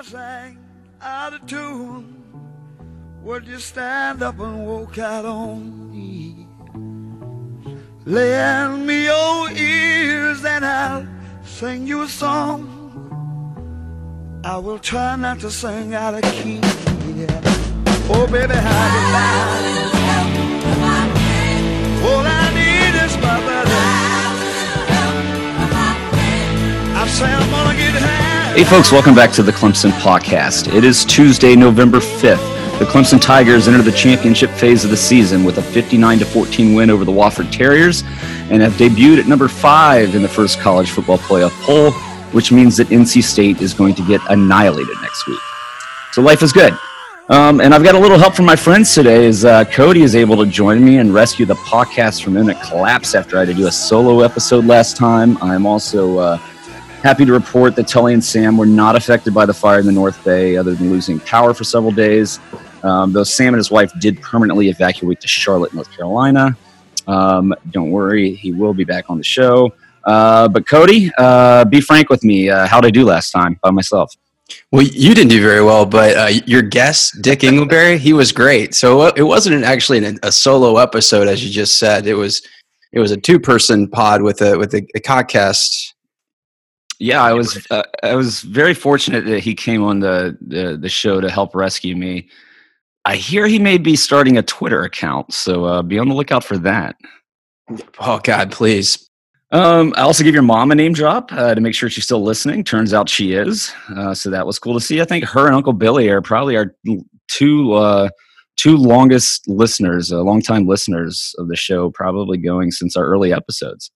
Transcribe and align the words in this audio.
I 0.00 0.02
sang 0.02 0.58
out 1.02 1.34
of 1.34 1.46
tune? 1.46 2.24
Would 3.22 3.46
you 3.46 3.58
stand 3.58 4.22
up 4.22 4.38
and 4.40 4.66
walk 4.66 4.96
out 4.96 5.26
on 5.26 5.92
me? 5.92 6.46
Lend 8.06 8.86
me 8.86 9.04
your 9.04 9.50
ears 9.50 10.42
and 10.42 10.64
I'll 10.64 11.06
sing 11.44 11.86
you 11.86 12.00
a 12.04 12.08
song. 12.08 12.62
I 14.42 14.56
will 14.56 14.78
try 14.78 15.16
not 15.16 15.38
to 15.40 15.50
sing 15.50 15.92
out 15.92 16.14
of 16.14 16.22
key. 16.22 16.60
Yeah. 17.20 17.40
Oh, 18.08 18.26
baby, 18.32 18.54
how 18.54 18.86
you 18.94 19.02
like? 19.16 19.60
All 22.08 22.24
I 22.24 22.44
need 22.56 22.94
is 23.04 23.14
my 23.18 23.38
buddy. 23.48 23.82
I 26.96 27.06
say 27.06 27.26
I'm 27.26 27.50
gonna 27.50 27.76
get 27.76 28.00
high. 28.00 28.19
Hey, 28.52 28.64
folks, 28.64 28.90
welcome 28.90 29.14
back 29.14 29.30
to 29.34 29.44
the 29.44 29.52
Clemson 29.52 29.92
Podcast. 29.92 30.74
It 30.74 30.82
is 30.82 31.04
Tuesday, 31.04 31.54
November 31.54 31.98
5th. 31.98 32.78
The 32.80 32.84
Clemson 32.84 33.22
Tigers 33.22 33.68
enter 33.68 33.80
the 33.80 33.92
championship 33.92 34.50
phase 34.50 34.84
of 34.84 34.90
the 34.90 34.96
season 34.96 35.44
with 35.44 35.58
a 35.58 35.62
59 35.62 36.18
14 36.18 36.74
win 36.74 36.90
over 36.90 37.04
the 37.04 37.12
Wofford 37.12 37.52
Terriers 37.52 38.02
and 38.50 38.60
have 38.60 38.72
debuted 38.72 39.20
at 39.20 39.26
number 39.28 39.46
five 39.46 40.16
in 40.16 40.22
the 40.22 40.28
first 40.28 40.58
college 40.58 40.90
football 40.90 41.16
playoff 41.18 41.52
poll, 41.62 41.92
which 42.32 42.50
means 42.50 42.76
that 42.78 42.88
NC 42.88 43.22
State 43.22 43.62
is 43.62 43.72
going 43.72 43.94
to 43.94 44.04
get 44.04 44.20
annihilated 44.28 44.96
next 45.00 45.28
week. 45.28 45.40
So 46.10 46.20
life 46.20 46.42
is 46.42 46.52
good. 46.52 46.76
Um, 47.28 47.60
and 47.60 47.72
I've 47.72 47.84
got 47.84 47.94
a 47.94 47.98
little 47.98 48.18
help 48.18 48.34
from 48.34 48.46
my 48.46 48.56
friends 48.56 48.92
today 48.92 49.26
as 49.26 49.44
uh, 49.44 49.64
Cody 49.66 50.02
is 50.02 50.16
able 50.16 50.36
to 50.38 50.44
join 50.44 50.84
me 50.84 50.98
and 50.98 51.14
rescue 51.14 51.46
the 51.46 51.54
podcast 51.54 52.24
from 52.24 52.36
imminent 52.36 52.60
collapse 52.60 53.14
after 53.14 53.36
I 53.36 53.40
had 53.40 53.48
to 53.50 53.54
do 53.54 53.68
a 53.68 53.72
solo 53.72 54.22
episode 54.22 54.64
last 54.64 54.96
time. 54.96 55.38
I'm 55.40 55.66
also 55.66 56.18
uh, 56.18 56.38
happy 57.02 57.24
to 57.24 57.32
report 57.32 57.76
that 57.76 57.88
Tully 57.88 58.14
and 58.14 58.22
Sam 58.22 58.56
were 58.56 58.66
not 58.66 58.96
affected 58.96 59.32
by 59.32 59.46
the 59.46 59.54
fire 59.54 59.80
in 59.80 59.86
the 59.86 59.92
North 59.92 60.22
Bay 60.24 60.56
other 60.56 60.74
than 60.74 60.90
losing 60.90 61.18
power 61.20 61.54
for 61.54 61.64
several 61.64 61.92
days. 61.92 62.38
Um, 62.82 63.12
though 63.12 63.24
Sam 63.24 63.48
and 63.48 63.58
his 63.58 63.70
wife 63.70 63.92
did 64.00 64.20
permanently 64.20 64.68
evacuate 64.68 65.20
to 65.20 65.28
Charlotte, 65.28 65.74
North 65.74 65.90
Carolina. 65.94 66.56
Um, 67.06 67.54
don't 67.70 67.90
worry, 67.90 68.34
he 68.34 68.52
will 68.52 68.74
be 68.74 68.84
back 68.84 69.06
on 69.08 69.18
the 69.18 69.24
show. 69.24 69.74
Uh, 70.04 70.48
but 70.48 70.66
Cody, 70.66 71.10
uh, 71.18 71.64
be 71.64 71.80
frank 71.80 72.08
with 72.08 72.24
me. 72.24 72.48
Uh, 72.48 72.66
how'd 72.66 72.86
I 72.86 72.90
do 72.90 73.04
last 73.04 73.30
time 73.32 73.58
by 73.62 73.70
myself? 73.70 74.14
Well, 74.72 74.82
you 74.82 75.14
didn't 75.14 75.30
do 75.30 75.42
very 75.42 75.62
well, 75.62 75.86
but 75.86 76.16
uh, 76.16 76.40
your 76.46 76.62
guest, 76.62 77.22
Dick 77.22 77.40
Ingleberry, 77.40 77.98
he 77.98 78.12
was 78.12 78.32
great. 78.32 78.74
So 78.74 79.08
it 79.08 79.22
wasn't 79.22 79.64
actually 79.64 80.04
an, 80.04 80.18
a 80.22 80.32
solo 80.32 80.78
episode, 80.78 81.28
as 81.28 81.44
you 81.44 81.50
just 81.50 81.78
said. 81.78 82.06
It 82.06 82.14
was 82.14 82.42
it 82.92 82.98
was 82.98 83.12
a 83.12 83.16
two 83.16 83.38
person 83.38 83.88
pod 83.88 84.22
with 84.22 84.42
a 84.42 84.58
with 84.58 84.74
a, 84.74 84.86
a 84.94 85.00
podcast. 85.00 85.92
Yeah, 87.00 87.24
I 87.24 87.32
was 87.32 87.66
uh, 87.70 87.82
I 88.02 88.14
was 88.14 88.42
very 88.42 88.74
fortunate 88.74 89.24
that 89.24 89.40
he 89.40 89.54
came 89.54 89.82
on 89.82 90.00
the, 90.00 90.36
the 90.40 90.76
the 90.76 90.88
show 90.90 91.20
to 91.20 91.30
help 91.30 91.54
rescue 91.54 91.96
me. 91.96 92.28
I 93.06 93.16
hear 93.16 93.46
he 93.46 93.58
may 93.58 93.78
be 93.78 93.96
starting 93.96 94.36
a 94.36 94.42
Twitter 94.42 94.82
account, 94.82 95.32
so 95.32 95.64
uh, 95.64 95.82
be 95.82 95.98
on 95.98 96.08
the 96.08 96.14
lookout 96.14 96.44
for 96.44 96.58
that. 96.58 96.96
Oh 97.98 98.20
God, 98.22 98.52
please. 98.52 99.08
Um, 99.50 99.94
I 99.96 100.02
also 100.02 100.22
give 100.22 100.34
your 100.34 100.42
mom 100.42 100.72
a 100.72 100.74
name 100.74 100.92
drop 100.92 101.32
uh, 101.32 101.54
to 101.54 101.60
make 101.62 101.74
sure 101.74 101.88
she's 101.88 102.04
still 102.04 102.22
listening. 102.22 102.64
Turns 102.64 102.92
out 102.92 103.08
she 103.08 103.32
is, 103.32 103.72
uh, 103.96 104.14
so 104.14 104.28
that 104.30 104.46
was 104.46 104.58
cool 104.58 104.74
to 104.74 104.80
see. 104.80 105.00
I 105.00 105.06
think 105.06 105.24
her 105.24 105.46
and 105.46 105.56
Uncle 105.56 105.72
Billy 105.72 106.10
are 106.10 106.20
probably 106.20 106.54
our 106.54 106.76
two 107.28 107.72
uh, 107.72 108.10
two 108.56 108.76
longest 108.76 109.48
listeners, 109.48 110.12
uh, 110.12 110.22
longtime 110.22 110.66
listeners 110.66 111.34
of 111.38 111.48
the 111.48 111.56
show, 111.56 111.90
probably 111.90 112.36
going 112.36 112.70
since 112.70 112.94
our 112.94 113.06
early 113.06 113.32
episodes. 113.32 113.90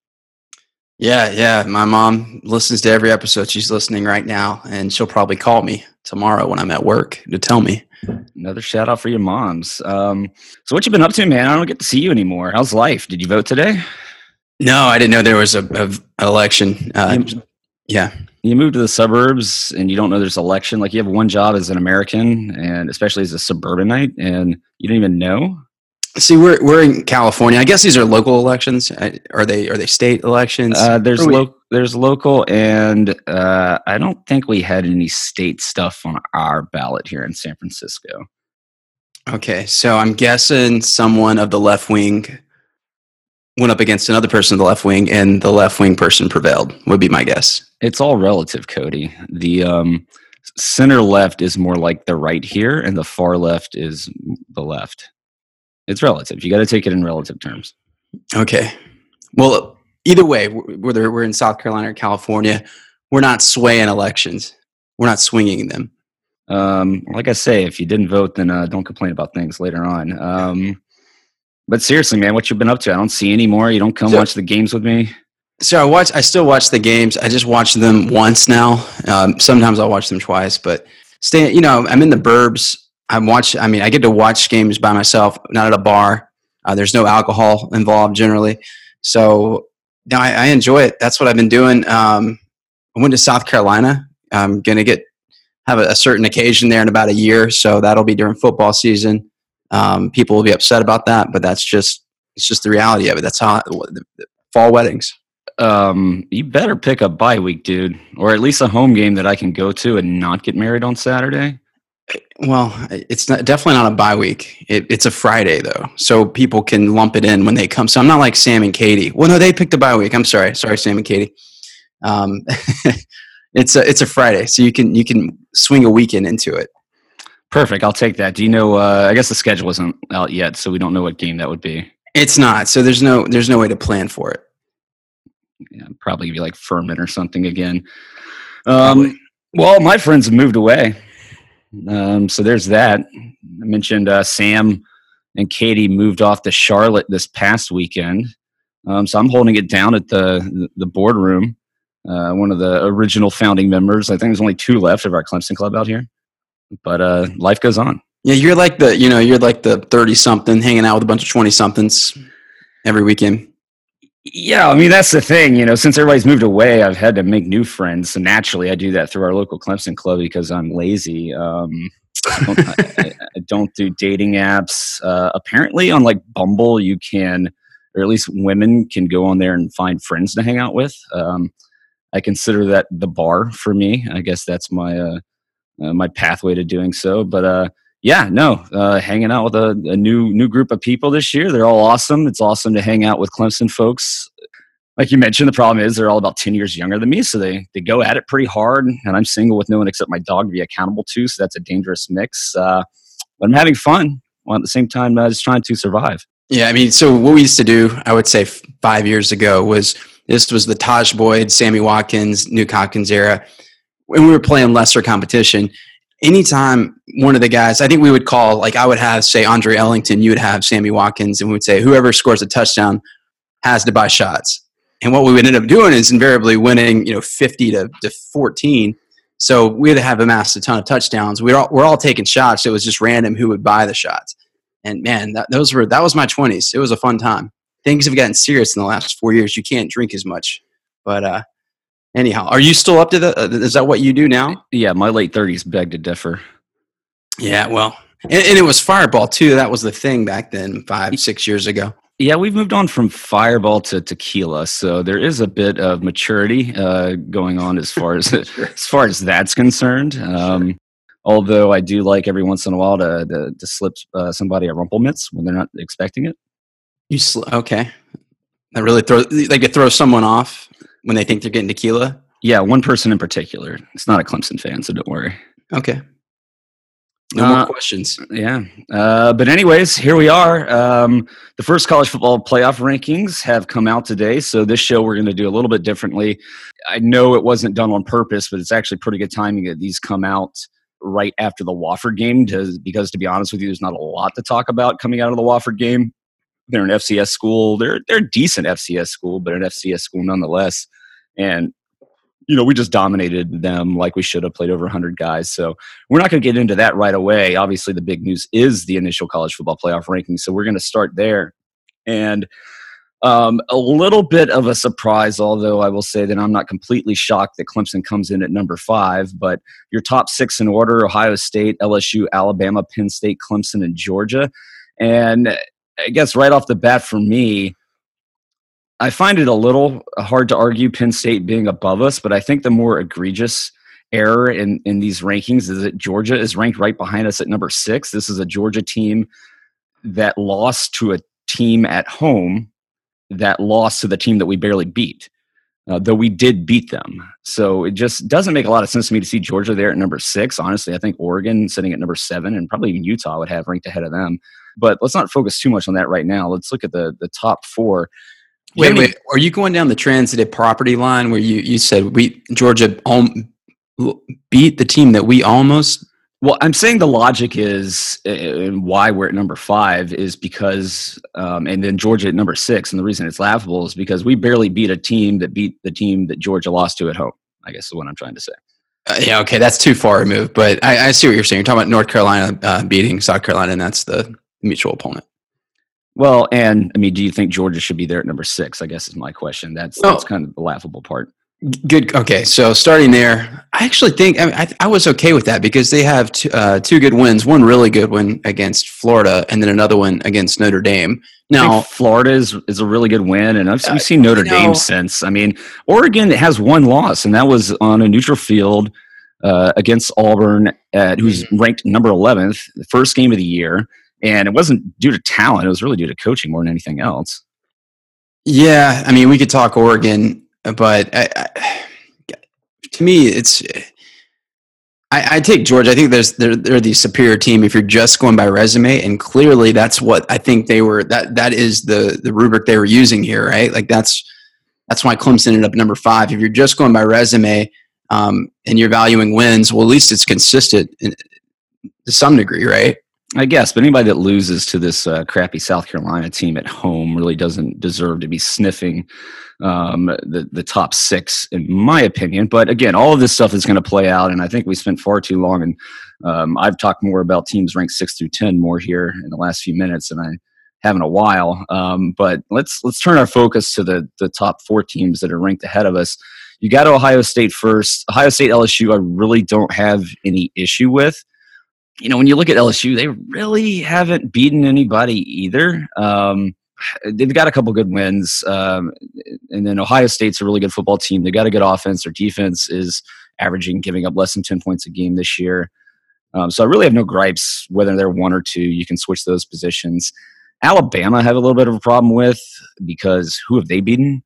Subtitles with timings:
[0.99, 1.65] Yeah, yeah.
[1.67, 3.51] My mom listens to every episode.
[3.51, 7.39] She's listening right now, and she'll probably call me tomorrow when I'm at work to
[7.39, 7.85] tell me.
[8.37, 9.81] Another shout out for your moms.
[9.85, 10.29] Um,
[10.65, 11.47] so, what you been up to, man?
[11.49, 12.53] I don't get to see you anymore.
[12.55, 13.09] How's life?
[13.09, 13.81] Did you vote today?
[14.61, 15.65] No, I didn't know there was a,
[16.21, 16.93] a election.
[16.95, 17.43] Uh, You-
[17.87, 20.81] yeah, You moved to the suburbs and you don't know there's election.
[20.81, 24.89] Like you have one job as an American, and especially as a suburbanite, and you
[24.89, 25.59] don't even know.
[26.17, 27.59] See, we're we're in California.
[27.59, 28.93] I guess these are local elections.
[29.33, 30.79] Are they are they state elections?
[30.79, 35.09] Uh, there's Where we- lo- there's local, and uh, I don't think we had any
[35.09, 38.27] state stuff on our ballot here in San Francisco.
[39.29, 42.27] Okay, so I'm guessing someone of the left wing
[43.59, 46.73] went up against another person of the left wing, and the left wing person prevailed.
[46.87, 47.69] Would be my guess.
[47.81, 49.13] It's all relative, Cody.
[49.31, 50.07] The um,
[50.57, 54.09] center left is more like the right here, and the far left is
[54.51, 55.11] the left.
[55.87, 56.43] It's relative.
[56.45, 57.75] You got to take it in relative terms.
[58.35, 58.73] Okay.
[59.35, 62.65] Well, either way, whether we're in South Carolina or California,
[63.11, 64.55] we're not swaying elections.
[64.99, 65.91] We're not swinging them.
[66.49, 69.85] Um, like I say, if you didn't vote, then uh, don't complain about things later
[69.85, 70.19] on.
[70.21, 70.83] Um,
[71.67, 72.93] but seriously, man, what you've been up to?
[72.93, 73.71] I don't see anymore.
[73.71, 75.11] You don't come So- watch the games with me.
[75.61, 76.11] So I watch.
[76.13, 77.17] I still watch the games.
[77.17, 78.85] I just watch them once now.
[79.07, 80.85] Um, sometimes I'll watch them twice, but
[81.21, 81.53] stay.
[81.53, 82.77] You know, I'm in the burbs.
[83.09, 83.57] I watch.
[83.57, 86.31] I mean, I get to watch games by myself, not at a bar.
[86.65, 88.59] Uh, there's no alcohol involved generally,
[89.03, 89.67] so
[90.07, 90.97] no, I, I enjoy it.
[91.01, 91.87] That's what I've been doing.
[91.87, 92.39] Um,
[92.97, 94.09] I went to South Carolina.
[94.33, 95.05] I'm gonna get
[95.67, 98.73] have a, a certain occasion there in about a year, so that'll be during football
[98.73, 99.31] season.
[99.71, 102.05] Um, people will be upset about that, but that's just
[102.37, 103.23] it's just the reality of it.
[103.23, 105.13] That's how the, the fall weddings.
[105.59, 109.27] Um, you better pick a bye week, dude, or at least a home game that
[109.27, 111.61] I can go to and not get married on Saturday.
[112.41, 114.65] Well, it's not, definitely not a bye week.
[114.69, 117.89] It, it's a Friday though, so people can lump it in when they come.
[117.89, 119.11] So I'm not like Sam and Katie.
[119.13, 120.15] Well, no, they picked a bye week.
[120.15, 121.35] I'm sorry, sorry, Sam and Katie.
[122.03, 122.43] Um,
[123.55, 126.69] it's a it's a Friday, so you can you can swing a weekend into it.
[127.51, 127.85] Perfect.
[127.85, 128.35] I'll take that.
[128.35, 128.75] Do you know?
[128.75, 131.49] Uh, I guess the schedule isn't out yet, so we don't know what game that
[131.49, 131.91] would be.
[132.15, 132.69] It's not.
[132.69, 134.43] So there's no there's no way to plan for it.
[135.71, 137.85] Yeah, probably be like Furman or something again.
[138.67, 139.19] Um,
[139.55, 140.97] well, my friends have moved away,
[141.89, 143.01] um, so there's that.
[143.01, 144.83] I mentioned uh, Sam
[145.37, 148.27] and Katie moved off to Charlotte this past weekend,
[148.87, 151.57] um, so I'm holding it down at the the boardroom.
[152.09, 154.11] Uh, one of the original founding members.
[154.11, 156.07] I think there's only two left of our Clemson club out here.
[156.83, 158.01] but uh, life goes on.
[158.25, 161.07] Yeah, you're like the you know you're like the thirty something hanging out with a
[161.07, 162.17] bunch of twenty somethings
[162.85, 163.49] every weekend.
[164.25, 165.55] Yeah, I mean that's the thing.
[165.55, 168.11] You know, since everybody's moved away, I've had to make new friends.
[168.11, 171.35] So naturally, I do that through our local Clemson club because I'm lazy.
[171.35, 171.71] Um,
[172.27, 172.59] I, don't,
[172.99, 174.99] I, I don't do dating apps.
[175.05, 177.51] Uh, apparently, on like Bumble, you can,
[177.95, 180.97] or at least women can go on there and find friends to hang out with.
[181.13, 181.53] Um,
[182.15, 184.07] I consider that the bar for me.
[184.11, 185.19] I guess that's my uh,
[185.83, 187.25] uh, my pathway to doing so.
[187.25, 187.69] But uh,
[188.05, 191.51] yeah, no, uh, hanging out with a, a, new new group of people this year.
[191.51, 192.27] They're all awesome.
[192.27, 194.29] It's awesome to hang out with Clemson folks.
[194.99, 197.39] Like you mentioned, the problem is they're all about ten years younger than me, so
[197.39, 198.87] they they go at it pretty hard.
[198.87, 201.57] And I'm single with no one except my dog to be accountable to, so that's
[201.57, 202.55] a dangerous mix.
[202.55, 202.85] Uh,
[203.41, 206.27] but I'm having fun while at the same time uh, just trying to survive.
[206.51, 208.45] Yeah, I mean, so what we used to do, I would say
[208.83, 209.95] five years ago, was
[210.29, 213.43] this was the Tajh Boyd, Sammy Watkins, Nuk Hopkins era.
[214.07, 215.71] When we were playing lesser competition,
[216.23, 219.45] anytime one of the guys, I think we would call, like I would have, say,
[219.45, 223.01] Andre Ellington, you would have Sammy Watkins, and we would say, whoever scores a touchdown
[223.63, 224.63] has to buy shots.
[225.03, 228.11] And what we would end up doing is invariably winning, you know, 50 to, to
[228.33, 228.95] 14.
[229.39, 231.43] So we would have amassed a ton of touchdowns.
[231.43, 232.65] We we're all, we're all taking shots.
[232.65, 234.37] It was just random who would buy the shots.
[234.85, 236.75] And man, that, those were, that was my 20s.
[236.75, 237.51] It was a fun time
[237.85, 239.57] things have gotten serious in the last four years.
[239.57, 240.63] You can't drink as much.
[241.05, 241.43] But uh,
[242.15, 243.39] anyhow, are you still up to that?
[243.39, 244.65] Uh, is that what you do now?
[244.71, 246.41] Yeah, my late thirties beg to differ.
[247.39, 249.55] Yeah, well, and, and, it was Fireball too.
[249.55, 251.93] That was the thing back then, five, six years ago.
[252.19, 256.73] Yeah, we've moved on from Fireball to tequila, so there is a bit of maturity
[256.77, 258.67] uh, going on as far as sure.
[258.67, 260.17] as far as that's concerned.
[260.17, 260.77] Um, sure.
[261.27, 264.69] Although I do like every once in a while to to, to slip uh, somebody
[264.69, 266.37] a Rumple Minze when they're not expecting it.
[267.09, 267.91] You sl- okay?
[268.73, 270.69] That really throw like it throws someone off
[271.05, 272.21] when they think they're getting tequila.
[272.43, 273.79] Yeah, one person in particular.
[273.95, 275.35] It's not a Clemson fan, so don't worry.
[275.73, 276.01] Okay.
[277.33, 278.19] No uh, more questions.
[278.31, 278.65] Yeah.
[278.93, 280.69] Uh, but, anyways, here we are.
[280.71, 284.41] Um, the first college football playoff rankings have come out today.
[284.41, 286.39] So, this show we're going to do a little bit differently.
[286.89, 289.99] I know it wasn't done on purpose, but it's actually pretty good timing that these
[289.99, 290.55] come out
[291.01, 293.99] right after the Wofford game to, because, to be honest with you, there's not a
[293.99, 296.13] lot to talk about coming out of the Wofford game
[296.69, 297.77] they're an FCS school.
[297.77, 300.87] They're they're a decent FCS school, but an FCS school nonetheless.
[301.37, 301.73] And
[302.47, 305.51] you know, we just dominated them like we should have played over 100 guys.
[305.51, 305.77] So
[306.11, 307.57] we're not going to get into that right away.
[307.57, 310.37] Obviously, the big news is the initial college football playoff ranking.
[310.37, 311.55] So we're going to start there.
[312.07, 312.47] And
[313.23, 317.15] um, a little bit of a surprise, although I will say that I'm not completely
[317.15, 319.39] shocked that Clemson comes in at number five.
[319.39, 324.51] But your top six in order Ohio State, LSU, Alabama, Penn State, Clemson, and Georgia.
[325.01, 325.57] And
[325.99, 327.75] I guess right off the bat for me,
[329.01, 332.41] I find it a little hard to argue Penn State being above us, but I
[332.41, 333.73] think the more egregious
[334.13, 337.69] error in, in these rankings is that Georgia is ranked right behind us at number
[337.69, 338.13] six.
[338.13, 339.29] This is a Georgia team
[340.05, 342.71] that lost to a team at home
[343.31, 345.29] that lost to the team that we barely beat,
[345.91, 347.29] uh, though we did beat them.
[347.43, 349.91] So it just doesn't make a lot of sense to me to see Georgia there
[349.91, 350.59] at number six.
[350.61, 353.87] Honestly, I think Oregon sitting at number seven and probably even Utah would have ranked
[353.87, 354.39] ahead of them.
[354.77, 356.49] But let's not focus too much on that right now.
[356.49, 358.09] Let's look at the the top four.
[358.77, 359.17] Wait, wait.
[359.31, 363.49] Are you going down the transitive property line where you, you said we Georgia um,
[364.51, 366.05] beat the team that we almost?
[366.43, 371.67] Well, I'm saying the logic is, and why we're at number five is because, um,
[371.67, 374.69] and then Georgia at number six, and the reason it's laughable is because we barely
[374.69, 377.33] beat a team that beat the team that Georgia lost to at home.
[377.65, 378.53] I guess is what I'm trying to say.
[379.07, 381.61] Uh, yeah, okay, that's too far removed, but I, I, see what you're saying.
[381.61, 385.25] You're talking about North Carolina uh, beating South Carolina, and that's the mutual opponent.
[386.17, 388.81] Well, and I mean, do you think Georgia should be there at number six?
[388.81, 389.75] I guess is my question.
[389.75, 391.33] That's that's kind of the laughable part.
[391.87, 392.15] Good.
[392.15, 395.63] Okay, so starting there, I actually think I, mean, I, I was okay with that
[395.63, 397.47] because they have two, uh, two good wins.
[397.47, 401.23] One really good win against Florida, and then another one against Notre Dame.
[401.51, 405.23] Now, Florida is, is a really good win, and I've, we've seen Notre Dame since.
[405.23, 405.57] I mean,
[405.87, 408.91] Oregon has one loss, and that was on a neutral field
[409.43, 411.61] uh, against Auburn, at, who's mm-hmm.
[411.61, 413.89] ranked number 11th, the first game of the year
[414.25, 416.99] and it wasn't due to talent; it was really due to coaching more than anything
[416.99, 417.45] else.
[418.45, 421.85] Yeah, I mean, we could talk Oregon, but I, I,
[422.93, 423.63] to me, it's.
[425.11, 425.87] I, I, take George.
[425.87, 429.21] I think there's they're, they're the superior team if you're just going by resume, and
[429.21, 431.05] clearly that's what I think they were.
[431.05, 433.73] That that is the the rubric they were using here, right?
[433.73, 434.25] Like that's
[434.89, 436.33] that's why Clemson ended up number five.
[436.33, 437.71] If you're just going by resume
[438.11, 441.15] um, and you're valuing wins, well, at least it's consistent in,
[442.07, 442.97] to some degree, right?
[443.37, 447.17] I guess, but anybody that loses to this uh, crappy South Carolina team at home
[447.17, 449.09] really doesn't deserve to be sniffing
[449.63, 452.47] um, the the top six, in my opinion.
[452.47, 454.77] But again, all of this stuff is going to play out, and I think we
[454.77, 455.63] spent far too long.
[455.63, 455.77] And
[456.25, 459.63] um, I've talked more about teams ranked six through ten more here in the last
[459.63, 460.37] few minutes than I
[460.83, 461.65] have in a while.
[461.71, 465.41] Um, but let's let's turn our focus to the the top four teams that are
[465.41, 466.17] ranked ahead of us.
[466.61, 468.05] You got Ohio State first.
[468.11, 471.25] Ohio State LSU, I really don't have any issue with
[472.01, 475.87] you know, when you look at LSU, they really haven't beaten anybody either.
[475.97, 476.55] Um,
[477.05, 478.93] they've got a couple good wins, um,
[479.51, 481.23] and then Ohio State's a really good football team.
[481.23, 482.05] They got a good offense.
[482.05, 483.03] Their defense is
[483.39, 485.71] averaging giving up less than ten points a game this year.
[486.35, 488.63] Um, so I really have no gripes whether they're one or two.
[488.63, 490.13] You can switch those positions.
[490.63, 492.41] Alabama have a little bit of a problem with
[492.85, 494.23] because who have they beaten?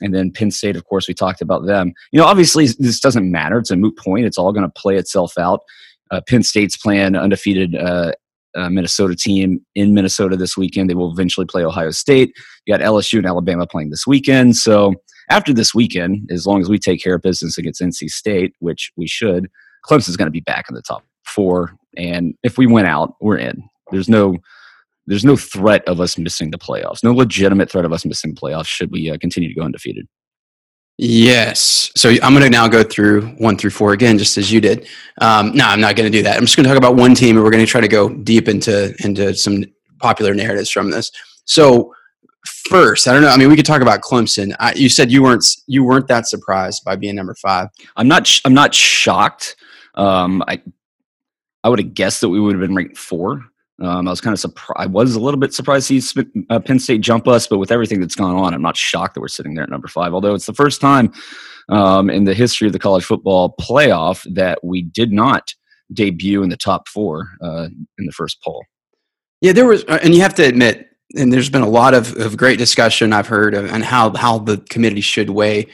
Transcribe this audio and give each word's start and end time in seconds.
And 0.00 0.12
then 0.12 0.32
Penn 0.32 0.50
State, 0.50 0.74
of 0.74 0.84
course, 0.86 1.06
we 1.06 1.14
talked 1.14 1.40
about 1.40 1.66
them. 1.66 1.92
You 2.10 2.18
know, 2.18 2.26
obviously 2.26 2.66
this 2.78 2.98
doesn't 2.98 3.30
matter. 3.30 3.58
It's 3.58 3.70
a 3.70 3.76
moot 3.76 3.96
point. 3.96 4.26
It's 4.26 4.38
all 4.38 4.52
going 4.52 4.66
to 4.66 4.80
play 4.80 4.96
itself 4.96 5.38
out 5.38 5.60
uh, 6.10 6.20
Penn 6.28 6.42
State's 6.42 6.76
plan, 6.76 7.16
undefeated 7.16 7.74
uh, 7.74 8.12
uh, 8.54 8.70
Minnesota 8.70 9.14
team 9.16 9.64
in 9.74 9.94
Minnesota 9.94 10.36
this 10.36 10.56
weekend. 10.56 10.88
They 10.88 10.94
will 10.94 11.12
eventually 11.12 11.46
play 11.46 11.64
Ohio 11.64 11.90
State. 11.90 12.32
You 12.66 12.76
got 12.76 12.84
LSU 12.84 13.18
and 13.18 13.26
Alabama 13.26 13.66
playing 13.66 13.90
this 13.90 14.06
weekend. 14.06 14.56
So 14.56 14.94
after 15.30 15.52
this 15.52 15.74
weekend, 15.74 16.30
as 16.30 16.46
long 16.46 16.60
as 16.60 16.68
we 16.68 16.78
take 16.78 17.02
care 17.02 17.14
of 17.14 17.22
business 17.22 17.58
against 17.58 17.80
NC 17.80 18.10
State, 18.10 18.54
which 18.60 18.92
we 18.96 19.06
should, 19.06 19.48
Clemson's 19.86 20.16
going 20.16 20.26
to 20.26 20.32
be 20.32 20.40
back 20.40 20.66
in 20.68 20.74
the 20.74 20.82
top 20.82 21.04
four. 21.26 21.76
And 21.96 22.34
if 22.42 22.58
we 22.58 22.66
win 22.66 22.86
out, 22.86 23.14
we're 23.20 23.38
in. 23.38 23.62
There's 23.90 24.08
no 24.08 24.36
there's 25.06 25.24
no 25.24 25.36
threat 25.36 25.86
of 25.86 26.00
us 26.00 26.16
missing 26.16 26.50
the 26.50 26.58
playoffs. 26.58 27.04
No 27.04 27.12
legitimate 27.12 27.70
threat 27.70 27.84
of 27.84 27.92
us 27.92 28.06
missing 28.06 28.34
the 28.34 28.40
playoffs 28.40 28.66
should 28.66 28.90
we 28.90 29.10
uh, 29.10 29.18
continue 29.18 29.50
to 29.50 29.54
go 29.54 29.62
undefeated. 29.62 30.08
Yes. 30.96 31.90
So 31.96 32.10
I'm 32.22 32.32
going 32.32 32.44
to 32.44 32.50
now 32.50 32.68
go 32.68 32.84
through 32.84 33.26
one 33.38 33.56
through 33.56 33.70
four 33.70 33.92
again, 33.92 34.16
just 34.16 34.38
as 34.38 34.52
you 34.52 34.60
did. 34.60 34.86
Um, 35.20 35.52
no, 35.54 35.66
I'm 35.66 35.80
not 35.80 35.96
going 35.96 36.10
to 36.10 36.16
do 36.16 36.22
that. 36.22 36.36
I'm 36.36 36.44
just 36.44 36.56
going 36.56 36.64
to 36.64 36.70
talk 36.70 36.78
about 36.78 36.94
one 36.94 37.14
team, 37.14 37.36
and 37.36 37.44
we're 37.44 37.50
going 37.50 37.64
to 37.64 37.70
try 37.70 37.80
to 37.80 37.88
go 37.88 38.08
deep 38.08 38.48
into 38.48 38.94
into 39.04 39.34
some 39.34 39.64
popular 39.98 40.34
narratives 40.34 40.70
from 40.70 40.90
this. 40.90 41.10
So 41.46 41.92
first, 42.68 43.08
I 43.08 43.12
don't 43.12 43.22
know. 43.22 43.28
I 43.28 43.36
mean, 43.36 43.48
we 43.48 43.56
could 43.56 43.66
talk 43.66 43.82
about 43.82 44.02
Clemson. 44.02 44.54
I, 44.60 44.72
you 44.74 44.88
said 44.88 45.10
you 45.10 45.22
weren't 45.22 45.44
you 45.66 45.82
weren't 45.82 46.06
that 46.08 46.28
surprised 46.28 46.84
by 46.84 46.94
being 46.94 47.16
number 47.16 47.34
five. 47.34 47.68
I'm 47.96 48.06
not. 48.06 48.26
Sh- 48.26 48.42
I'm 48.44 48.54
not 48.54 48.72
shocked. 48.72 49.56
Um, 49.96 50.44
I 50.46 50.62
I 51.64 51.70
would 51.70 51.80
have 51.80 51.94
guessed 51.94 52.20
that 52.20 52.28
we 52.28 52.38
would 52.38 52.54
have 52.54 52.60
been 52.60 52.74
ranked 52.74 52.98
four. 52.98 53.44
Um, 53.80 54.06
I 54.06 54.10
was 54.10 54.20
kind 54.20 54.32
of 54.32 54.40
surprised. 54.40 54.78
I 54.78 54.86
was 54.86 55.16
a 55.16 55.20
little 55.20 55.40
bit 55.40 55.52
surprised 55.52 55.88
to 55.88 56.00
see 56.00 56.22
uh, 56.50 56.60
Penn 56.60 56.78
State 56.78 57.00
jump 57.00 57.26
us, 57.26 57.46
but 57.46 57.58
with 57.58 57.72
everything 57.72 58.00
that's 58.00 58.14
gone 58.14 58.36
on, 58.36 58.54
I'm 58.54 58.62
not 58.62 58.76
shocked 58.76 59.14
that 59.14 59.20
we're 59.20 59.28
sitting 59.28 59.54
there 59.54 59.64
at 59.64 59.70
number 59.70 59.88
five. 59.88 60.14
Although 60.14 60.34
it's 60.34 60.46
the 60.46 60.54
first 60.54 60.80
time 60.80 61.12
um, 61.68 62.08
in 62.08 62.24
the 62.24 62.34
history 62.34 62.66
of 62.68 62.72
the 62.72 62.78
college 62.78 63.04
football 63.04 63.54
playoff 63.60 64.24
that 64.34 64.62
we 64.62 64.82
did 64.82 65.10
not 65.12 65.52
debut 65.92 66.42
in 66.42 66.50
the 66.50 66.56
top 66.56 66.88
four 66.88 67.28
uh, 67.42 67.68
in 67.98 68.06
the 68.06 68.12
first 68.12 68.40
poll. 68.42 68.64
Yeah, 69.40 69.52
there 69.52 69.66
was, 69.66 69.84
uh, 69.84 69.98
and 70.02 70.14
you 70.14 70.22
have 70.22 70.34
to 70.36 70.44
admit, 70.44 70.88
and 71.16 71.32
there's 71.32 71.50
been 71.50 71.62
a 71.62 71.68
lot 71.68 71.94
of, 71.94 72.16
of 72.16 72.36
great 72.36 72.58
discussion 72.58 73.12
I've 73.12 73.26
heard 73.26 73.54
on 73.54 73.82
how 73.82 74.14
how 74.14 74.38
the 74.38 74.58
committee 74.70 75.00
should 75.00 75.30
weigh 75.30 75.66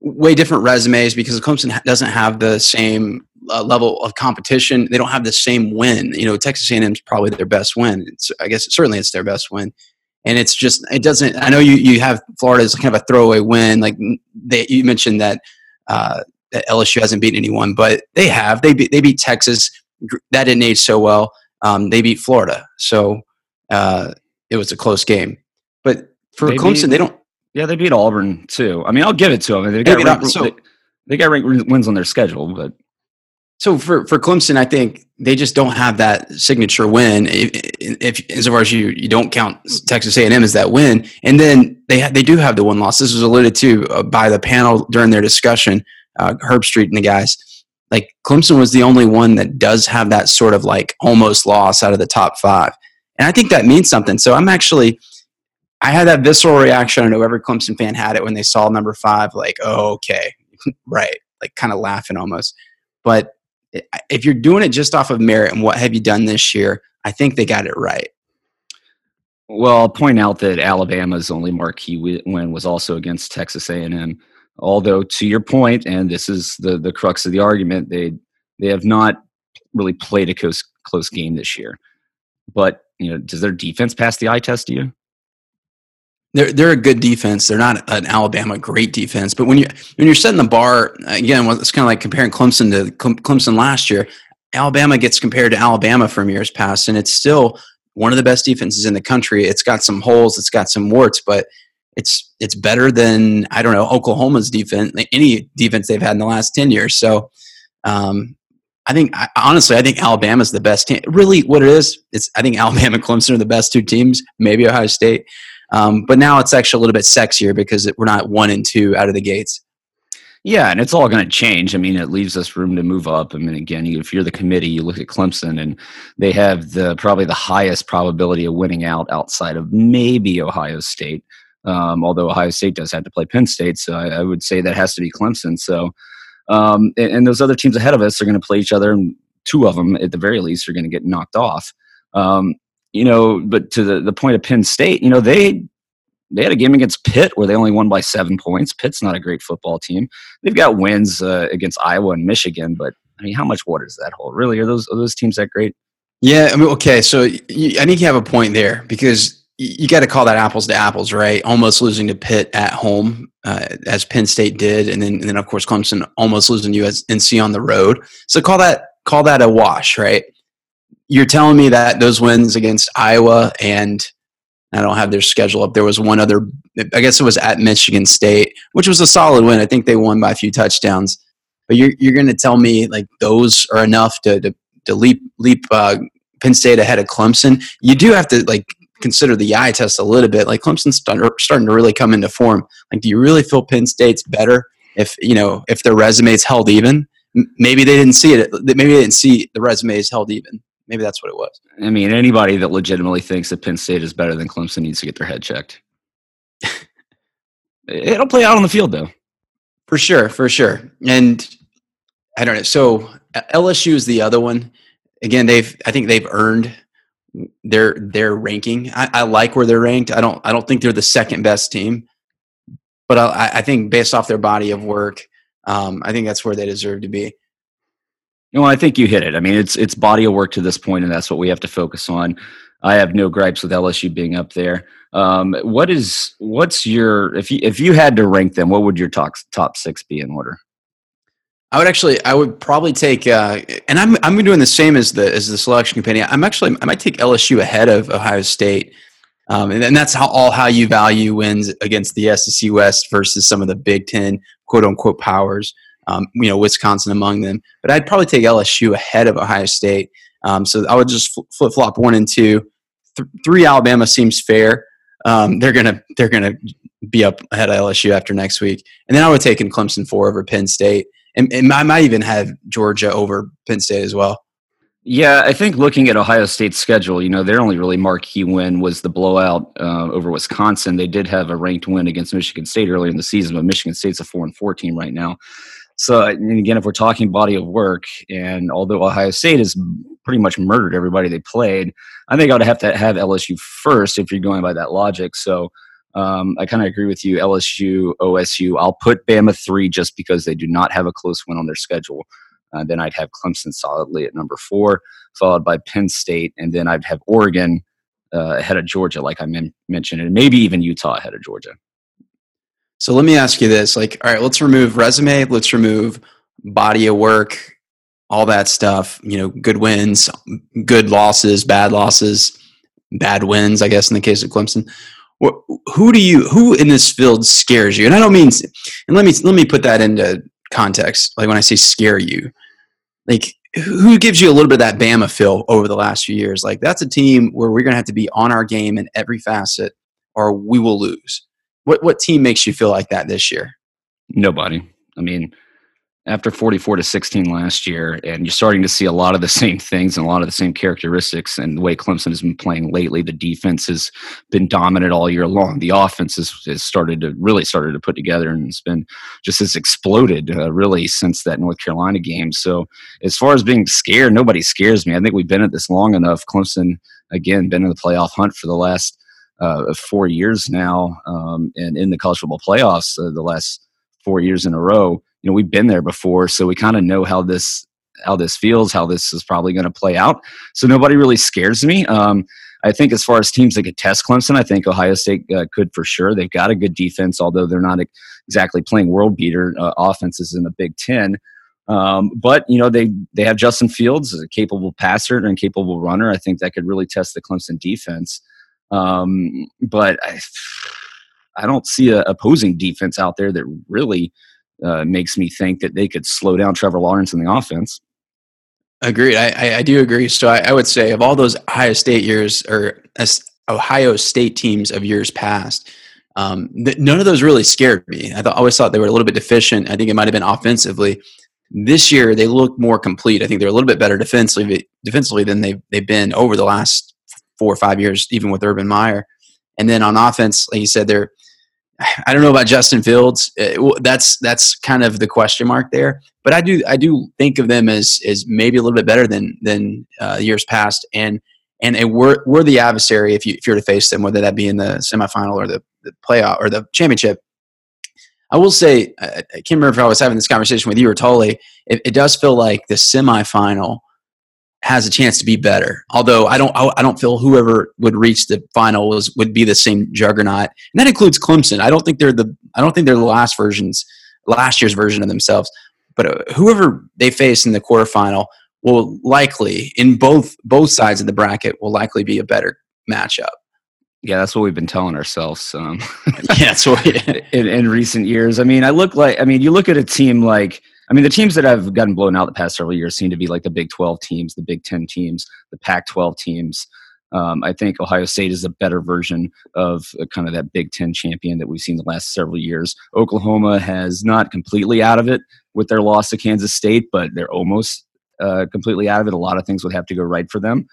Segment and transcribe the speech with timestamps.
[0.00, 4.88] way different resumes because Clemson doesn't have the same uh, level of competition.
[4.90, 6.12] They don't have the same win.
[6.14, 8.04] You know, Texas A&M is probably their best win.
[8.06, 9.72] It's, I guess certainly it's their best win.
[10.24, 11.36] And it's just it doesn't.
[11.36, 13.80] I know you you have Florida as kind of a throwaway win.
[13.80, 13.96] Like
[14.34, 15.40] they, you mentioned that
[15.86, 18.60] uh, that LSU hasn't beaten anyone, but they have.
[18.60, 19.70] They beat they beat Texas.
[20.32, 21.32] That didn't age so well.
[21.62, 23.22] Um, they beat Florida, so
[23.70, 24.12] uh,
[24.50, 25.38] it was a close game.
[25.84, 27.16] But for they Clemson, beat, they don't.
[27.54, 28.84] Yeah, they beat Auburn too.
[28.86, 29.72] I mean, I'll give it to them.
[29.72, 30.54] They got, ranked, so, they,
[31.06, 32.72] they got ranked wins on their schedule, but
[33.58, 37.26] so for, for Clemson, I think they just don't have that signature win.
[37.26, 37.50] If,
[37.80, 41.08] if as far as you you don't count Texas A and M as that win,
[41.24, 43.00] and then they ha- they do have the one loss.
[43.00, 45.84] This was alluded to uh, by the panel during their discussion.
[46.20, 50.28] Uh, Herbstreit and the guys, like Clemson was the only one that does have that
[50.28, 52.72] sort of like almost loss out of the top five,
[53.18, 54.18] and I think that means something.
[54.18, 55.00] So I'm actually
[55.80, 57.02] I had that visceral reaction.
[57.02, 60.32] I know every Clemson fan had it when they saw number five, like, oh, okay,
[60.86, 62.54] right, like kind of laughing almost.
[63.02, 63.32] But
[63.72, 66.82] if you're doing it just off of merit and what have you done this year,
[67.04, 68.08] I think they got it right.
[69.48, 71.96] Well, I'll point out that Alabama's only marquee
[72.26, 74.18] win was also against Texas A&M.
[74.58, 78.12] Although, to your point, and this is the the crux of the argument, they
[78.58, 79.22] they have not
[79.72, 81.78] really played a close close game this year.
[82.52, 84.92] But you know, does their defense pass the eye test to you?
[86.34, 87.46] They're they're a good defense.
[87.46, 89.66] They're not an Alabama great defense, but when you
[89.96, 93.90] when you're setting the bar again, it's kind of like comparing Clemson to Clemson last
[93.90, 94.06] year.
[94.54, 97.58] Alabama gets compared to Alabama from years past, and it's still
[97.94, 99.44] one of the best defenses in the country.
[99.44, 101.46] It's got some holes, it's got some warts, but
[101.96, 106.26] it's it's better than I don't know Oklahoma's defense, any defense they've had in the
[106.26, 106.98] last ten years.
[106.98, 107.30] So,
[107.84, 108.36] um,
[108.86, 111.00] I think I, honestly, I think Alabama's the best team.
[111.06, 114.22] Really, what it is, it's I think Alabama and Clemson are the best two teams.
[114.38, 115.24] Maybe Ohio State.
[115.70, 118.96] Um, but now it's actually a little bit sexier because we're not one and two
[118.96, 119.60] out of the gates.
[120.44, 121.74] Yeah, and it's all going to change.
[121.74, 123.34] I mean, it leaves us room to move up.
[123.34, 125.76] I mean, again, if you're the committee, you look at Clemson, and
[126.16, 131.24] they have the probably the highest probability of winning out outside of maybe Ohio State.
[131.64, 134.60] Um, although Ohio State does have to play Penn State, so I, I would say
[134.60, 135.58] that has to be Clemson.
[135.58, 135.92] So,
[136.48, 138.92] um, and, and, those other teams ahead of us are going to play each other,
[138.92, 141.74] and two of them, at the very least, are going to get knocked off.
[142.14, 142.54] Um,
[142.92, 145.64] you know, but to the, the point of Penn State, you know, they
[146.30, 148.72] they had a game against Pitt where they only won by seven points.
[148.72, 150.08] Pitt's not a great football team.
[150.42, 153.96] They've got wins uh, against Iowa and Michigan, but I mean, how much water does
[153.96, 154.36] that hold?
[154.36, 155.74] Really, are those are those teams that great?
[156.20, 159.76] Yeah, I mean, okay, so you, I think you have a point there because you,
[159.80, 161.42] you got to call that apples to apples, right?
[161.44, 165.36] Almost losing to Pitt at home, uh, as Penn State did, and then and then
[165.36, 168.00] of course Clemson almost losing to UNC on the road.
[168.26, 170.24] So call that call that a wash, right?
[171.08, 174.06] You're telling me that those wins against Iowa and
[174.72, 175.72] I don't have their schedule up.
[175.72, 176.46] There was one other,
[176.92, 179.60] I guess it was at Michigan State, which was a solid win.
[179.60, 181.18] I think they won by a few touchdowns.
[181.66, 184.54] But you're you're going to tell me like those are enough to to,
[184.86, 185.98] to leap leap uh,
[186.40, 187.62] Penn State ahead of Clemson.
[187.82, 188.64] You do have to like
[189.02, 190.46] consider the eye test a little bit.
[190.46, 192.66] Like Clemson's starting to really come into form.
[192.90, 194.64] Like, do you really feel Penn State's better
[194.96, 197.06] if you know if their resume's held even?
[197.58, 198.50] Maybe they didn't see it.
[198.52, 200.62] Maybe they didn't see the resumes held even.
[200.88, 201.60] Maybe that's what it was.
[201.82, 205.06] I mean, anybody that legitimately thinks that Penn State is better than Clemson needs to
[205.06, 205.82] get their head checked.
[207.88, 209.08] It'll play out on the field, though.
[209.86, 210.90] For sure, for sure.
[211.06, 211.46] And
[212.36, 212.62] I don't know.
[212.62, 213.10] So
[213.54, 214.72] LSU is the other one.
[215.22, 216.74] Again, they've I think they've earned
[217.64, 218.90] their their ranking.
[218.94, 220.10] I, I like where they're ranked.
[220.10, 222.06] I don't I don't think they're the second best team,
[223.08, 225.26] but I, I think based off their body of work,
[225.64, 227.34] um, I think that's where they deserve to be.
[228.52, 229.34] Well, I think you hit it.
[229.34, 231.60] I mean, it's it's body of work to this point, and that's what we have
[231.60, 232.36] to focus on.
[232.82, 234.86] I have no gripes with LSU being up there.
[235.12, 238.98] Um, what is what's your if you if you had to rank them, what would
[238.98, 240.58] your top top six be in order?
[241.70, 245.12] I would actually, I would probably take, uh, and I'm I'm doing the same as
[245.12, 246.26] the as the selection companion.
[246.30, 248.94] I'm actually, I might take LSU ahead of Ohio State,
[249.50, 253.46] um, and, and that's how all how you value wins against the SEC West versus
[253.46, 255.74] some of the Big Ten quote unquote powers
[256.08, 257.60] um, you know, Wisconsin among them.
[257.82, 260.10] But I'd probably take LSU ahead of Ohio State.
[260.44, 262.66] Um, so I would just flip flop one and two.
[263.16, 264.84] Th- three Alabama seems fair.
[265.24, 266.54] Um, they're gonna they're gonna
[267.10, 270.08] be up ahead of LSU after next week, and then I would take in Clemson
[270.08, 274.14] four over Penn State, and, and I might even have Georgia over Penn State as
[274.14, 274.40] well.
[275.10, 278.80] Yeah, I think looking at Ohio State's schedule, you know, their only really marquee win
[278.80, 280.96] was the blowout uh, over Wisconsin.
[280.96, 283.94] They did have a ranked win against Michigan State earlier in the season, but Michigan
[283.94, 285.38] State's a four and four team right now.
[285.98, 289.76] So, and again, if we're talking body of work, and although Ohio State has
[290.24, 291.92] pretty much murdered everybody they played,
[292.28, 295.34] I think I would have to have LSU first if you're going by that logic.
[295.34, 295.70] So,
[296.14, 297.38] um, I kind of agree with you.
[297.38, 298.78] LSU, OSU.
[298.78, 301.74] I'll put Bama three just because they do not have a close win on their
[301.74, 302.26] schedule.
[302.72, 305.02] Uh, then I'd have Clemson solidly at number four,
[305.38, 307.82] followed by Penn State, and then I'd have Oregon
[308.32, 311.70] uh, ahead of Georgia, like I men- mentioned, and maybe even Utah ahead of Georgia.
[312.98, 316.20] So let me ask you this: like, all right, let's remove resume, let's remove
[316.64, 317.76] body of work,
[318.28, 319.20] all that stuff.
[319.22, 320.28] You know, good wins,
[320.84, 322.58] good losses, bad losses,
[323.12, 323.82] bad wins.
[323.82, 324.88] I guess in the case of Clemson,
[325.94, 328.06] who do you who in this field scares you?
[328.06, 328.50] And I don't mean,
[329.06, 331.34] and let me let me put that into context.
[331.36, 332.50] Like when I say scare you,
[333.26, 336.34] like who gives you a little bit of that Bama feel over the last few
[336.34, 336.64] years?
[336.64, 339.08] Like that's a team where we're going to have to be on our game in
[339.14, 339.92] every facet,
[340.34, 341.46] or we will lose.
[341.88, 343.72] What what team makes you feel like that this year?
[344.28, 344.86] Nobody.
[345.16, 345.54] I mean,
[346.26, 349.48] after 44 to 16 last year, and you're starting to see a lot of the
[349.62, 351.56] same things and a lot of the same characteristics.
[351.56, 354.12] And the way Clemson has been playing lately, the defense has
[354.50, 355.78] been dominant all year long.
[355.78, 359.06] The offense has, has started to really started to put together, and it's been
[359.42, 362.52] just as exploded uh, really since that North Carolina game.
[362.52, 362.84] So
[363.22, 365.16] as far as being scared, nobody scares me.
[365.16, 366.44] I think we've been at this long enough.
[366.44, 366.98] Clemson
[367.32, 369.18] again been in the playoff hunt for the last
[369.60, 373.86] uh, four years now, um, and in the college football playoffs uh, the last
[374.24, 375.22] four years in a row.
[375.42, 377.86] You know, we've been there before, so we kind of know how this
[378.24, 380.42] how this feels, how this is probably going to play out.
[380.74, 382.04] So nobody really scares me.
[382.06, 382.46] Um,
[382.84, 385.66] I think as far as teams that could test Clemson, I think Ohio State uh,
[385.72, 386.34] could for sure.
[386.34, 387.98] They've got a good defense, although they're not
[388.46, 391.38] exactly playing world beater uh, offenses in the Big Ten.
[391.88, 396.30] Um, but you know they they have Justin Fields, a capable passer and capable runner.
[396.30, 398.42] I think that could really test the Clemson defense.
[398.90, 400.40] Um, but I,
[401.56, 404.32] I don't see a opposing defense out there that really
[404.84, 408.00] uh, makes me think that they could slow down Trevor Lawrence in the offense.
[409.02, 409.36] Agreed.
[409.36, 410.28] I, I, do agree.
[410.28, 413.04] So I, I, would say of all those Ohio State years or
[413.68, 415.88] Ohio State teams of years past,
[416.34, 418.32] um, th- none of those really scared me.
[418.34, 419.88] I, th- always thought they were a little bit deficient.
[419.88, 421.22] I think it might have been offensively.
[421.70, 423.40] This year they look more complete.
[423.40, 426.64] I think they're a little bit better defensively defensively than they've they've been over the
[426.64, 427.14] last
[427.58, 429.26] four or five years, even with Urban Meyer.
[429.78, 431.30] And then on offense, like you said, they're
[432.26, 433.50] I don't know about Justin Fields.
[433.58, 436.20] Uh, that's that's kind of the question mark there.
[436.44, 439.26] But I do I do think of them as as maybe a little bit better
[439.26, 441.40] than than uh, years past, and
[441.82, 444.68] and a wor- worthy adversary if you if you're to face them, whether that be
[444.68, 447.40] in the semifinal or the, the playoff or the championship.
[448.50, 451.14] I will say, I can't remember if I was having this conversation with you or
[451.14, 451.58] Tully.
[451.86, 453.98] It, it does feel like the semifinal
[454.82, 456.04] has a chance to be better.
[456.10, 459.74] Although I don't, I don't feel whoever would reach the final was would be the
[459.74, 461.80] same juggernaut, and that includes Clemson.
[461.80, 464.04] I don't think they're the, I don't think they're the last versions,
[464.46, 465.70] last year's version of themselves.
[466.16, 468.46] But uh, whoever they face in the quarterfinal
[468.82, 472.78] will likely in both both sides of the bracket will likely be a better
[473.10, 473.48] matchup.
[474.22, 475.74] Yeah, that's what we've been telling ourselves.
[475.74, 476.00] Um,
[476.58, 477.40] yeah, so yeah.
[477.52, 478.58] in, in recent years.
[478.58, 481.24] I mean, I look like I mean, you look at a team like I mean,
[481.24, 483.62] the teams that have gotten blown out the past several years seem to be like
[483.62, 486.86] the Big 12 teams, the Big 10 teams, the Pac 12 teams.
[487.32, 490.92] Um, I think Ohio State is a better version of uh, kind of that Big
[490.92, 492.94] Ten champion that we've seen the last several years.
[493.14, 495.42] Oklahoma has not completely out of it
[495.74, 498.06] with their loss to Kansas State, but they're almost
[498.40, 499.34] uh, completely out of it.
[499.34, 500.86] A lot of things would have to go right for them.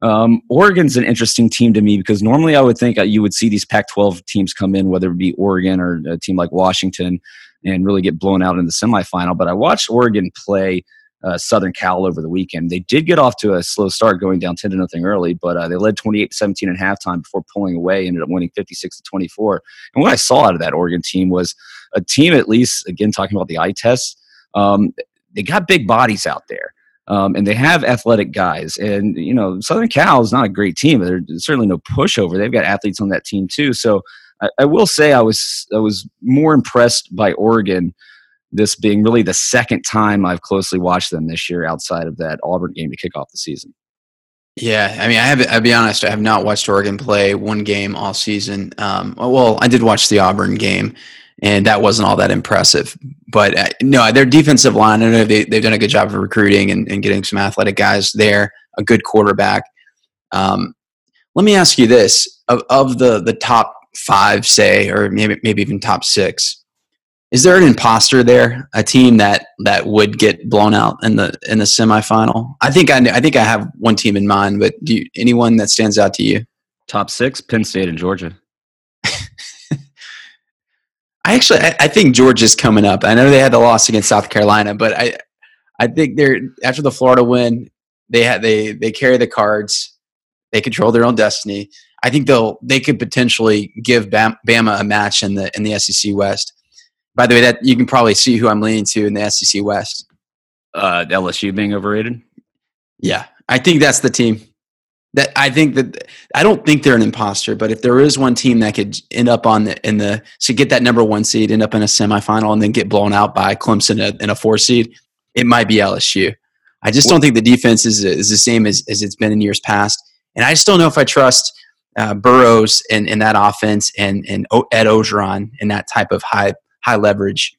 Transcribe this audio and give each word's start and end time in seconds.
Um, 0.00 0.42
Oregon's 0.48 0.96
an 0.96 1.04
interesting 1.04 1.50
team 1.50 1.72
to 1.74 1.80
me 1.80 1.96
because 1.96 2.22
normally 2.22 2.54
I 2.54 2.60
would 2.60 2.78
think 2.78 2.98
you 2.98 3.20
would 3.20 3.34
see 3.34 3.48
these 3.48 3.64
Pac 3.64 3.88
12 3.88 4.24
teams 4.26 4.54
come 4.54 4.74
in, 4.74 4.88
whether 4.88 5.10
it 5.10 5.18
be 5.18 5.32
Oregon 5.32 5.80
or 5.80 6.00
a 6.08 6.18
team 6.18 6.36
like 6.36 6.52
Washington, 6.52 7.20
and 7.64 7.84
really 7.84 8.02
get 8.02 8.18
blown 8.18 8.42
out 8.42 8.58
in 8.58 8.66
the 8.66 8.72
semifinal. 8.72 9.36
But 9.36 9.48
I 9.48 9.52
watched 9.52 9.90
Oregon 9.90 10.30
play 10.44 10.84
uh, 11.24 11.36
Southern 11.36 11.72
Cal 11.72 12.06
over 12.06 12.22
the 12.22 12.28
weekend. 12.28 12.70
They 12.70 12.80
did 12.80 13.06
get 13.06 13.18
off 13.18 13.36
to 13.38 13.54
a 13.54 13.62
slow 13.62 13.88
start, 13.88 14.20
going 14.20 14.38
down 14.38 14.56
10 14.56 14.70
to 14.70 14.76
nothing 14.76 15.04
early, 15.04 15.34
but 15.34 15.56
uh, 15.56 15.68
they 15.68 15.76
led 15.76 15.96
28 15.96 16.30
to 16.30 16.36
17 16.36 16.68
at 16.68 16.76
halftime 16.76 17.22
before 17.22 17.44
pulling 17.52 17.74
away, 17.74 18.06
ended 18.06 18.22
up 18.22 18.28
winning 18.28 18.50
56 18.54 18.96
to 18.96 19.02
24. 19.02 19.62
And 19.94 20.02
what 20.02 20.12
I 20.12 20.16
saw 20.16 20.44
out 20.44 20.54
of 20.54 20.60
that 20.60 20.74
Oregon 20.74 21.02
team 21.02 21.28
was 21.28 21.54
a 21.94 22.00
team, 22.00 22.34
at 22.34 22.48
least, 22.48 22.86
again, 22.86 23.10
talking 23.10 23.36
about 23.36 23.48
the 23.48 23.58
eye 23.58 23.72
test, 23.72 24.20
um, 24.54 24.94
they 25.34 25.42
got 25.42 25.66
big 25.66 25.86
bodies 25.86 26.26
out 26.26 26.44
there. 26.48 26.74
Um, 27.08 27.34
and 27.34 27.46
they 27.46 27.54
have 27.54 27.84
athletic 27.84 28.32
guys. 28.32 28.76
And, 28.76 29.16
you 29.16 29.32
know, 29.32 29.60
Southern 29.60 29.88
Cal 29.88 30.20
is 30.20 30.30
not 30.30 30.44
a 30.44 30.48
great 30.50 30.76
team. 30.76 30.98
But 30.98 31.22
there's 31.26 31.44
certainly 31.44 31.66
no 31.66 31.78
pushover. 31.78 32.36
They've 32.36 32.52
got 32.52 32.64
athletes 32.64 33.00
on 33.00 33.08
that 33.08 33.24
team, 33.24 33.48
too. 33.48 33.72
So 33.72 34.02
I, 34.42 34.50
I 34.60 34.64
will 34.64 34.86
say 34.86 35.12
I 35.12 35.20
was, 35.20 35.66
I 35.74 35.78
was 35.78 36.08
more 36.22 36.54
impressed 36.54 37.14
by 37.14 37.32
Oregon 37.32 37.94
this 38.52 38.74
being 38.74 39.02
really 39.02 39.22
the 39.22 39.34
second 39.34 39.82
time 39.82 40.24
I've 40.24 40.40
closely 40.40 40.78
watched 40.78 41.10
them 41.10 41.26
this 41.26 41.50
year 41.50 41.66
outside 41.66 42.06
of 42.06 42.16
that 42.16 42.40
Auburn 42.42 42.72
game 42.72 42.90
to 42.90 42.96
kick 42.96 43.16
off 43.16 43.30
the 43.30 43.38
season. 43.38 43.74
Yeah, 44.56 44.96
I 45.00 45.06
mean, 45.06 45.18
I 45.18 45.22
have. 45.22 45.46
I'll 45.48 45.60
be 45.60 45.72
honest. 45.72 46.04
I 46.04 46.10
have 46.10 46.20
not 46.20 46.44
watched 46.44 46.68
Oregon 46.68 46.98
play 46.98 47.34
one 47.36 47.62
game 47.62 47.94
all 47.94 48.12
season. 48.12 48.72
Um, 48.78 49.14
well, 49.16 49.56
I 49.60 49.68
did 49.68 49.84
watch 49.84 50.08
the 50.08 50.18
Auburn 50.18 50.56
game, 50.56 50.96
and 51.42 51.64
that 51.66 51.80
wasn't 51.80 52.08
all 52.08 52.16
that 52.16 52.32
impressive. 52.32 52.96
But 53.30 53.56
uh, 53.56 53.68
no, 53.82 54.10
their 54.10 54.26
defensive 54.26 54.74
line. 54.74 55.02
I 55.02 55.10
know 55.10 55.24
they, 55.24 55.44
they've 55.44 55.62
done 55.62 55.74
a 55.74 55.78
good 55.78 55.90
job 55.90 56.08
of 56.08 56.14
recruiting 56.14 56.72
and, 56.72 56.90
and 56.90 57.04
getting 57.04 57.22
some 57.22 57.38
athletic 57.38 57.76
guys 57.76 58.12
there. 58.12 58.52
A 58.78 58.82
good 58.82 59.04
quarterback. 59.04 59.62
Um, 60.32 60.74
let 61.36 61.44
me 61.44 61.54
ask 61.54 61.78
you 61.78 61.86
this: 61.86 62.42
of, 62.48 62.64
of 62.68 62.98
the 62.98 63.22
the 63.22 63.34
top 63.34 63.77
five, 64.08 64.46
say, 64.46 64.88
or 64.88 65.10
maybe 65.10 65.38
maybe 65.42 65.60
even 65.60 65.78
top 65.78 66.02
six, 66.02 66.64
is 67.30 67.42
there 67.42 67.58
an 67.58 67.62
imposter 67.62 68.22
there? 68.22 68.70
A 68.74 68.82
team 68.82 69.18
that 69.18 69.48
that 69.64 69.86
would 69.86 70.18
get 70.18 70.48
blown 70.48 70.72
out 70.72 70.96
in 71.02 71.16
the 71.16 71.34
in 71.46 71.58
the 71.58 71.66
semifinal? 71.66 72.54
I 72.62 72.70
think 72.70 72.90
I 72.90 72.96
I 73.10 73.20
think 73.20 73.36
I 73.36 73.44
have 73.44 73.68
one 73.78 73.96
team 73.96 74.16
in 74.16 74.26
mind, 74.26 74.60
but 74.60 74.72
do 74.82 74.96
you, 74.96 75.04
anyone 75.14 75.58
that 75.58 75.68
stands 75.68 75.98
out 75.98 76.14
to 76.14 76.22
you? 76.22 76.46
Top 76.86 77.10
six: 77.10 77.42
Penn 77.42 77.64
State 77.64 77.90
and 77.90 77.98
Georgia. 77.98 78.34
I 79.04 79.10
actually 81.34 81.60
I, 81.60 81.76
I 81.80 81.88
think 81.88 82.14
Georgia's 82.14 82.54
coming 82.54 82.86
up. 82.86 83.04
I 83.04 83.14
know 83.14 83.28
they 83.28 83.40
had 83.40 83.52
the 83.52 83.58
loss 83.58 83.90
against 83.90 84.08
South 84.08 84.30
Carolina, 84.30 84.74
but 84.74 84.98
I 84.98 85.18
I 85.78 85.86
think 85.86 86.16
they're 86.16 86.40
after 86.64 86.80
the 86.80 86.90
Florida 86.90 87.22
win, 87.22 87.68
they 88.08 88.22
had 88.22 88.40
they 88.40 88.72
they 88.72 88.90
carry 88.90 89.18
the 89.18 89.26
cards. 89.26 89.94
They 90.50 90.62
control 90.62 90.92
their 90.92 91.04
own 91.04 91.14
destiny. 91.14 91.68
I 92.02 92.10
think 92.10 92.26
they'll 92.26 92.58
they 92.62 92.80
could 92.80 92.98
potentially 92.98 93.72
give 93.82 94.06
Bama 94.10 94.80
a 94.80 94.84
match 94.84 95.22
in 95.22 95.34
the 95.34 95.50
in 95.56 95.62
the 95.62 95.78
SEC 95.78 96.14
West. 96.14 96.52
By 97.14 97.26
the 97.26 97.34
way, 97.34 97.40
that 97.40 97.58
you 97.62 97.76
can 97.76 97.86
probably 97.86 98.14
see 98.14 98.36
who 98.36 98.48
I'm 98.48 98.60
leaning 98.60 98.84
to 98.86 99.06
in 99.06 99.14
the 99.14 99.28
SEC 99.30 99.64
West. 99.64 100.06
Uh, 100.74 101.04
LSU 101.08 101.54
being 101.54 101.74
overrated. 101.74 102.22
Yeah, 103.00 103.26
I 103.48 103.58
think 103.58 103.80
that's 103.80 104.00
the 104.00 104.10
team. 104.10 104.40
That 105.14 105.32
I 105.34 105.50
think 105.50 105.74
that 105.74 106.06
I 106.34 106.42
don't 106.42 106.64
think 106.64 106.82
they're 106.82 106.94
an 106.94 107.02
imposter, 107.02 107.56
but 107.56 107.72
if 107.72 107.82
there 107.82 107.98
is 107.98 108.18
one 108.18 108.34
team 108.34 108.60
that 108.60 108.74
could 108.74 108.96
end 109.10 109.28
up 109.28 109.46
on 109.46 109.64
the 109.64 109.88
in 109.88 109.96
the 109.96 110.22
to 110.40 110.52
get 110.52 110.70
that 110.70 110.82
number 110.82 111.02
one 111.02 111.24
seed, 111.24 111.50
end 111.50 111.62
up 111.62 111.74
in 111.74 111.82
a 111.82 111.86
semifinal, 111.86 112.52
and 112.52 112.62
then 112.62 112.72
get 112.72 112.88
blown 112.88 113.12
out 113.12 113.34
by 113.34 113.54
Clemson 113.54 114.20
in 114.20 114.30
a 114.30 114.34
four 114.34 114.58
seed, 114.58 114.94
it 115.34 115.46
might 115.46 115.66
be 115.66 115.76
LSU. 115.76 116.34
I 116.82 116.92
just 116.92 117.08
don't 117.08 117.20
think 117.20 117.34
the 117.34 117.42
defense 117.42 117.84
is 117.84 118.04
is 118.04 118.30
the 118.30 118.36
same 118.36 118.66
as, 118.66 118.84
as 118.88 119.02
it's 119.02 119.16
been 119.16 119.32
in 119.32 119.40
years 119.40 119.60
past, 119.60 119.98
and 120.36 120.44
I 120.44 120.50
just 120.50 120.66
don't 120.66 120.78
know 120.78 120.86
if 120.86 120.98
I 120.98 121.04
trust 121.04 121.52
uh, 121.98 122.14
Burrows 122.14 122.82
in, 122.88 123.08
in 123.08 123.18
that 123.18 123.34
offense 123.36 123.92
and 123.98 124.24
and 124.28 124.46
Ed 124.72 124.86
Orgeron 124.86 125.50
in 125.60 125.68
that 125.68 125.88
type 125.92 126.12
of 126.12 126.22
high 126.22 126.54
high 126.82 126.96
leverage 126.96 127.56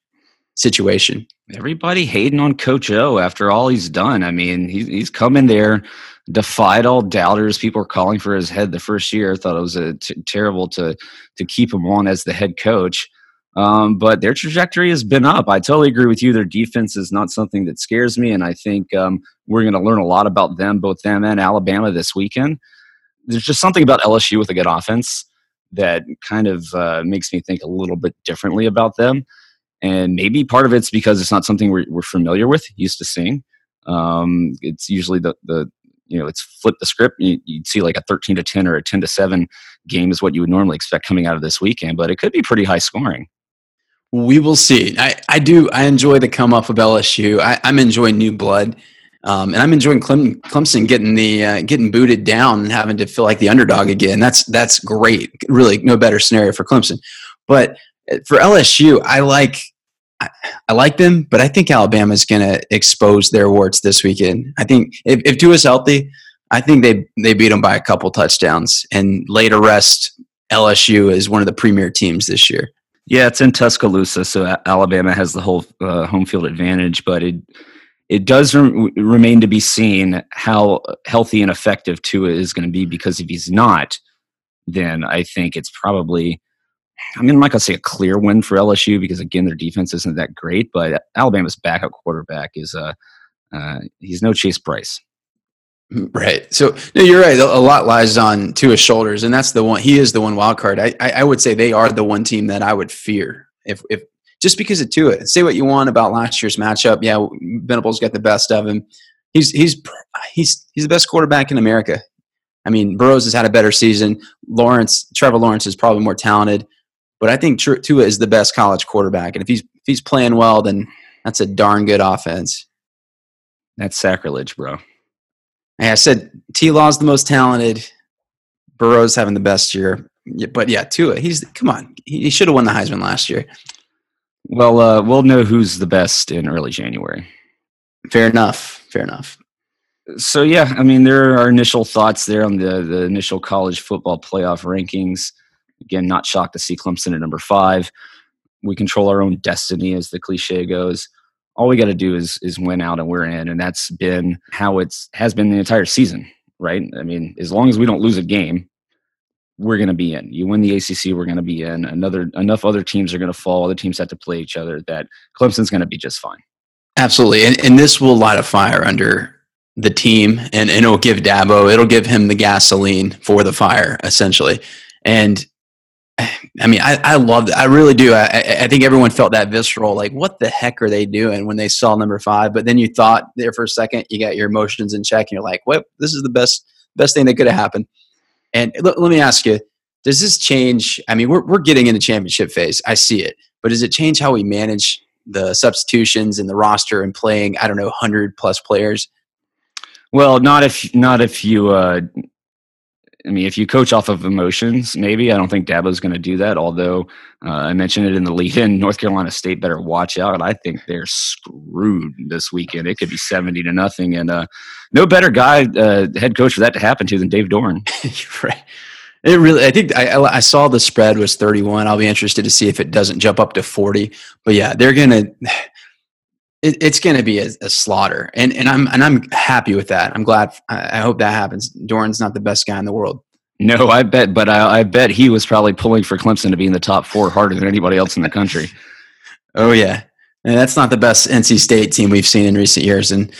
situation. 0.55 1.27
Everybody 1.55 2.05
hating 2.05 2.39
on 2.39 2.55
Coach 2.55 2.89
O 2.91 3.17
after 3.17 3.51
all 3.51 3.67
he's 3.67 3.89
done. 3.89 4.23
I 4.23 4.31
mean, 4.31 4.69
he's 4.69 4.87
he's 4.87 5.09
come 5.09 5.35
in 5.35 5.47
there, 5.47 5.83
defied 6.31 6.85
all 6.85 7.01
doubters. 7.01 7.57
People 7.57 7.81
were 7.81 7.85
calling 7.85 8.19
for 8.19 8.35
his 8.35 8.49
head 8.49 8.71
the 8.71 8.79
first 8.79 9.11
year. 9.11 9.35
Thought 9.35 9.57
it 9.57 9.61
was 9.61 9.75
a 9.75 9.93
t- 9.95 10.15
terrible 10.25 10.67
to 10.69 10.95
to 11.37 11.45
keep 11.45 11.73
him 11.73 11.85
on 11.85 12.07
as 12.07 12.23
the 12.23 12.33
head 12.33 12.57
coach. 12.57 13.09
Um, 13.57 13.97
but 13.97 14.21
their 14.21 14.33
trajectory 14.33 14.89
has 14.89 15.03
been 15.03 15.25
up. 15.25 15.49
I 15.49 15.59
totally 15.59 15.89
agree 15.89 16.05
with 16.05 16.23
you. 16.23 16.31
Their 16.31 16.45
defense 16.45 16.95
is 16.95 17.11
not 17.11 17.29
something 17.29 17.65
that 17.65 17.79
scares 17.79 18.17
me, 18.17 18.31
and 18.31 18.43
I 18.43 18.53
think 18.53 18.93
um, 18.93 19.19
we're 19.47 19.63
going 19.63 19.73
to 19.73 19.81
learn 19.81 19.99
a 19.99 20.05
lot 20.05 20.27
about 20.27 20.57
them, 20.57 20.79
both 20.79 21.01
them 21.01 21.25
and 21.25 21.39
Alabama, 21.39 21.91
this 21.91 22.15
weekend. 22.15 22.59
There's 23.29 23.43
just 23.43 23.61
something 23.61 23.83
about 23.83 24.01
LSU 24.01 24.37
with 24.37 24.49
a 24.49 24.53
good 24.53 24.67
offense 24.67 25.25
that 25.71 26.03
kind 26.27 26.47
of 26.47 26.65
uh, 26.73 27.03
makes 27.05 27.31
me 27.31 27.41
think 27.41 27.61
a 27.63 27.67
little 27.67 27.95
bit 27.95 28.15
differently 28.25 28.65
about 28.65 28.97
them. 28.97 29.25
And 29.81 30.15
maybe 30.15 30.43
part 30.43 30.65
of 30.65 30.73
it's 30.73 30.89
because 30.89 31.21
it's 31.21 31.31
not 31.31 31.45
something 31.45 31.69
we're, 31.71 31.85
we're 31.89 32.01
familiar 32.01 32.47
with, 32.47 32.65
used 32.75 32.97
to 32.97 33.05
seeing. 33.05 33.43
Um, 33.85 34.53
it's 34.61 34.89
usually 34.89 35.19
the, 35.19 35.35
the 35.43 35.71
you 36.07 36.19
know 36.19 36.25
it's 36.25 36.41
flip 36.41 36.75
the 36.79 36.85
script. 36.85 37.15
You, 37.19 37.39
would 37.47 37.67
see 37.67 37.81
like 37.81 37.95
a 37.95 38.01
thirteen 38.01 38.35
to 38.35 38.43
ten 38.43 38.67
or 38.67 38.75
a 38.75 38.83
ten 38.83 38.99
to 39.01 39.07
seven 39.07 39.47
game 39.87 40.11
is 40.11 40.21
what 40.21 40.35
you 40.35 40.41
would 40.41 40.49
normally 40.49 40.75
expect 40.75 41.07
coming 41.07 41.25
out 41.25 41.35
of 41.35 41.41
this 41.41 41.61
weekend, 41.61 41.97
but 41.97 42.11
it 42.11 42.17
could 42.17 42.33
be 42.33 42.41
pretty 42.41 42.63
high 42.63 42.79
scoring. 42.79 43.27
We 44.11 44.39
will 44.39 44.55
see. 44.55 44.95
I, 44.97 45.15
I 45.29 45.39
do. 45.39 45.69
I 45.69 45.83
enjoy 45.83 46.19
the 46.19 46.27
come 46.27 46.53
up 46.53 46.69
of 46.69 46.77
LSU. 46.77 47.39
I, 47.39 47.59
I'm 47.63 47.77
enjoying 47.77 48.17
new 48.17 48.31
blood. 48.31 48.75
Um, 49.23 49.53
and 49.53 49.61
I'm 49.61 49.73
enjoying 49.73 49.99
Clem, 49.99 50.35
Clemson 50.43 50.87
getting 50.87 51.15
the 51.15 51.43
uh, 51.43 51.61
getting 51.63 51.91
booted 51.91 52.23
down 52.23 52.61
and 52.61 52.71
having 52.71 52.97
to 52.97 53.05
feel 53.05 53.25
like 53.25 53.39
the 53.39 53.49
underdog 53.49 53.89
again. 53.89 54.19
That's 54.19 54.43
that's 54.45 54.79
great. 54.79 55.31
Really, 55.49 55.77
no 55.79 55.97
better 55.97 56.19
scenario 56.19 56.53
for 56.53 56.63
Clemson. 56.63 56.99
But 57.47 57.77
uh, 58.11 58.19
for 58.25 58.37
LSU, 58.37 59.01
I 59.03 59.19
like 59.19 59.57
I, 60.21 60.29
I 60.69 60.73
like 60.73 60.97
them, 60.97 61.23
but 61.23 61.41
I 61.41 61.47
think 61.47 61.69
Alabama 61.69 62.13
is 62.13 62.25
going 62.25 62.41
to 62.41 62.61
expose 62.71 63.29
their 63.29 63.49
warts 63.49 63.81
this 63.81 64.03
weekend. 64.03 64.53
I 64.57 64.63
think 64.63 64.95
if, 65.05 65.21
if 65.25 65.37
Tua's 65.37 65.63
healthy, 65.63 66.11
I 66.51 66.61
think 66.61 66.83
they 66.83 67.05
they 67.21 67.33
beat 67.33 67.49
them 67.49 67.61
by 67.61 67.75
a 67.75 67.81
couple 67.81 68.09
touchdowns 68.11 68.85
and 68.91 69.27
to 69.27 69.59
rest 69.59 70.19
LSU 70.51 71.11
is 71.11 71.29
one 71.29 71.41
of 71.41 71.45
the 71.45 71.53
premier 71.53 71.89
teams 71.89 72.25
this 72.27 72.49
year. 72.49 72.69
Yeah, 73.05 73.27
it's 73.27 73.41
in 73.41 73.51
Tuscaloosa, 73.51 74.23
so 74.23 74.57
Alabama 74.65 75.13
has 75.13 75.33
the 75.33 75.41
whole 75.41 75.65
uh, 75.81 76.05
home 76.05 76.25
field 76.25 76.45
advantage, 76.45 77.03
but 77.05 77.23
it 77.23 77.35
it 78.09 78.25
does 78.25 78.55
re- 78.55 78.91
remain 78.97 79.39
to 79.41 79.47
be 79.47 79.59
seen 79.59 80.23
how 80.31 80.81
healthy 81.05 81.41
and 81.41 81.51
effective 81.51 82.01
Tua 82.01 82.29
is 82.29 82.53
going 82.53 82.67
to 82.67 82.71
be 82.71 82.85
because 82.85 83.19
if 83.19 83.29
he's 83.29 83.51
not, 83.51 83.99
then 84.65 85.03
I 85.03 85.23
think 85.23 85.55
it's 85.55 85.71
probably, 85.71 86.41
I 87.15 87.21
mean, 87.21 87.31
I'm 87.31 87.39
not 87.39 87.51
going 87.51 87.59
to 87.59 87.65
say 87.65 87.75
a 87.75 87.79
clear 87.79 88.17
win 88.17 88.41
for 88.41 88.57
LSU 88.57 88.99
because, 88.99 89.19
again, 89.19 89.45
their 89.45 89.55
defense 89.55 89.93
isn't 89.93 90.15
that 90.15 90.35
great, 90.35 90.71
but 90.73 91.03
Alabama's 91.15 91.55
backup 91.55 91.91
quarterback 91.91 92.51
is, 92.55 92.73
uh, 92.73 92.93
uh, 93.53 93.79
he's 93.99 94.21
no 94.21 94.33
Chase 94.33 94.57
Brice. 94.57 94.99
Right. 95.91 96.51
So 96.53 96.75
no, 96.93 97.01
you're 97.01 97.21
right. 97.21 97.39
A 97.39 97.59
lot 97.59 97.87
lies 97.87 98.15
on 98.15 98.53
Tua's 98.53 98.79
shoulders, 98.79 99.23
and 99.23 99.33
that's 99.33 99.53
the 99.53 99.63
one. 99.63 99.81
He 99.81 99.97
is 99.97 100.11
the 100.11 100.21
one 100.21 100.35
wild 100.35 100.59
card. 100.59 100.79
I, 100.79 100.93
I, 100.99 101.09
I 101.11 101.23
would 101.23 101.41
say 101.41 101.55
they 101.55 101.73
are 101.73 101.89
the 101.91 102.03
one 102.03 102.23
team 102.23 102.45
that 102.47 102.61
I 102.61 102.73
would 102.73 102.91
fear 102.91 103.47
if 103.65 103.81
if 103.89 104.03
just 104.41 104.57
because 104.57 104.81
of 104.81 104.89
Tua. 104.89 105.17
Uh, 105.17 105.25
say 105.25 105.43
what 105.43 105.55
you 105.55 105.65
want 105.65 105.89
about 105.89 106.11
last 106.11 106.41
year's 106.41 106.55
matchup. 106.55 106.99
Yeah, 107.01 107.25
Venables 107.41 107.99
got 107.99 108.13
the 108.13 108.19
best 108.19 108.51
of 108.51 108.67
him. 108.67 108.85
He's 109.33 109.51
he's 109.51 109.81
he's 110.33 110.65
he's 110.73 110.83
the 110.83 110.89
best 110.89 111.09
quarterback 111.09 111.51
in 111.51 111.57
America. 111.57 111.99
I 112.65 112.69
mean, 112.69 112.97
Burrows 112.97 113.23
has 113.25 113.33
had 113.33 113.45
a 113.45 113.49
better 113.49 113.71
season. 113.71 114.21
Lawrence, 114.47 115.09
Trevor 115.15 115.37
Lawrence 115.37 115.65
is 115.65 115.75
probably 115.75 116.03
more 116.03 116.15
talented, 116.15 116.67
but 117.19 117.29
I 117.29 117.37
think 117.37 117.59
Tua 117.59 118.03
is 118.03 118.17
the 118.17 118.27
best 118.27 118.55
college 118.55 118.85
quarterback. 118.85 119.35
And 119.35 119.41
if 119.41 119.47
he's 119.47 119.61
if 119.61 119.83
he's 119.85 120.01
playing 120.01 120.35
well, 120.35 120.61
then 120.61 120.87
that's 121.23 121.41
a 121.41 121.45
darn 121.45 121.85
good 121.85 122.01
offense. 122.01 122.65
That's 123.77 123.97
sacrilege, 123.97 124.55
bro. 124.55 124.77
Hey, 125.77 125.91
I 125.91 125.95
said 125.95 126.31
T 126.53 126.71
Law's 126.71 126.97
the 126.97 127.05
most 127.05 127.27
talented. 127.27 127.89
Burrow's 128.77 129.15
having 129.15 129.33
the 129.33 129.39
best 129.39 129.75
year. 129.75 130.09
But 130.53 130.69
yeah, 130.69 130.83
Tua, 130.83 131.19
he's 131.19 131.43
come 131.53 131.69
on. 131.69 131.95
He 132.05 132.29
should 132.29 132.47
have 132.47 132.55
won 132.55 132.65
the 132.65 132.71
Heisman 132.71 133.01
last 133.01 133.29
year. 133.29 133.45
Well, 134.51 134.79
uh, 134.79 135.01
we'll 135.03 135.21
know 135.21 135.43
who's 135.43 135.77
the 135.77 135.85
best 135.85 136.31
in 136.31 136.49
early 136.49 136.71
January. 136.71 137.27
Fair 138.11 138.27
enough. 138.27 138.83
Fair 138.91 139.03
enough. 139.03 139.37
so 140.17 140.41
yeah, 140.41 140.73
I 140.75 140.81
mean, 140.83 141.03
there 141.03 141.37
are 141.37 141.49
initial 141.49 141.85
thoughts 141.85 142.25
there 142.25 142.43
on 142.43 142.57
the 142.57 142.81
the 142.81 143.03
initial 143.03 143.39
college 143.39 143.81
football 143.81 144.19
playoff 144.19 144.63
rankings. 144.63 145.31
Again, 145.81 146.07
not 146.07 146.25
shocked 146.25 146.53
to 146.53 146.59
see 146.59 146.75
Clemson 146.75 147.13
at 147.13 147.21
number 147.21 147.37
five. 147.37 147.91
We 148.63 148.75
control 148.75 149.07
our 149.07 149.21
own 149.21 149.37
destiny, 149.37 149.93
as 149.93 150.09
the 150.09 150.19
cliche 150.19 150.65
goes. 150.65 151.07
All 151.55 151.67
we 151.67 151.77
got 151.77 151.85
to 151.85 151.93
do 151.93 152.15
is 152.15 152.39
is 152.41 152.57
win 152.57 152.81
out, 152.81 152.99
and 152.99 153.07
we're 153.07 153.25
in, 153.25 153.49
and 153.49 153.59
that's 153.59 153.91
been 153.91 154.39
how 154.51 154.79
it's 154.79 155.09
has 155.13 155.35
been 155.35 155.51
the 155.51 155.57
entire 155.59 155.85
season, 155.85 156.29
right? 156.57 156.83
I 156.99 157.03
mean, 157.03 157.35
as 157.39 157.51
long 157.51 157.69
as 157.69 157.77
we 157.77 157.85
don't 157.85 158.01
lose 158.01 158.17
a 158.17 158.23
game, 158.23 158.67
we're 159.59 159.77
going 159.77 159.89
to 159.89 159.93
be 159.93 160.13
in. 160.15 160.31
You 160.33 160.47
win 160.47 160.61
the 160.61 160.75
ACC, 160.77 161.13
we're 161.13 161.25
going 161.25 161.35
to 161.35 161.41
be 161.43 161.61
in. 161.61 161.85
Another 161.85 162.31
enough 162.35 162.65
other 162.65 162.81
teams 162.81 163.13
are 163.13 163.17
going 163.17 163.31
to 163.31 163.39
fall. 163.39 163.65
Other 163.65 163.75
teams 163.75 163.97
have 163.97 164.07
to 164.07 164.15
play 164.15 164.39
each 164.39 164.57
other. 164.57 164.81
That 164.87 165.07
Clemson's 165.39 165.69
going 165.69 165.81
to 165.81 165.87
be 165.87 165.97
just 165.97 166.19
fine. 166.19 166.39
Absolutely, 166.97 167.45
and, 167.45 167.63
and 167.63 167.77
this 167.77 168.01
will 168.01 168.17
light 168.17 168.39
a 168.39 168.43
fire 168.43 168.85
under 168.85 169.35
the 169.75 169.89
team, 169.89 170.39
and, 170.39 170.69
and 170.69 170.71
it'll 170.71 170.97
give 170.97 171.17
Dabo, 171.17 171.71
it'll 171.71 171.85
give 171.85 172.05
him 172.05 172.27
the 172.27 172.35
gasoline 172.35 173.11
for 173.11 173.43
the 173.43 173.53
fire, 173.53 173.97
essentially. 174.03 174.59
And 175.05 175.45
I 176.61 176.67
mean, 176.67 176.81
I, 176.81 176.99
I 177.03 177.15
love. 177.15 177.49
I 177.55 177.65
really 177.65 177.93
do. 177.93 178.13
I, 178.13 178.25
I 178.61 178.67
think 178.67 178.83
everyone 178.83 179.11
felt 179.11 179.31
that 179.31 179.49
visceral, 179.49 179.95
like, 179.95 180.11
what 180.11 180.39
the 180.39 180.49
heck 180.49 180.81
are 180.81 180.89
they 180.89 181.05
doing 181.05 181.45
when 181.45 181.57
they 181.57 181.69
saw 181.69 181.95
number 181.95 182.19
five? 182.19 182.53
But 182.53 182.65
then 182.65 182.77
you 182.77 182.87
thought 182.87 183.29
there 183.35 183.53
for 183.53 183.63
a 183.63 183.69
second, 183.69 184.05
you 184.09 184.19
got 184.19 184.35
your 184.35 184.49
emotions 184.49 184.93
in 184.93 185.03
check, 185.03 185.27
and 185.27 185.31
you're 185.37 185.43
like, 185.43 185.61
what? 185.65 185.85
This 185.99 186.13
is 186.13 186.23
the 186.23 186.29
best 186.29 186.65
best 186.95 187.15
thing 187.15 187.25
that 187.25 187.35
could 187.35 187.47
have 187.47 187.55
happened. 187.55 187.87
And 188.53 188.75
l- 188.83 188.95
let 188.97 189.09
me 189.09 189.19
ask 189.19 189.45
you, 189.45 189.59
does 190.03 190.21
this 190.21 190.37
change? 190.37 190.99
I 191.07 191.15
mean, 191.15 191.29
we're, 191.29 191.45
we're 191.45 191.59
getting 191.59 191.87
into 191.87 191.99
championship 191.99 192.51
phase. 192.51 192.81
I 192.85 192.93
see 192.93 193.23
it. 193.23 193.35
But 193.61 193.69
does 193.69 193.83
it 193.83 193.91
change 193.91 194.19
how 194.19 194.31
we 194.31 194.43
manage 194.43 195.01
the 195.25 195.53
substitutions 195.53 196.39
and 196.39 196.49
the 196.49 196.55
roster 196.55 197.03
and 197.03 197.13
playing, 197.13 197.57
I 197.57 197.67
don't 197.67 197.77
know, 197.77 197.85
100 197.85 198.37
plus 198.37 198.59
players? 198.59 199.09
Well, 200.11 200.39
not 200.39 200.63
if 200.63 200.93
not 200.95 201.21
if 201.21 201.45
you. 201.45 201.69
Uh, 201.69 202.01
I 203.27 203.31
mean, 203.31 203.45
if 203.45 203.57
you 203.57 203.67
coach 203.67 203.91
off 203.91 204.07
of 204.07 204.23
emotions, 204.23 204.95
maybe 204.95 205.31
I 205.31 205.37
don't 205.37 205.49
think 205.49 205.67
Dabo's 205.67 205.99
going 205.99 206.13
to 206.13 206.19
do 206.19 206.37
that. 206.37 206.57
Although 206.57 207.01
uh, 207.45 207.49
I 207.49 207.73
mentioned 207.73 208.05
it 208.05 208.15
in 208.15 208.23
the 208.23 208.33
lead-in, 208.33 208.79
North 208.79 208.97
Carolina 208.97 209.29
State 209.29 209.59
better 209.59 209.81
watch 209.81 210.17
out. 210.17 210.41
I 210.41 210.53
think 210.53 210.81
they're 210.87 211.05
screwed 211.05 212.13
this 212.27 212.51
weekend. 212.53 212.87
It 212.87 212.97
could 212.97 213.09
be 213.09 213.17
seventy 213.17 213.61
to 213.63 213.73
nothing, 213.73 214.15
and 214.15 214.31
uh, 214.31 214.47
no 214.93 215.05
better 215.05 215.29
guy, 215.29 215.65
uh, 215.77 216.07
head 216.15 216.37
coach 216.37 216.53
for 216.53 216.61
that 216.61 216.73
to 216.73 216.79
happen 216.79 217.07
to 217.07 217.19
than 217.19 217.29
Dave 217.29 217.49
Doeren. 217.49 217.87
right. 218.43 218.63
It 219.23 219.37
really, 219.37 219.65
I 219.65 219.71
think 219.71 219.95
I, 219.97 220.17
I 220.17 220.39
saw 220.39 220.69
the 220.69 220.79
spread 220.79 221.17
was 221.17 221.35
31. 221.35 221.87
I'll 221.87 221.97
be 221.97 222.07
interested 222.07 222.43
to 222.43 222.49
see 222.49 222.69
if 222.69 222.79
it 222.79 222.89
doesn't 222.89 223.19
jump 223.19 223.37
up 223.37 223.51
to 223.53 223.63
40. 223.63 224.13
But 224.45 224.53
yeah, 224.53 224.73
they're 224.73 224.93
going 224.93 225.09
to, 225.09 225.35
it, 226.61 226.81
it's 226.81 226.99
going 226.99 227.15
to 227.15 227.23
be 227.23 227.39
a, 227.39 227.49
a, 227.61 227.69
slaughter, 227.69 228.29
and 228.33 228.53
and 228.53 228.67
I'm 228.67 228.87
and 228.87 229.03
I'm 229.03 229.23
happy 229.31 229.75
with 229.75 229.87
that. 229.89 230.13
I'm 230.15 230.23
glad. 230.23 230.53
I, 230.67 230.97
I 230.97 231.01
hope 231.01 231.19
that 231.19 231.31
happens. 231.31 231.69
Doeren's 231.69 232.19
not 232.19 232.33
the 232.33 232.39
best 232.39 232.65
guy 232.65 232.77
in 232.79 232.85
the 232.85 232.93
world. 232.93 233.23
No, 233.59 233.89
I 233.89 234.03
bet, 234.03 234.33
but 234.33 234.47
I, 234.47 234.79
I, 234.79 234.83
bet 234.83 235.09
he 235.09 235.29
was 235.29 235.45
probably 235.45 235.73
pulling 235.73 236.03
for 236.03 236.17
Clemson 236.17 236.49
to 236.51 236.57
be 236.57 236.65
in 236.65 236.71
the 236.71 236.79
top 236.79 237.05
four 237.05 237.29
harder 237.29 237.55
than 237.55 237.67
anybody 237.67 237.97
else 237.97 238.15
in 238.15 238.23
the 238.23 238.29
country. 238.29 238.69
oh 239.55 239.71
yeah, 239.71 240.03
and 240.45 240.57
that's 240.57 240.77
not 240.77 240.89
the 240.89 240.97
best 240.97 241.27
NC 241.27 241.59
State 241.59 241.91
team 241.91 242.09
we've 242.09 242.27
seen 242.27 242.45
in 242.45 242.55
recent 242.55 242.85
years. 242.85 243.11
And 243.11 243.33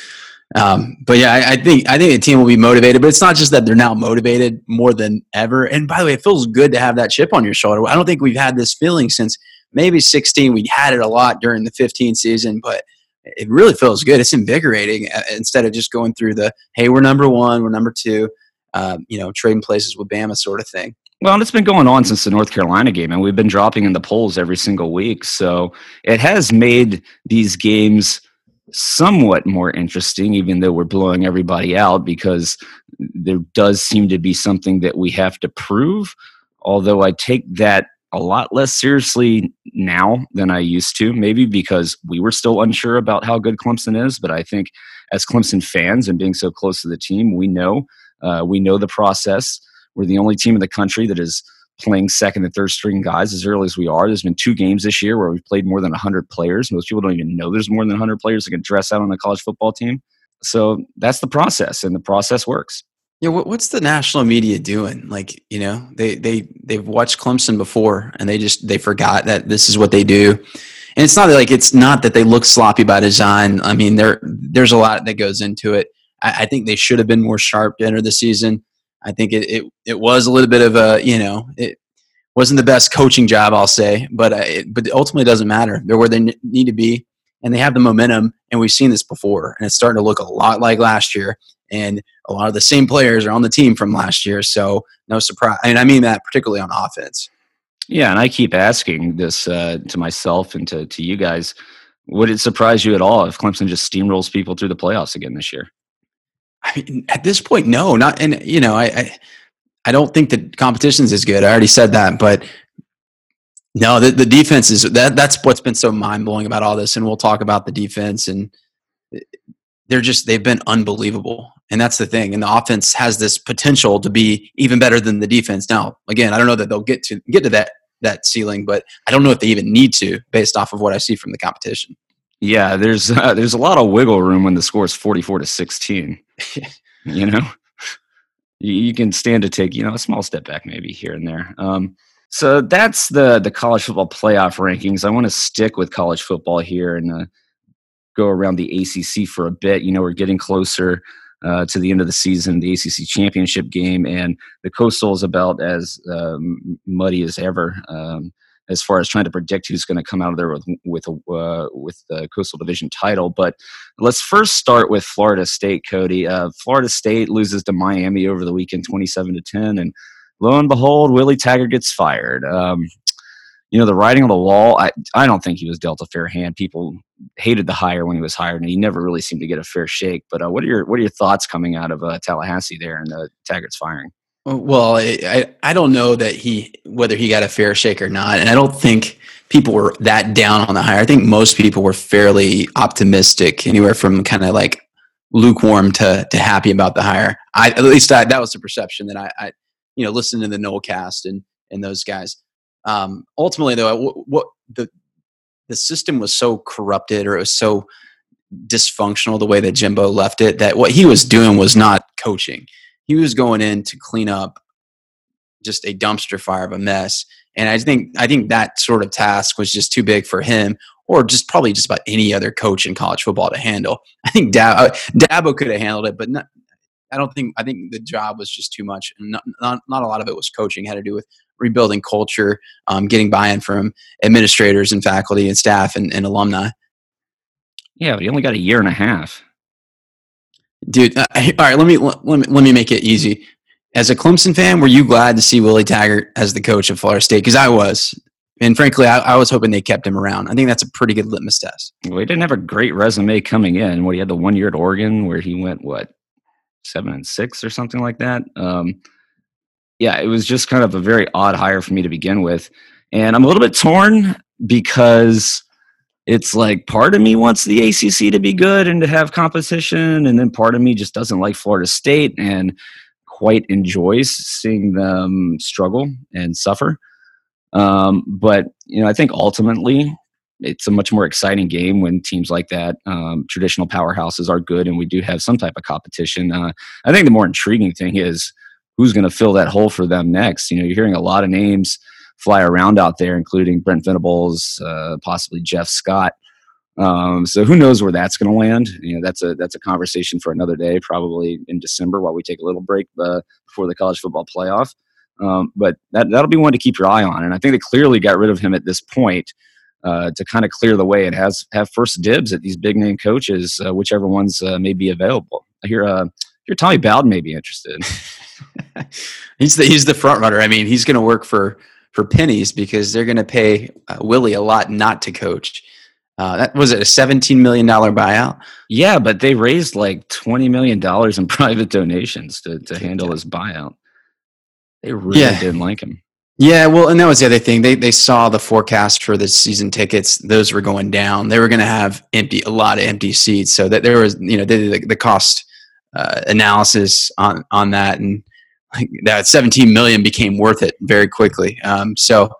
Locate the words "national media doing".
63.81-65.09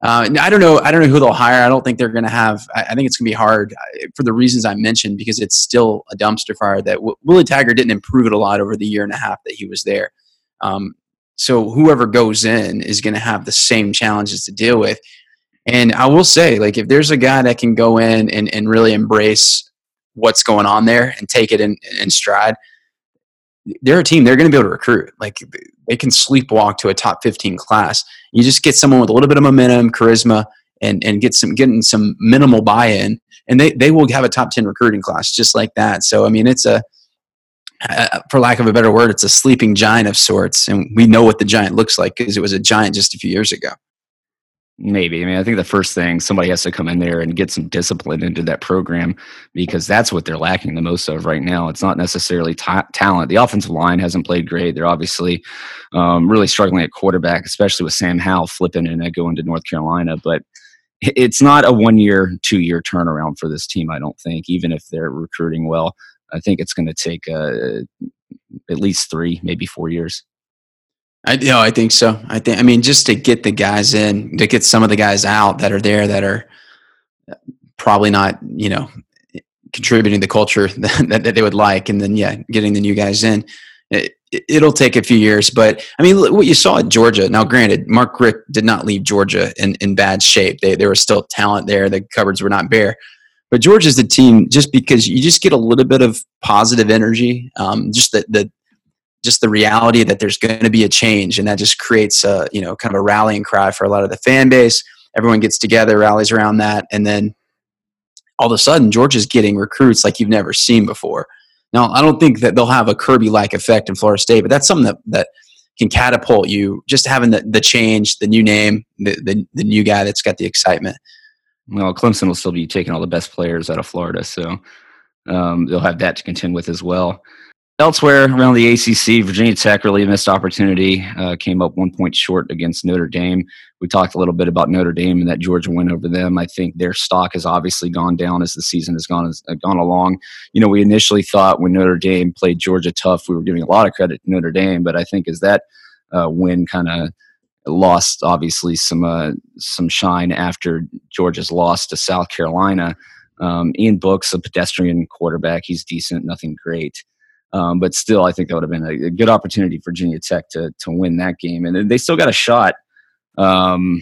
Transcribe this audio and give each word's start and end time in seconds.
uh, 0.00 0.28
I 0.38 0.48
don't 0.48 0.60
know. 0.60 0.78
I 0.78 0.92
don't 0.92 1.02
know 1.02 1.08
who 1.08 1.18
they'll 1.18 1.32
hire. 1.32 1.64
I 1.64 1.68
don't 1.68 1.84
think 1.84 1.98
they're 1.98 2.08
going 2.08 2.24
to 2.24 2.30
have. 2.30 2.64
I, 2.74 2.82
I, 2.82 2.94
think 2.94 3.06
it's 3.06 3.16
going 3.16 3.26
to 3.26 3.30
be 3.30 3.34
hard 3.34 3.72
uh, 3.72 4.06
for 4.14 4.22
the 4.22 4.32
reasons 4.32 4.64
I 4.64 4.74
mentioned 4.76 5.18
because 5.18 5.40
it's 5.40 5.56
still 5.56 6.04
a 6.12 6.16
dumpster 6.16 6.56
fire. 6.56 6.80
That 6.80 6.96
w- 6.96 7.16
Willie 7.24 7.42
Taggart 7.42 7.76
didn't 7.76 7.90
improve 7.90 8.26
it 8.26 8.32
a 8.32 8.38
lot 8.38 8.60
over 8.60 8.76
the 8.76 8.86
year 8.86 9.02
and 9.02 9.12
a 9.12 9.16
half 9.16 9.38
that 9.44 9.54
he 9.54 9.66
was 9.66 9.82
there. 9.82 10.12
Um, 10.60 10.94
so 11.34 11.68
whoever 11.70 12.06
goes 12.06 12.44
in 12.44 12.80
is 12.80 13.00
going 13.00 13.14
to 13.14 13.20
have 13.20 13.44
the 13.44 13.52
same 13.52 13.92
challenges 13.92 14.44
to 14.44 14.52
deal 14.52 14.78
with. 14.78 15.00
And 15.66 15.92
I 15.92 16.06
will 16.06 16.24
say, 16.24 16.60
like, 16.60 16.78
if 16.78 16.86
there's 16.86 17.10
a 17.10 17.16
guy 17.16 17.42
that 17.42 17.58
can 17.58 17.74
go 17.74 17.98
in 17.98 18.30
and, 18.30 18.52
and 18.54 18.68
really 18.68 18.92
embrace 18.92 19.68
what's 20.14 20.44
going 20.44 20.66
on 20.66 20.84
there 20.84 21.14
and 21.18 21.28
take 21.28 21.50
it 21.50 21.60
in, 21.60 21.76
in 22.00 22.10
stride, 22.10 22.54
they're 23.82 24.00
a 24.00 24.04
team. 24.04 24.24
They're 24.24 24.36
going 24.36 24.50
to 24.50 24.54
be 24.54 24.58
able 24.58 24.68
to 24.68 24.72
recruit. 24.72 25.10
Like, 25.20 25.38
they 25.88 25.96
can 25.96 26.10
sleepwalk 26.10 26.76
to 26.78 26.88
a 26.88 26.94
top 26.94 27.20
15 27.22 27.56
class. 27.56 28.04
You 28.32 28.42
just 28.42 28.62
get 28.62 28.74
someone 28.74 29.00
with 29.00 29.10
a 29.10 29.12
little 29.12 29.28
bit 29.28 29.36
of 29.36 29.42
momentum, 29.42 29.90
charisma, 29.90 30.44
and, 30.80 31.04
and 31.04 31.20
get 31.20 31.34
some 31.34 31.54
getting 31.54 31.82
some 31.82 32.16
minimal 32.20 32.62
buy-in, 32.62 33.20
and 33.48 33.58
they, 33.58 33.72
they 33.72 33.90
will 33.90 34.10
have 34.12 34.24
a 34.24 34.28
top 34.28 34.50
10 34.50 34.64
recruiting 34.64 35.02
class 35.02 35.32
just 35.32 35.54
like 35.54 35.74
that. 35.74 36.04
So, 36.04 36.24
I 36.24 36.28
mean, 36.28 36.46
it's 36.46 36.66
a– 36.66 36.82
uh, 37.88 38.20
for 38.30 38.40
lack 38.40 38.58
of 38.58 38.66
a 38.66 38.72
better 38.72 38.90
word, 38.90 39.10
it's 39.10 39.22
a 39.22 39.28
sleeping 39.28 39.74
giant 39.74 40.08
of 40.08 40.16
sorts. 40.16 40.68
And 40.68 40.90
we 40.94 41.06
know 41.06 41.22
what 41.22 41.38
the 41.38 41.44
giant 41.44 41.74
looks 41.74 41.98
like 41.98 42.16
because 42.16 42.36
it 42.36 42.40
was 42.40 42.52
a 42.52 42.58
giant 42.58 42.94
just 42.94 43.14
a 43.14 43.18
few 43.18 43.30
years 43.30 43.52
ago. 43.52 43.70
Maybe. 44.80 45.22
I 45.22 45.26
mean, 45.26 45.36
I 45.36 45.42
think 45.42 45.56
the 45.56 45.64
first 45.64 45.92
thing 45.92 46.20
somebody 46.20 46.50
has 46.50 46.62
to 46.62 46.70
come 46.70 46.86
in 46.86 47.00
there 47.00 47.20
and 47.20 47.34
get 47.34 47.50
some 47.50 47.66
discipline 47.66 48.22
into 48.22 48.44
that 48.44 48.60
program 48.60 49.16
because 49.52 49.88
that's 49.88 50.12
what 50.12 50.24
they're 50.24 50.38
lacking 50.38 50.76
the 50.76 50.82
most 50.82 51.08
of 51.08 51.26
right 51.26 51.42
now. 51.42 51.68
It's 51.68 51.82
not 51.82 51.96
necessarily 51.96 52.54
ta- 52.54 52.86
talent. 52.92 53.28
The 53.28 53.36
offensive 53.36 53.72
line 53.72 53.98
hasn't 53.98 54.24
played 54.24 54.48
great. 54.48 54.76
They're 54.76 54.86
obviously 54.86 55.42
um, 55.92 56.30
really 56.30 56.46
struggling 56.46 56.84
at 56.84 56.92
quarterback, 56.92 57.44
especially 57.44 57.82
with 57.82 57.94
Sam 57.94 58.20
Howell 58.20 58.46
flipping 58.46 58.86
and 58.86 59.12
going 59.12 59.34
to 59.34 59.42
North 59.42 59.64
Carolina. 59.68 60.16
But 60.16 60.42
it's 61.00 61.42
not 61.42 61.66
a 61.66 61.72
one 61.72 61.98
year, 61.98 62.38
two 62.42 62.60
year 62.60 62.80
turnaround 62.80 63.36
for 63.36 63.48
this 63.48 63.66
team, 63.66 63.90
I 63.90 63.98
don't 63.98 64.18
think, 64.20 64.48
even 64.48 64.70
if 64.70 64.86
they're 64.92 65.10
recruiting 65.10 65.66
well. 65.66 65.96
I 66.32 66.38
think 66.38 66.60
it's 66.60 66.74
going 66.74 66.86
to 66.86 66.94
take 66.94 67.26
uh, 67.28 67.80
at 68.70 68.78
least 68.78 69.10
three, 69.10 69.40
maybe 69.42 69.66
four 69.66 69.88
years. 69.88 70.22
I 71.26 71.34
you 71.34 71.48
know, 71.48 71.60
I 71.60 71.70
think 71.70 71.92
so. 71.92 72.20
I 72.28 72.38
think 72.38 72.58
I 72.58 72.62
mean 72.62 72.82
just 72.82 73.06
to 73.06 73.14
get 73.14 73.42
the 73.42 73.52
guys 73.52 73.94
in, 73.94 74.36
to 74.38 74.46
get 74.46 74.64
some 74.64 74.82
of 74.82 74.88
the 74.88 74.96
guys 74.96 75.24
out 75.24 75.58
that 75.58 75.72
are 75.72 75.80
there 75.80 76.06
that 76.06 76.24
are 76.24 76.48
probably 77.76 78.10
not, 78.10 78.38
you 78.42 78.68
know, 78.68 78.90
contributing 79.72 80.20
the 80.20 80.26
culture 80.26 80.68
that, 80.68 81.22
that 81.24 81.34
they 81.34 81.42
would 81.42 81.54
like, 81.54 81.88
and 81.88 82.00
then 82.00 82.16
yeah, 82.16 82.36
getting 82.50 82.72
the 82.72 82.80
new 82.80 82.94
guys 82.94 83.24
in. 83.24 83.44
It, 83.90 84.14
it'll 84.48 84.72
take 84.72 84.96
a 84.96 85.02
few 85.02 85.16
years, 85.16 85.48
but 85.48 85.82
I 85.98 86.02
mean, 86.02 86.18
what 86.34 86.44
you 86.44 86.52
saw 86.52 86.78
at 86.78 86.90
Georgia. 86.90 87.30
Now, 87.30 87.44
granted, 87.44 87.88
Mark 87.88 88.20
Richt 88.20 88.40
did 88.52 88.64
not 88.64 88.84
leave 88.84 89.02
Georgia 89.02 89.52
in, 89.56 89.74
in 89.76 89.94
bad 89.94 90.22
shape. 90.22 90.60
They, 90.60 90.74
there 90.74 90.90
was 90.90 91.00
still 91.00 91.22
talent 91.22 91.66
there. 91.66 91.88
The 91.88 92.02
cupboards 92.02 92.42
were 92.42 92.50
not 92.50 92.68
bare, 92.68 92.96
but 93.50 93.62
Georgia's 93.62 93.96
the 93.96 94.04
team 94.04 94.50
just 94.50 94.70
because 94.70 95.08
you 95.08 95.22
just 95.22 95.40
get 95.40 95.54
a 95.54 95.56
little 95.56 95.86
bit 95.86 96.02
of 96.02 96.22
positive 96.42 96.90
energy, 96.90 97.50
um, 97.56 97.90
just 97.90 98.12
the, 98.12 98.26
the 98.28 98.52
just 99.24 99.40
the 99.40 99.48
reality 99.48 100.04
that 100.04 100.18
there's 100.20 100.38
going 100.38 100.60
to 100.60 100.70
be 100.70 100.84
a 100.84 100.88
change, 100.88 101.38
and 101.38 101.48
that 101.48 101.58
just 101.58 101.78
creates 101.78 102.24
a 102.24 102.48
you 102.52 102.60
know 102.60 102.76
kind 102.76 102.94
of 102.94 102.98
a 102.98 103.02
rallying 103.02 103.42
cry 103.42 103.70
for 103.70 103.84
a 103.84 103.88
lot 103.88 104.04
of 104.04 104.10
the 104.10 104.16
fan 104.16 104.48
base. 104.48 104.82
Everyone 105.16 105.40
gets 105.40 105.58
together, 105.58 105.98
rallies 105.98 106.30
around 106.30 106.58
that, 106.58 106.86
and 106.92 107.06
then 107.06 107.34
all 108.38 108.46
of 108.46 108.52
a 108.52 108.58
sudden, 108.58 108.90
Georgia's 108.90 109.26
getting 109.26 109.56
recruits 109.56 110.04
like 110.04 110.20
you've 110.20 110.28
never 110.28 110.52
seen 110.52 110.86
before. 110.86 111.26
Now, 111.72 111.90
I 111.90 112.00
don't 112.00 112.20
think 112.20 112.40
that 112.40 112.54
they'll 112.54 112.66
have 112.66 112.88
a 112.88 112.94
Kirby-like 112.94 113.52
effect 113.52 113.88
in 113.88 113.94
Florida 113.94 114.20
State, 114.20 114.42
but 114.42 114.50
that's 114.50 114.66
something 114.66 114.84
that 114.86 114.98
that 115.06 115.28
can 115.78 115.88
catapult 115.88 116.48
you. 116.48 116.82
Just 116.88 117.06
having 117.06 117.30
the, 117.30 117.42
the 117.46 117.60
change, 117.60 118.18
the 118.18 118.26
new 118.26 118.42
name, 118.42 118.84
the, 118.98 119.12
the 119.22 119.46
the 119.54 119.64
new 119.64 119.82
guy 119.84 120.04
that's 120.04 120.22
got 120.22 120.38
the 120.38 120.46
excitement 120.46 120.96
well, 121.68 121.94
Clemson 121.94 122.28
will 122.28 122.34
still 122.34 122.52
be 122.52 122.66
taking 122.66 122.92
all 122.92 123.00
the 123.00 123.06
best 123.06 123.32
players 123.32 123.68
out 123.68 123.78
of 123.78 123.86
Florida, 123.86 124.24
so 124.24 124.58
um, 125.28 125.66
they'll 125.66 125.80
have 125.80 125.98
that 125.98 126.16
to 126.16 126.22
contend 126.22 126.54
with 126.54 126.68
as 126.68 126.82
well. 126.82 127.22
Elsewhere 127.80 128.24
around 128.24 128.54
the 128.54 128.72
ACC, 128.72 129.24
Virginia 129.24 129.54
Tech 129.54 129.84
really 129.84 130.04
missed 130.04 130.28
opportunity. 130.28 131.06
Uh, 131.16 131.36
came 131.38 131.62
up 131.62 131.76
one 131.76 131.92
point 131.92 132.12
short 132.12 132.50
against 132.50 132.84
Notre 132.84 133.06
Dame. 133.06 133.44
We 133.80 133.86
talked 133.86 134.16
a 134.16 134.18
little 134.18 134.34
bit 134.34 134.48
about 134.48 134.68
Notre 134.68 134.92
Dame 134.92 135.20
and 135.20 135.28
that 135.28 135.38
Georgia 135.38 135.70
win 135.70 135.92
over 135.92 136.08
them. 136.08 136.38
I 136.38 136.46
think 136.46 136.76
their 136.76 136.92
stock 136.92 137.34
has 137.34 137.46
obviously 137.46 137.88
gone 137.88 138.16
down 138.16 138.42
as 138.42 138.54
the 138.54 138.62
season 138.62 138.96
has 138.96 139.06
gone 139.06 139.26
has 139.26 139.44
gone 139.62 139.76
along. 139.76 140.18
You 140.52 140.60
know, 140.60 140.66
we 140.66 140.82
initially 140.82 141.22
thought 141.22 141.60
when 141.60 141.72
Notre 141.72 141.96
Dame 141.96 142.32
played 142.32 142.58
Georgia 142.58 142.90
tough, 142.90 143.28
we 143.28 143.36
were 143.36 143.42
giving 143.42 143.62
a 143.62 143.70
lot 143.70 143.86
of 143.86 143.92
credit 143.92 144.20
to 144.24 144.30
Notre 144.30 144.50
Dame, 144.50 144.82
but 144.82 144.96
I 144.96 145.04
think 145.04 145.28
as 145.28 145.38
that 145.38 145.62
uh, 146.12 146.28
win 146.28 146.66
kind 146.66 146.88
of 146.88 147.10
lost, 147.64 148.24
obviously 148.24 148.74
some 148.74 149.04
uh, 149.04 149.34
some 149.56 149.88
shine 149.88 150.32
after 150.32 150.82
Georgia's 151.10 151.52
loss 151.52 151.86
to 151.86 151.96
South 151.96 152.28
Carolina. 152.30 152.96
Um, 153.40 153.72
Ian 153.78 153.98
Book's 153.98 154.32
a 154.32 154.40
pedestrian 154.40 155.06
quarterback. 155.06 155.62
He's 155.64 155.84
decent, 155.84 156.24
nothing 156.24 156.56
great. 156.60 157.04
Um, 157.52 157.78
but 157.80 157.94
still, 157.94 158.24
I 158.24 158.32
think 158.32 158.48
that 158.48 158.54
would 158.54 158.64
have 158.64 158.70
been 158.70 158.84
a, 158.84 159.06
a, 159.06 159.10
good 159.10 159.30
opportunity 159.30 159.78
for 159.78 159.90
Virginia 159.90 160.18
Tech 160.20 160.50
to 160.50 160.70
to 160.80 160.90
win 160.90 161.16
that 161.16 161.38
game, 161.38 161.64
and 161.64 161.90
they 161.90 161.98
still 161.98 162.16
got 162.16 162.28
a 162.28 162.32
shot. 162.32 162.74
Um, 163.38 164.00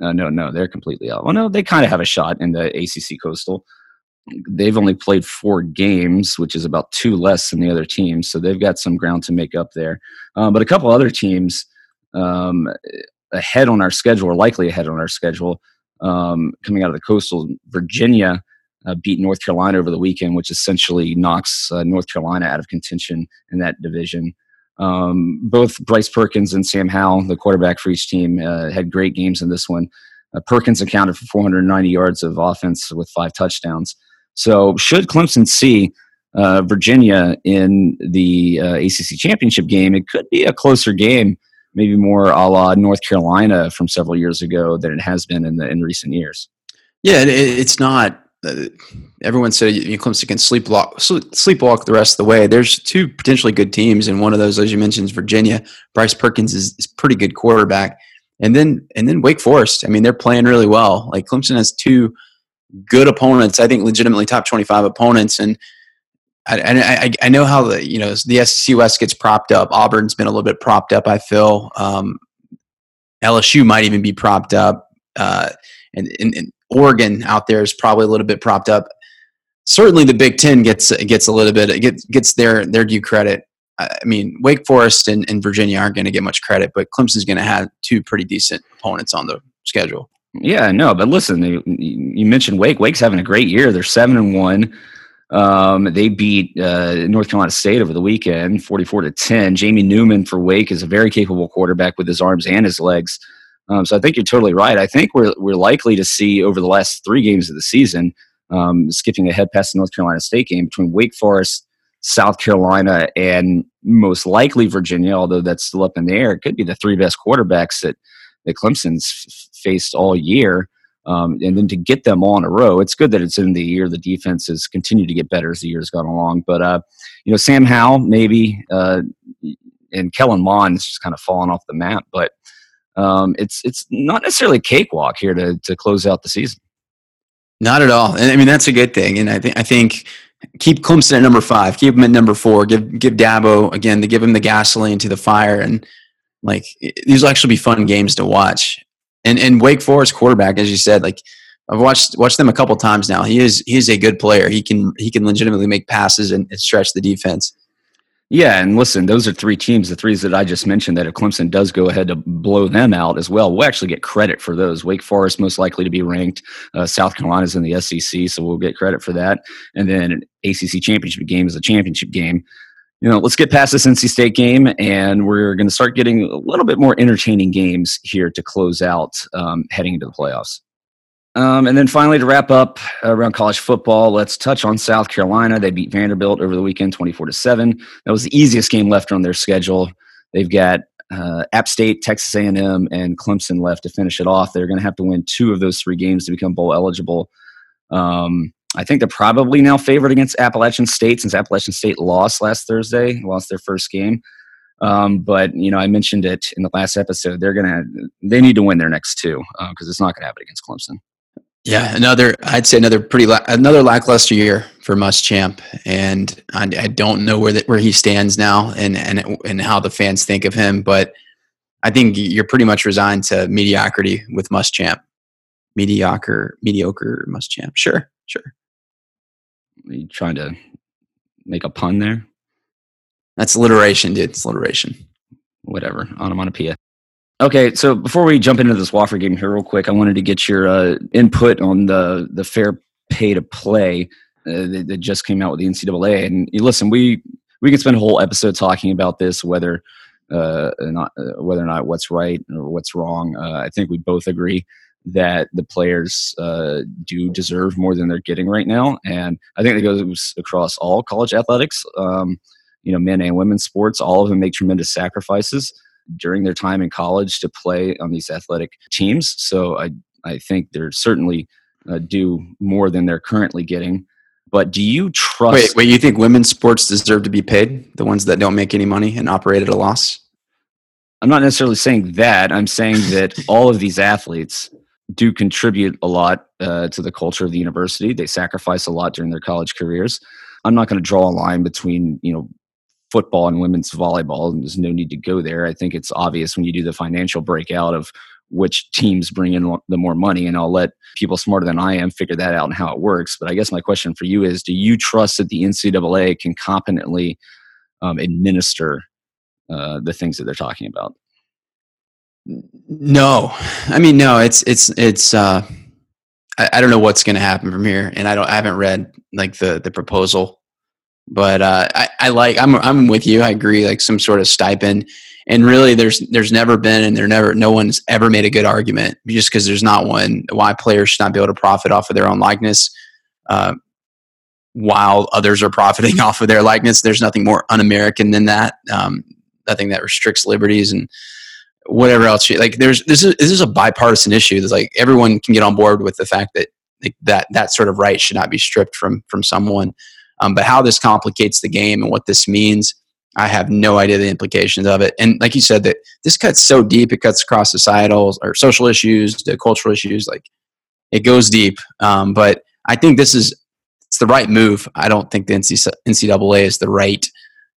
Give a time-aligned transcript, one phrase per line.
[0.00, 1.24] uh, no, no, they're completely out.
[1.24, 3.64] Well, no, they kind of have a shot in the ACC Coastal.
[4.48, 8.38] They've only played four games, which is about two less than the other teams, so
[8.38, 10.00] they've got some ground to make up there.
[10.34, 11.66] Um, but a couple other teams
[12.14, 12.68] um,
[13.32, 15.60] ahead on our schedule, or likely ahead on our schedule,
[16.00, 18.42] um, coming out of the Coastal, Virginia
[18.86, 22.68] uh, beat North Carolina over the weekend, which essentially knocks uh, North Carolina out of
[22.68, 24.34] contention in that division.
[24.78, 29.14] Um, both Bryce Perkins and Sam Howell, the quarterback for each team, uh, had great
[29.14, 29.88] games in this one.
[30.34, 33.96] Uh, Perkins accounted for 490 yards of offense with five touchdowns.
[34.34, 35.92] So, should Clemson see
[36.34, 41.38] uh, Virginia in the uh, ACC championship game, it could be a closer game,
[41.74, 45.56] maybe more a la North Carolina from several years ago than it has been in
[45.56, 46.50] the in recent years.
[47.02, 48.25] Yeah, it's not
[49.22, 52.46] everyone said you Clemson can sleepwalk, sleepwalk the rest of the way.
[52.46, 55.64] There's two potentially good teams, and one of those, as you mentioned, is Virginia.
[55.94, 57.98] Bryce Perkins is, is pretty good quarterback,
[58.40, 59.84] and then and then Wake Forest.
[59.84, 61.08] I mean, they're playing really well.
[61.12, 62.14] Like Clemson has two
[62.88, 63.60] good opponents.
[63.60, 65.58] I think legitimately top 25 opponents, and
[66.46, 69.68] I, I, I know how the you know the SEC West gets propped up.
[69.72, 71.08] Auburn's been a little bit propped up.
[71.08, 72.18] I feel um,
[73.24, 75.50] LSU might even be propped up, uh,
[75.94, 78.88] and, and, and Oregon out there is probably a little bit propped up.
[79.66, 83.44] Certainly, the Big Ten gets gets a little bit gets gets their their due credit.
[83.78, 87.26] I mean, Wake Forest and, and Virginia aren't going to get much credit, but Clemson's
[87.26, 90.08] going to have two pretty decent opponents on the schedule.
[90.32, 92.80] Yeah, no, but listen, you, you mentioned Wake.
[92.80, 93.72] Wake's having a great year.
[93.72, 94.74] They're seven and one.
[95.30, 99.56] Um, they beat uh, North Carolina State over the weekend, forty-four to ten.
[99.56, 103.18] Jamie Newman for Wake is a very capable quarterback with his arms and his legs.
[103.68, 104.78] Um, so I think you're totally right.
[104.78, 108.14] I think we're we're likely to see over the last three games of the season,
[108.50, 111.66] um, skipping ahead past the North Carolina State game between Wake Forest,
[112.00, 115.12] South Carolina, and most likely Virginia.
[115.12, 117.96] Although that's still up in the air, it could be the three best quarterbacks that
[118.44, 120.68] that Clemson's f- faced all year.
[121.06, 123.52] Um, and then to get them all in a row, it's good that it's in
[123.52, 123.88] the year.
[123.88, 126.42] The defense has continued to get better as the year's gone along.
[126.46, 126.80] But uh,
[127.24, 129.02] you know, Sam Howell maybe, uh,
[129.92, 132.32] and Kellen Mond is just kind of fallen off the map, but
[132.96, 136.60] um, it's it's not necessarily a cakewalk here to to close out the season.
[137.60, 139.18] Not at all, and I mean that's a good thing.
[139.18, 140.06] And I think I think
[140.58, 144.06] keep Clemson at number five, keep him at number four, give give Dabo again to
[144.06, 145.86] give him the gasoline to the fire, and
[146.42, 146.64] like
[147.06, 148.84] these will actually be fun games to watch.
[149.24, 151.20] And and Wake Forest quarterback, as you said, like
[151.68, 153.22] I've watched watched them a couple times now.
[153.22, 154.48] He is he is a good player.
[154.48, 157.56] He can he can legitimately make passes and, and stretch the defense.
[158.28, 161.14] Yeah, and listen, those are three teams, the threes that I just mentioned, that if
[161.14, 164.56] Clemson does go ahead to blow them out as well, we'll actually get credit for
[164.56, 164.84] those.
[164.84, 166.42] Wake Forest most likely to be ranked.
[166.74, 169.44] Uh, South Carolina's in the SEC, so we'll get credit for that.
[169.76, 172.42] And then an ACC championship game is a championship game.
[173.00, 176.24] You know, let's get past this NC State game, and we're going to start getting
[176.24, 180.60] a little bit more entertaining games here to close out um, heading into the playoffs.
[181.36, 185.60] Um, and then finally, to wrap up around college football, let's touch on South Carolina.
[185.60, 187.78] They beat Vanderbilt over the weekend, twenty-four to seven.
[188.06, 189.90] That was the easiest game left on their schedule.
[190.32, 190.80] They've got
[191.10, 194.52] uh, App State, Texas A&M, and Clemson left to finish it off.
[194.52, 197.30] They're going to have to win two of those three games to become bowl eligible.
[197.90, 202.66] Um, I think they're probably now favored against Appalachian State since Appalachian State lost last
[202.66, 204.22] Thursday, lost their first game.
[204.80, 207.40] Um, but you know, I mentioned it in the last episode.
[207.40, 207.84] They're gonna
[208.22, 210.98] they need to win their next two because uh, it's not gonna happen against Clemson.
[211.66, 216.86] Yeah, another I'd say another pretty la- another lackluster year for Muschamp, and I, I
[216.86, 220.44] don't know where that where he stands now and and and how the fans think
[220.44, 221.12] of him, but
[221.82, 225.00] I think you're pretty much resigned to mediocrity with Muschamp.
[225.74, 227.72] Mediocre, mediocre Muschamp.
[227.74, 228.54] Sure, sure.
[229.88, 230.56] Are you trying to
[231.44, 232.24] make a pun there?
[233.36, 234.30] That's alliteration, dude.
[234.30, 234.94] It's alliteration.
[235.62, 236.08] Whatever.
[236.18, 236.76] Onomatopoeia.
[237.38, 240.22] Okay, so before we jump into this Wofford game here, real quick, I wanted to
[240.22, 242.80] get your uh, input on the the fair
[243.10, 244.08] pay to play
[244.46, 246.24] uh, that, that, just came out with the NCAA.
[246.24, 247.22] And listen, we
[247.60, 249.82] we could spend a whole episode talking about this, whether
[250.32, 253.36] uh, not uh, whether or not what's right or what's wrong.
[253.36, 254.64] Uh, I think we both agree
[255.04, 259.76] that the players uh, do deserve more than they're getting right now, and I think
[259.76, 261.84] that goes across all college athletics.
[261.98, 262.40] Um,
[262.82, 264.00] you know, men and women's sports.
[264.00, 265.74] All of them make tremendous sacrifices
[266.16, 269.34] during their time in college to play on these athletic teams.
[269.38, 269.90] So I,
[270.24, 271.48] I think they're certainly
[271.88, 274.06] uh, do more than they're currently getting.
[274.50, 275.54] But do you trust?
[275.54, 277.96] Wait, wait, you think women's sports deserve to be paid?
[277.96, 280.20] The ones that don't make any money and operate at a loss?
[281.22, 282.52] I'm not necessarily saying that.
[282.52, 284.70] I'm saying that all of these athletes
[285.14, 288.12] do contribute a lot uh, to the culture of the university.
[288.12, 290.20] They sacrifice a lot during their college careers.
[290.64, 292.48] I'm not going to draw a line between you know
[293.10, 295.66] football and women's volleyball, and there's no need to go there.
[295.66, 298.10] I think it's obvious when you do the financial breakout of
[298.50, 302.10] which teams bring in the more money, and I'll let people smarter than I am
[302.10, 303.36] figure that out and how it works.
[303.40, 306.54] But I guess my question for you is: Do you trust that the NCAA can
[306.54, 307.38] competently
[308.02, 309.02] um, administer
[309.70, 311.14] uh, the things that they're talking about?
[312.88, 313.50] No,
[313.88, 314.38] I mean no.
[314.38, 315.34] It's it's it's.
[315.34, 315.66] Uh,
[316.58, 318.48] I, I don't know what's going to happen from here, and I don't.
[318.48, 320.60] I haven't read like the the proposal,
[321.28, 322.58] but uh, I, I like.
[322.58, 323.42] I'm I'm with you.
[323.42, 323.86] I agree.
[323.86, 325.08] Like some sort of stipend,
[325.46, 328.64] and really, there's there's never been, and there never no one's ever made a good
[328.64, 332.10] argument just because there's not one why players should not be able to profit off
[332.10, 332.90] of their own likeness.
[333.48, 333.74] Uh,
[334.72, 338.74] while others are profiting off of their likeness, there's nothing more un-American than that.
[338.92, 339.24] Um,
[339.66, 341.08] nothing that restricts liberties and
[341.86, 342.48] whatever else.
[342.50, 344.60] Like there's this is this is a bipartisan issue.
[344.60, 346.68] There's like everyone can get on board with the fact that
[347.02, 349.92] like, that that sort of right should not be stripped from from someone.
[350.40, 352.94] Um, but how this complicates the game and what this means,
[353.36, 355.14] I have no idea the implications of it.
[355.18, 358.86] And like you said, that this cuts so deep, it cuts across societal or social
[358.86, 360.26] issues, the cultural issues.
[360.26, 360.44] Like
[361.12, 361.78] it goes deep.
[362.00, 363.54] Um, but I think this is
[364.08, 364.88] it's the right move.
[364.94, 367.26] I don't think the NCAA is the right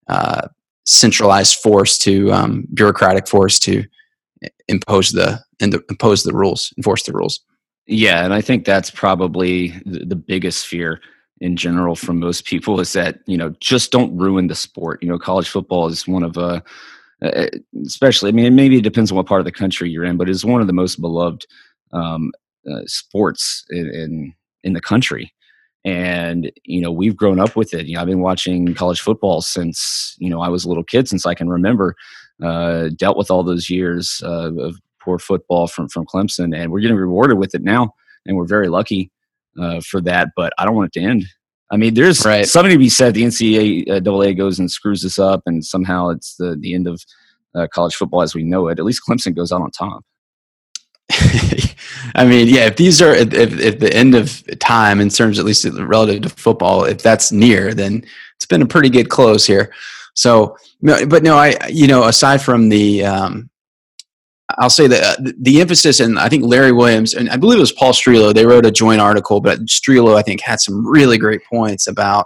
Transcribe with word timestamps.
uh, 0.07 0.47
centralized 0.85 1.55
force 1.55 1.97
to 1.99 2.31
um, 2.31 2.67
bureaucratic 2.73 3.27
force 3.27 3.59
to 3.59 3.83
impose 4.67 5.11
the 5.11 5.39
impose 5.59 6.23
the 6.23 6.33
rules, 6.33 6.73
enforce 6.77 7.03
the 7.03 7.13
rules. 7.13 7.41
Yeah, 7.87 8.23
and 8.23 8.33
I 8.33 8.41
think 8.41 8.65
that's 8.65 8.91
probably 8.91 9.69
the 9.85 10.15
biggest 10.15 10.67
fear 10.67 11.01
in 11.41 11.55
general 11.55 11.95
from 11.95 12.19
most 12.19 12.45
people 12.45 12.79
is 12.79 12.93
that 12.93 13.19
you 13.25 13.37
know 13.37 13.53
just 13.59 13.91
don't 13.91 14.15
ruin 14.17 14.47
the 14.47 14.55
sport. 14.55 15.01
You 15.01 15.09
know, 15.09 15.19
college 15.19 15.49
football 15.49 15.87
is 15.87 16.07
one 16.07 16.23
of 16.23 16.37
a 16.37 16.63
uh, 17.21 17.25
uh, 17.25 17.47
especially. 17.85 18.29
I 18.29 18.31
mean, 18.31 18.55
maybe 18.55 18.77
it 18.77 18.83
depends 18.83 19.11
on 19.11 19.17
what 19.17 19.27
part 19.27 19.41
of 19.41 19.45
the 19.45 19.51
country 19.51 19.89
you're 19.89 20.05
in, 20.05 20.17
but 20.17 20.29
it's 20.29 20.45
one 20.45 20.61
of 20.61 20.67
the 20.67 20.73
most 20.73 21.01
beloved 21.01 21.45
um, 21.91 22.31
uh, 22.69 22.81
sports 22.85 23.65
in, 23.69 23.87
in 23.93 24.33
in 24.63 24.73
the 24.73 24.81
country 24.81 25.33
and 25.85 26.51
you 26.65 26.81
know 26.81 26.91
we've 26.91 27.15
grown 27.15 27.39
up 27.39 27.55
with 27.55 27.73
it 27.73 27.85
you 27.85 27.95
know 27.95 28.01
i've 28.01 28.07
been 28.07 28.19
watching 28.19 28.73
college 28.73 28.99
football 28.99 29.41
since 29.41 30.15
you 30.19 30.29
know 30.29 30.41
i 30.41 30.49
was 30.49 30.65
a 30.65 30.67
little 30.67 30.83
kid 30.83 31.07
since 31.07 31.25
i 31.25 31.33
can 31.33 31.49
remember 31.49 31.95
uh, 32.43 32.89
dealt 32.95 33.17
with 33.17 33.29
all 33.29 33.43
those 33.43 33.69
years 33.69 34.21
uh, 34.25 34.53
of 34.55 34.77
poor 35.01 35.17
football 35.17 35.67
from 35.67 35.87
from 35.87 36.05
clemson 36.05 36.55
and 36.55 36.71
we're 36.71 36.81
getting 36.81 36.97
rewarded 36.97 37.37
with 37.37 37.55
it 37.55 37.63
now 37.63 37.93
and 38.25 38.35
we're 38.35 38.45
very 38.45 38.67
lucky 38.67 39.09
uh, 39.59 39.81
for 39.81 40.01
that 40.01 40.29
but 40.35 40.53
i 40.57 40.65
don't 40.65 40.75
want 40.75 40.87
it 40.87 40.99
to 40.99 41.05
end 41.05 41.25
i 41.71 41.77
mean 41.77 41.93
there's 41.93 42.25
right. 42.25 42.47
something 42.47 42.71
to 42.71 42.77
be 42.77 42.89
said 42.89 43.13
the 43.13 43.23
ncaa 43.23 44.37
goes 44.37 44.59
and 44.59 44.71
screws 44.71 45.01
this 45.01 45.19
up 45.19 45.41
and 45.45 45.63
somehow 45.63 46.09
it's 46.09 46.35
the, 46.35 46.55
the 46.59 46.73
end 46.73 46.87
of 46.87 47.01
uh, 47.55 47.67
college 47.73 47.95
football 47.95 48.21
as 48.21 48.35
we 48.35 48.43
know 48.43 48.67
it 48.67 48.79
at 48.79 48.85
least 48.85 49.01
clemson 49.07 49.35
goes 49.35 49.51
out 49.51 49.61
on 49.61 49.71
top 49.71 50.03
I 52.15 52.25
mean, 52.25 52.47
yeah, 52.47 52.65
if 52.65 52.75
these 52.75 53.01
are 53.01 53.13
if, 53.13 53.33
if 53.33 53.79
the 53.79 53.93
end 53.93 54.15
of 54.15 54.43
time 54.59 54.99
in 54.99 55.09
terms, 55.09 55.39
at 55.39 55.45
least 55.45 55.65
relative 55.65 56.21
to 56.23 56.29
football, 56.29 56.85
if 56.85 57.01
that's 57.01 57.31
near, 57.31 57.73
then 57.73 58.03
it's 58.35 58.45
been 58.45 58.61
a 58.61 58.67
pretty 58.67 58.89
good 58.89 59.09
close 59.09 59.45
here. 59.45 59.73
So, 60.13 60.55
but 60.81 61.23
no, 61.23 61.35
I 61.37 61.57
you 61.67 61.87
know, 61.87 62.05
aside 62.05 62.41
from 62.41 62.69
the, 62.69 63.05
um, 63.05 63.49
I'll 64.57 64.69
say 64.69 64.87
that 64.87 65.19
uh, 65.19 65.31
the 65.39 65.61
emphasis, 65.61 65.99
and 65.99 66.17
I 66.17 66.27
think 66.27 66.43
Larry 66.43 66.71
Williams 66.71 67.13
and 67.13 67.29
I 67.29 67.37
believe 67.37 67.57
it 67.57 67.61
was 67.61 67.71
Paul 67.71 67.93
Strelow. 67.93 68.33
They 68.33 68.45
wrote 68.45 68.65
a 68.65 68.71
joint 68.71 69.01
article, 69.01 69.41
but 69.41 69.59
Strelow 69.65 70.15
I 70.15 70.21
think 70.21 70.41
had 70.41 70.59
some 70.59 70.85
really 70.87 71.17
great 71.17 71.41
points 71.49 71.87
about 71.87 72.25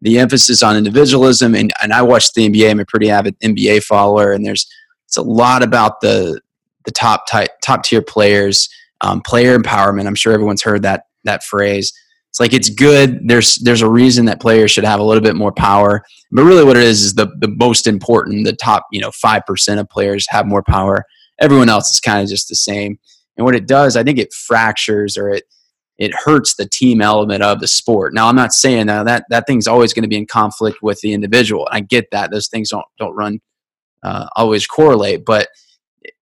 the 0.00 0.18
emphasis 0.18 0.62
on 0.62 0.76
individualism. 0.76 1.54
And 1.54 1.72
and 1.82 1.92
I 1.92 2.02
watched 2.02 2.34
the 2.34 2.48
NBA. 2.48 2.70
I'm 2.70 2.80
a 2.80 2.86
pretty 2.86 3.10
avid 3.10 3.38
NBA 3.40 3.82
follower, 3.82 4.32
and 4.32 4.44
there's 4.44 4.66
it's 5.06 5.16
a 5.16 5.22
lot 5.22 5.62
about 5.62 6.00
the 6.00 6.40
the 6.86 6.90
top 6.90 7.26
type, 7.28 7.50
top 7.62 7.82
tier 7.82 8.00
players, 8.00 8.68
um, 9.02 9.20
player 9.20 9.58
empowerment. 9.58 10.06
I'm 10.06 10.14
sure 10.14 10.32
everyone's 10.32 10.62
heard 10.62 10.82
that 10.82 11.04
that 11.24 11.44
phrase. 11.44 11.92
It's 12.30 12.40
like 12.40 12.52
it's 12.52 12.70
good. 12.70 13.28
There's 13.28 13.56
there's 13.56 13.82
a 13.82 13.90
reason 13.90 14.24
that 14.26 14.40
players 14.40 14.70
should 14.70 14.84
have 14.84 15.00
a 15.00 15.02
little 15.02 15.22
bit 15.22 15.34
more 15.34 15.52
power. 15.52 16.04
But 16.30 16.44
really, 16.44 16.64
what 16.64 16.76
it 16.76 16.84
is 16.84 17.02
is 17.02 17.14
the 17.14 17.26
the 17.40 17.48
most 17.48 17.86
important. 17.86 18.46
The 18.46 18.54
top 18.54 18.86
you 18.92 19.00
know 19.00 19.10
five 19.10 19.44
percent 19.44 19.80
of 19.80 19.88
players 19.90 20.26
have 20.30 20.46
more 20.46 20.62
power. 20.62 21.04
Everyone 21.40 21.68
else 21.68 21.90
is 21.90 22.00
kind 22.00 22.22
of 22.22 22.28
just 22.28 22.48
the 22.48 22.56
same. 22.56 22.98
And 23.36 23.44
what 23.44 23.54
it 23.54 23.66
does, 23.66 23.96
I 23.96 24.02
think 24.02 24.18
it 24.18 24.32
fractures 24.32 25.16
or 25.16 25.30
it 25.30 25.44
it 25.98 26.14
hurts 26.14 26.54
the 26.54 26.66
team 26.66 27.02
element 27.02 27.42
of 27.42 27.60
the 27.60 27.68
sport. 27.68 28.14
Now, 28.14 28.26
I'm 28.26 28.36
not 28.36 28.54
saying 28.54 28.86
that 28.86 29.04
that, 29.04 29.24
that 29.28 29.46
thing's 29.46 29.66
always 29.66 29.92
going 29.92 30.02
to 30.02 30.08
be 30.08 30.16
in 30.16 30.24
conflict 30.24 30.78
with 30.82 30.98
the 31.02 31.12
individual. 31.12 31.68
I 31.70 31.80
get 31.80 32.06
that 32.10 32.30
those 32.30 32.48
things 32.48 32.70
don't 32.70 32.86
don't 32.98 33.14
run 33.14 33.40
uh, 34.02 34.26
always 34.34 34.66
correlate, 34.66 35.24
but 35.26 35.48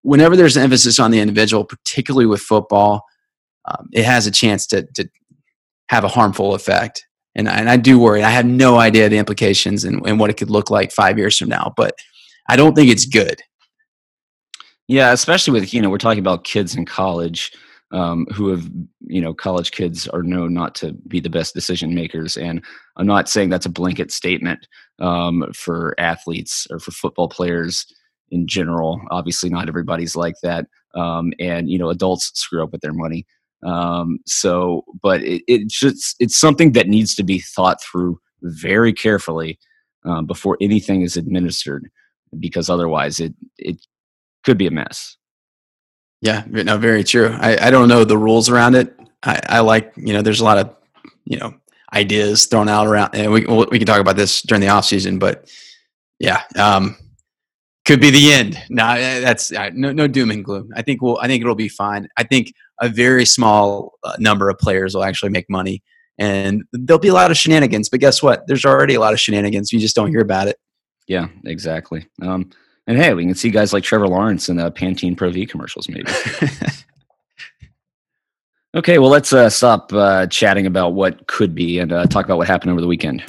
whenever 0.02 0.36
there's 0.36 0.56
an 0.56 0.64
emphasis 0.64 0.98
on 0.98 1.10
the 1.10 1.20
individual, 1.20 1.64
particularly 1.64 2.26
with 2.26 2.40
football, 2.40 3.04
um, 3.66 3.88
it 3.92 4.04
has 4.04 4.26
a 4.26 4.30
chance 4.30 4.66
to, 4.68 4.86
to 4.94 5.08
have 5.88 6.04
a 6.04 6.08
harmful 6.08 6.54
effect. 6.54 7.06
And, 7.34 7.48
and 7.48 7.70
I 7.70 7.76
do 7.76 7.98
worry. 7.98 8.22
I 8.22 8.30
have 8.30 8.46
no 8.46 8.78
idea 8.78 9.08
the 9.08 9.18
implications 9.18 9.84
and, 9.84 10.04
and 10.06 10.18
what 10.18 10.30
it 10.30 10.36
could 10.36 10.50
look 10.50 10.70
like 10.70 10.90
five 10.90 11.18
years 11.18 11.36
from 11.38 11.48
now, 11.48 11.72
but 11.76 11.94
I 12.48 12.56
don't 12.56 12.74
think 12.74 12.90
it's 12.90 13.06
good. 13.06 13.40
Yeah, 14.88 15.12
especially 15.12 15.52
with, 15.52 15.72
you 15.74 15.82
know, 15.82 15.90
we're 15.90 15.98
talking 15.98 16.18
about 16.18 16.44
kids 16.44 16.74
in 16.74 16.86
college 16.86 17.52
um, 17.92 18.26
who 18.34 18.48
have, 18.48 18.68
you 19.06 19.20
know, 19.20 19.34
college 19.34 19.70
kids 19.70 20.08
are 20.08 20.22
known 20.22 20.54
not 20.54 20.74
to 20.76 20.92
be 21.06 21.20
the 21.20 21.30
best 21.30 21.54
decision 21.54 21.94
makers. 21.94 22.36
And 22.38 22.64
I'm 22.96 23.06
not 23.06 23.28
saying 23.28 23.50
that's 23.50 23.66
a 23.66 23.70
blanket 23.70 24.10
statement 24.10 24.66
um, 24.98 25.44
for 25.54 25.94
athletes 25.98 26.66
or 26.70 26.78
for 26.80 26.90
football 26.90 27.28
players 27.28 27.86
in 28.30 28.46
general. 28.46 29.00
Obviously, 29.10 29.50
not 29.50 29.68
everybody's 29.68 30.16
like 30.16 30.34
that, 30.42 30.66
um, 30.94 31.32
and 31.38 31.70
you 31.70 31.78
know, 31.78 31.90
adults 31.90 32.30
screw 32.34 32.62
up 32.62 32.72
with 32.72 32.80
their 32.80 32.92
money. 32.92 33.26
Um, 33.62 34.18
so, 34.26 34.84
but 35.02 35.22
it, 35.22 35.42
it 35.48 35.68
just 35.68 36.16
it's 36.20 36.38
something 36.38 36.72
that 36.72 36.88
needs 36.88 37.14
to 37.16 37.22
be 37.22 37.40
thought 37.40 37.82
through 37.82 38.20
very 38.42 38.92
carefully 38.92 39.58
um, 40.04 40.26
before 40.26 40.56
anything 40.60 41.02
is 41.02 41.16
administered, 41.16 41.90
because 42.38 42.68
otherwise, 42.68 43.18
it 43.18 43.34
it 43.58 43.80
could 44.44 44.58
be 44.58 44.66
a 44.66 44.70
mess. 44.70 45.16
Yeah, 46.20 46.44
no, 46.48 46.78
very 46.78 47.04
true. 47.04 47.28
I, 47.38 47.68
I 47.68 47.70
don't 47.70 47.88
know 47.88 48.04
the 48.04 48.18
rules 48.18 48.48
around 48.48 48.74
it. 48.74 48.94
I, 49.22 49.40
I 49.48 49.60
like 49.60 49.92
you 49.96 50.12
know, 50.12 50.22
there's 50.22 50.40
a 50.40 50.44
lot 50.44 50.58
of 50.58 50.74
you 51.24 51.38
know 51.38 51.54
ideas 51.92 52.46
thrown 52.46 52.68
out 52.68 52.86
around, 52.86 53.14
and 53.14 53.32
we 53.32 53.46
we 53.46 53.78
can 53.78 53.86
talk 53.86 54.00
about 54.00 54.16
this 54.16 54.42
during 54.42 54.60
the 54.60 54.68
off 54.68 54.84
season, 54.84 55.18
but 55.18 55.50
yeah. 56.18 56.42
Um, 56.58 56.96
could 57.88 58.00
be 58.02 58.10
the 58.10 58.32
end. 58.34 58.62
No, 58.68 59.00
that's 59.00 59.50
uh, 59.50 59.70
no, 59.72 59.92
no 59.92 60.06
doom 60.06 60.30
and 60.30 60.44
gloom. 60.44 60.70
I 60.76 60.82
think 60.82 61.00
we'll. 61.00 61.16
I 61.22 61.26
think 61.26 61.40
it'll 61.40 61.54
be 61.54 61.70
fine. 61.70 62.06
I 62.18 62.22
think 62.22 62.52
a 62.82 62.88
very 62.90 63.24
small 63.24 63.94
uh, 64.04 64.12
number 64.18 64.50
of 64.50 64.58
players 64.58 64.94
will 64.94 65.04
actually 65.04 65.30
make 65.30 65.48
money, 65.48 65.82
and 66.18 66.64
there'll 66.74 67.00
be 67.00 67.08
a 67.08 67.14
lot 67.14 67.30
of 67.30 67.38
shenanigans. 67.38 67.88
But 67.88 68.00
guess 68.00 68.22
what? 68.22 68.46
There's 68.46 68.66
already 68.66 68.94
a 68.94 69.00
lot 69.00 69.14
of 69.14 69.20
shenanigans. 69.20 69.72
You 69.72 69.80
just 69.80 69.96
don't 69.96 70.10
hear 70.10 70.20
about 70.20 70.48
it. 70.48 70.58
Yeah, 71.06 71.28
exactly. 71.46 72.06
Um, 72.20 72.50
and 72.88 72.96
hey, 72.96 73.12
we 73.12 73.26
can 73.26 73.34
see 73.34 73.50
guys 73.50 73.74
like 73.74 73.84
Trevor 73.84 74.08
Lawrence 74.08 74.48
in 74.48 74.56
the 74.56 74.72
Pantene 74.72 75.14
Pro 75.14 75.30
V 75.30 75.44
commercials, 75.44 75.90
maybe. 75.90 76.10
okay, 78.74 78.98
well, 78.98 79.10
let's 79.10 79.30
uh, 79.30 79.50
stop 79.50 79.92
uh, 79.92 80.26
chatting 80.28 80.64
about 80.64 80.94
what 80.94 81.26
could 81.26 81.54
be 81.54 81.78
and 81.78 81.92
uh, 81.92 82.06
talk 82.06 82.24
about 82.24 82.38
what 82.38 82.46
happened 82.46 82.72
over 82.72 82.80
the 82.80 82.86
weekend. 82.86 83.22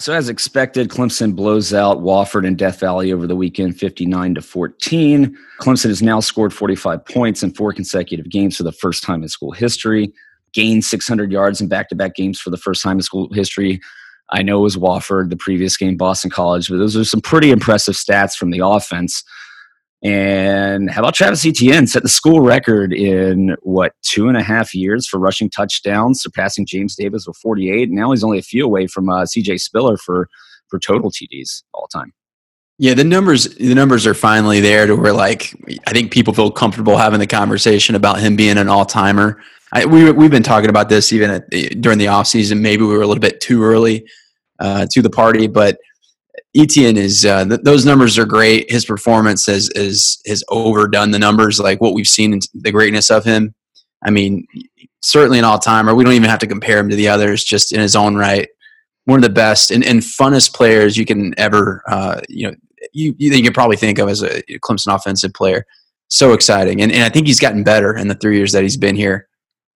So 0.00 0.12
as 0.12 0.28
expected, 0.28 0.88
Clemson 0.88 1.36
blows 1.36 1.72
out 1.72 1.98
Wofford 1.98 2.44
and 2.44 2.58
Death 2.58 2.80
Valley 2.80 3.12
over 3.12 3.28
the 3.28 3.36
weekend, 3.36 3.78
59 3.78 4.34
to 4.34 4.42
14. 4.42 5.38
Clemson 5.60 5.88
has 5.88 6.02
now 6.02 6.18
scored 6.18 6.52
45 6.52 7.04
points 7.06 7.44
in 7.44 7.54
four 7.54 7.72
consecutive 7.72 8.28
games 8.28 8.56
for 8.56 8.64
the 8.64 8.72
first 8.72 9.04
time 9.04 9.22
in 9.22 9.28
school 9.28 9.52
history. 9.52 10.12
Gained 10.52 10.84
600 10.84 11.30
yards 11.30 11.60
in 11.60 11.68
back-to-back 11.68 12.16
games 12.16 12.40
for 12.40 12.50
the 12.50 12.56
first 12.56 12.82
time 12.82 12.96
in 12.96 13.02
school 13.02 13.32
history. 13.32 13.80
I 14.30 14.42
know 14.42 14.58
it 14.58 14.62
was 14.62 14.76
Wofford, 14.76 15.30
the 15.30 15.36
previous 15.36 15.76
game, 15.76 15.96
Boston 15.96 16.30
College, 16.30 16.68
but 16.68 16.78
those 16.78 16.96
are 16.96 17.04
some 17.04 17.20
pretty 17.20 17.50
impressive 17.50 17.94
stats 17.94 18.34
from 18.34 18.50
the 18.50 18.64
offense. 18.64 19.22
And 20.02 20.90
how 20.90 21.00
about 21.00 21.14
Travis 21.14 21.46
Etienne 21.46 21.86
set 21.86 22.02
the 22.02 22.10
school 22.10 22.42
record 22.42 22.92
in 22.92 23.56
what 23.62 23.92
two 24.02 24.28
and 24.28 24.36
a 24.36 24.42
half 24.42 24.74
years 24.74 25.06
for 25.06 25.18
rushing 25.18 25.48
touchdowns, 25.48 26.20
surpassing 26.20 26.66
James 26.66 26.94
Davis 26.94 27.26
with 27.26 27.38
48. 27.38 27.88
And 27.88 27.96
now 27.96 28.10
he's 28.10 28.22
only 28.22 28.38
a 28.38 28.42
few 28.42 28.66
away 28.66 28.86
from 28.86 29.08
uh, 29.08 29.22
CJ 29.22 29.60
Spiller 29.60 29.96
for 29.96 30.28
for 30.68 30.78
total 30.78 31.10
TDs 31.10 31.62
all 31.72 31.86
time. 31.86 32.12
Yeah, 32.78 32.94
the 32.94 33.04
numbers 33.04 33.54
the 33.54 33.74
numbers 33.74 34.06
are 34.06 34.14
finally 34.14 34.60
there 34.60 34.86
to 34.86 34.94
where 34.94 35.12
like 35.12 35.54
I 35.86 35.92
think 35.92 36.12
people 36.12 36.34
feel 36.34 36.50
comfortable 36.50 36.98
having 36.98 37.20
the 37.20 37.26
conversation 37.26 37.94
about 37.94 38.20
him 38.20 38.36
being 38.36 38.58
an 38.58 38.68
all 38.68 38.84
timer. 38.84 39.40
We 39.74 40.10
we've 40.12 40.30
been 40.30 40.42
talking 40.42 40.70
about 40.70 40.88
this 40.88 41.12
even 41.12 41.30
at, 41.30 41.50
during 41.80 41.98
the 41.98 42.08
off 42.08 42.26
season. 42.28 42.62
Maybe 42.62 42.82
we 42.82 42.94
were 42.96 43.02
a 43.02 43.06
little 43.06 43.20
bit 43.20 43.40
too 43.40 43.62
early 43.62 44.06
uh, 44.60 44.86
to 44.90 45.02
the 45.02 45.10
party, 45.10 45.48
but 45.48 45.78
Etienne 46.56 46.96
is 46.96 47.24
uh, 47.24 47.44
th- 47.44 47.60
those 47.62 47.84
numbers 47.84 48.16
are 48.16 48.24
great. 48.24 48.70
His 48.70 48.84
performance 48.84 49.46
has 49.46 49.68
is 49.70 50.20
has 50.26 50.44
overdone 50.48 51.10
the 51.10 51.18
numbers 51.18 51.58
like 51.58 51.80
what 51.80 51.94
we've 51.94 52.06
seen 52.06 52.32
in 52.32 52.40
the 52.54 52.70
greatness 52.70 53.10
of 53.10 53.24
him. 53.24 53.54
I 54.04 54.10
mean, 54.10 54.46
certainly 55.02 55.38
an 55.38 55.44
all 55.44 55.58
timer. 55.58 55.94
We 55.94 56.04
don't 56.04 56.12
even 56.12 56.30
have 56.30 56.38
to 56.40 56.46
compare 56.46 56.78
him 56.78 56.88
to 56.90 56.96
the 56.96 57.08
others. 57.08 57.42
Just 57.42 57.72
in 57.72 57.80
his 57.80 57.96
own 57.96 58.14
right, 58.14 58.48
one 59.06 59.18
of 59.18 59.22
the 59.22 59.30
best 59.30 59.72
and, 59.72 59.84
and 59.84 60.00
funnest 60.00 60.54
players 60.54 60.96
you 60.96 61.04
can 61.04 61.34
ever 61.38 61.82
uh, 61.88 62.20
you 62.28 62.48
know 62.48 62.56
you 62.92 63.14
you 63.18 63.42
can 63.42 63.52
probably 63.52 63.76
think 63.76 63.98
of 63.98 64.08
as 64.08 64.22
a 64.22 64.42
Clemson 64.60 64.94
offensive 64.94 65.34
player. 65.34 65.66
So 66.08 66.32
exciting, 66.32 66.82
and 66.82 66.92
and 66.92 67.02
I 67.02 67.08
think 67.08 67.26
he's 67.26 67.40
gotten 67.40 67.64
better 67.64 67.96
in 67.96 68.06
the 68.06 68.14
three 68.14 68.36
years 68.36 68.52
that 68.52 68.62
he's 68.62 68.76
been 68.76 68.94
here. 68.94 69.26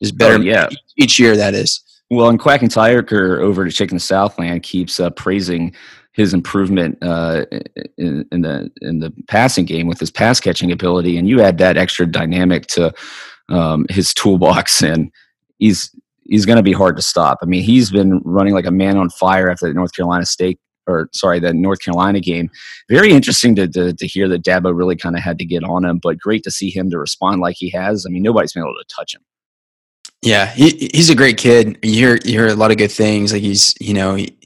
Just 0.03 0.17
better, 0.17 0.35
oh, 0.35 0.41
yeah. 0.41 0.69
Each 0.97 1.19
year 1.19 1.37
that 1.37 1.55
is. 1.55 1.81
Well, 2.11 2.29
and 2.29 2.39
Quacking 2.39 2.69
Tiger 2.69 3.41
over 3.41 3.65
to 3.65 3.71
Chicken 3.71 3.99
Southland 3.99 4.63
keeps 4.63 4.99
uh, 4.99 5.11
praising 5.11 5.75
his 6.13 6.33
improvement 6.35 6.99
uh, 7.03 7.45
in, 7.97 8.27
in, 8.33 8.41
the 8.41 8.71
in 8.81 8.99
the 9.01 9.13
passing 9.29 9.65
game 9.65 9.87
with 9.87 10.01
his 10.01 10.11
pass 10.11 10.41
catching 10.41 10.73
ability, 10.73 11.19
and 11.19 11.29
you 11.29 11.43
add 11.43 11.59
that 11.59 11.77
extra 11.77 12.07
dynamic 12.07 12.67
to 12.69 12.93
um, 13.51 13.87
his 13.91 14.15
toolbox, 14.15 14.83
and 14.83 15.11
he's 15.59 15.95
he's 16.25 16.47
going 16.47 16.57
to 16.57 16.63
be 16.63 16.73
hard 16.73 16.97
to 16.97 17.03
stop. 17.03 17.39
I 17.43 17.47
mean, 17.47 17.63
he's 17.63 17.91
been 17.91 18.21
running 18.25 18.55
like 18.55 18.67
a 18.67 18.71
man 18.71 18.97
on 18.97 19.11
fire 19.11 19.51
after 19.51 19.69
the 19.69 19.75
North 19.75 19.95
Carolina 19.95 20.27
State 20.27 20.59
or 20.89 21.09
sorry, 21.13 21.39
the 21.39 21.53
North 21.53 21.81
Carolina 21.81 22.19
game. 22.19 22.51
Very 22.89 23.13
interesting 23.13 23.55
to 23.57 23.69
to, 23.69 23.93
to 23.93 24.07
hear 24.07 24.27
that 24.29 24.43
Dabo 24.43 24.77
really 24.77 24.97
kind 24.97 25.17
of 25.17 25.23
had 25.23 25.39
to 25.39 25.45
get 25.45 25.63
on 25.63 25.85
him, 25.85 26.01
but 26.03 26.19
great 26.19 26.43
to 26.45 26.51
see 26.51 26.71
him 26.71 26.91
to 26.91 26.99
respond 26.99 27.41
like 27.41 27.57
he 27.59 27.71
has. 27.71 28.07
I 28.07 28.11
mean, 28.11 28.23
nobody's 28.23 28.55
been 28.55 28.63
able 28.63 28.75
to 28.75 28.95
touch 28.95 29.15
him. 29.15 29.21
Yeah, 30.23 30.47
he, 30.47 30.91
he's 30.93 31.11
a 31.11 31.15
great 31.15 31.37
kid. 31.37 31.79
You 31.83 31.95
hear 31.95 32.19
you 32.25 32.33
hear 32.33 32.49
a 32.49 32.55
lot 32.55 32.71
of 32.71 32.77
good 32.77 32.91
things. 32.91 33.33
Like 33.33 33.43
he's 33.43 33.75
you 33.81 33.95
know 33.95 34.15
he, 34.15 34.37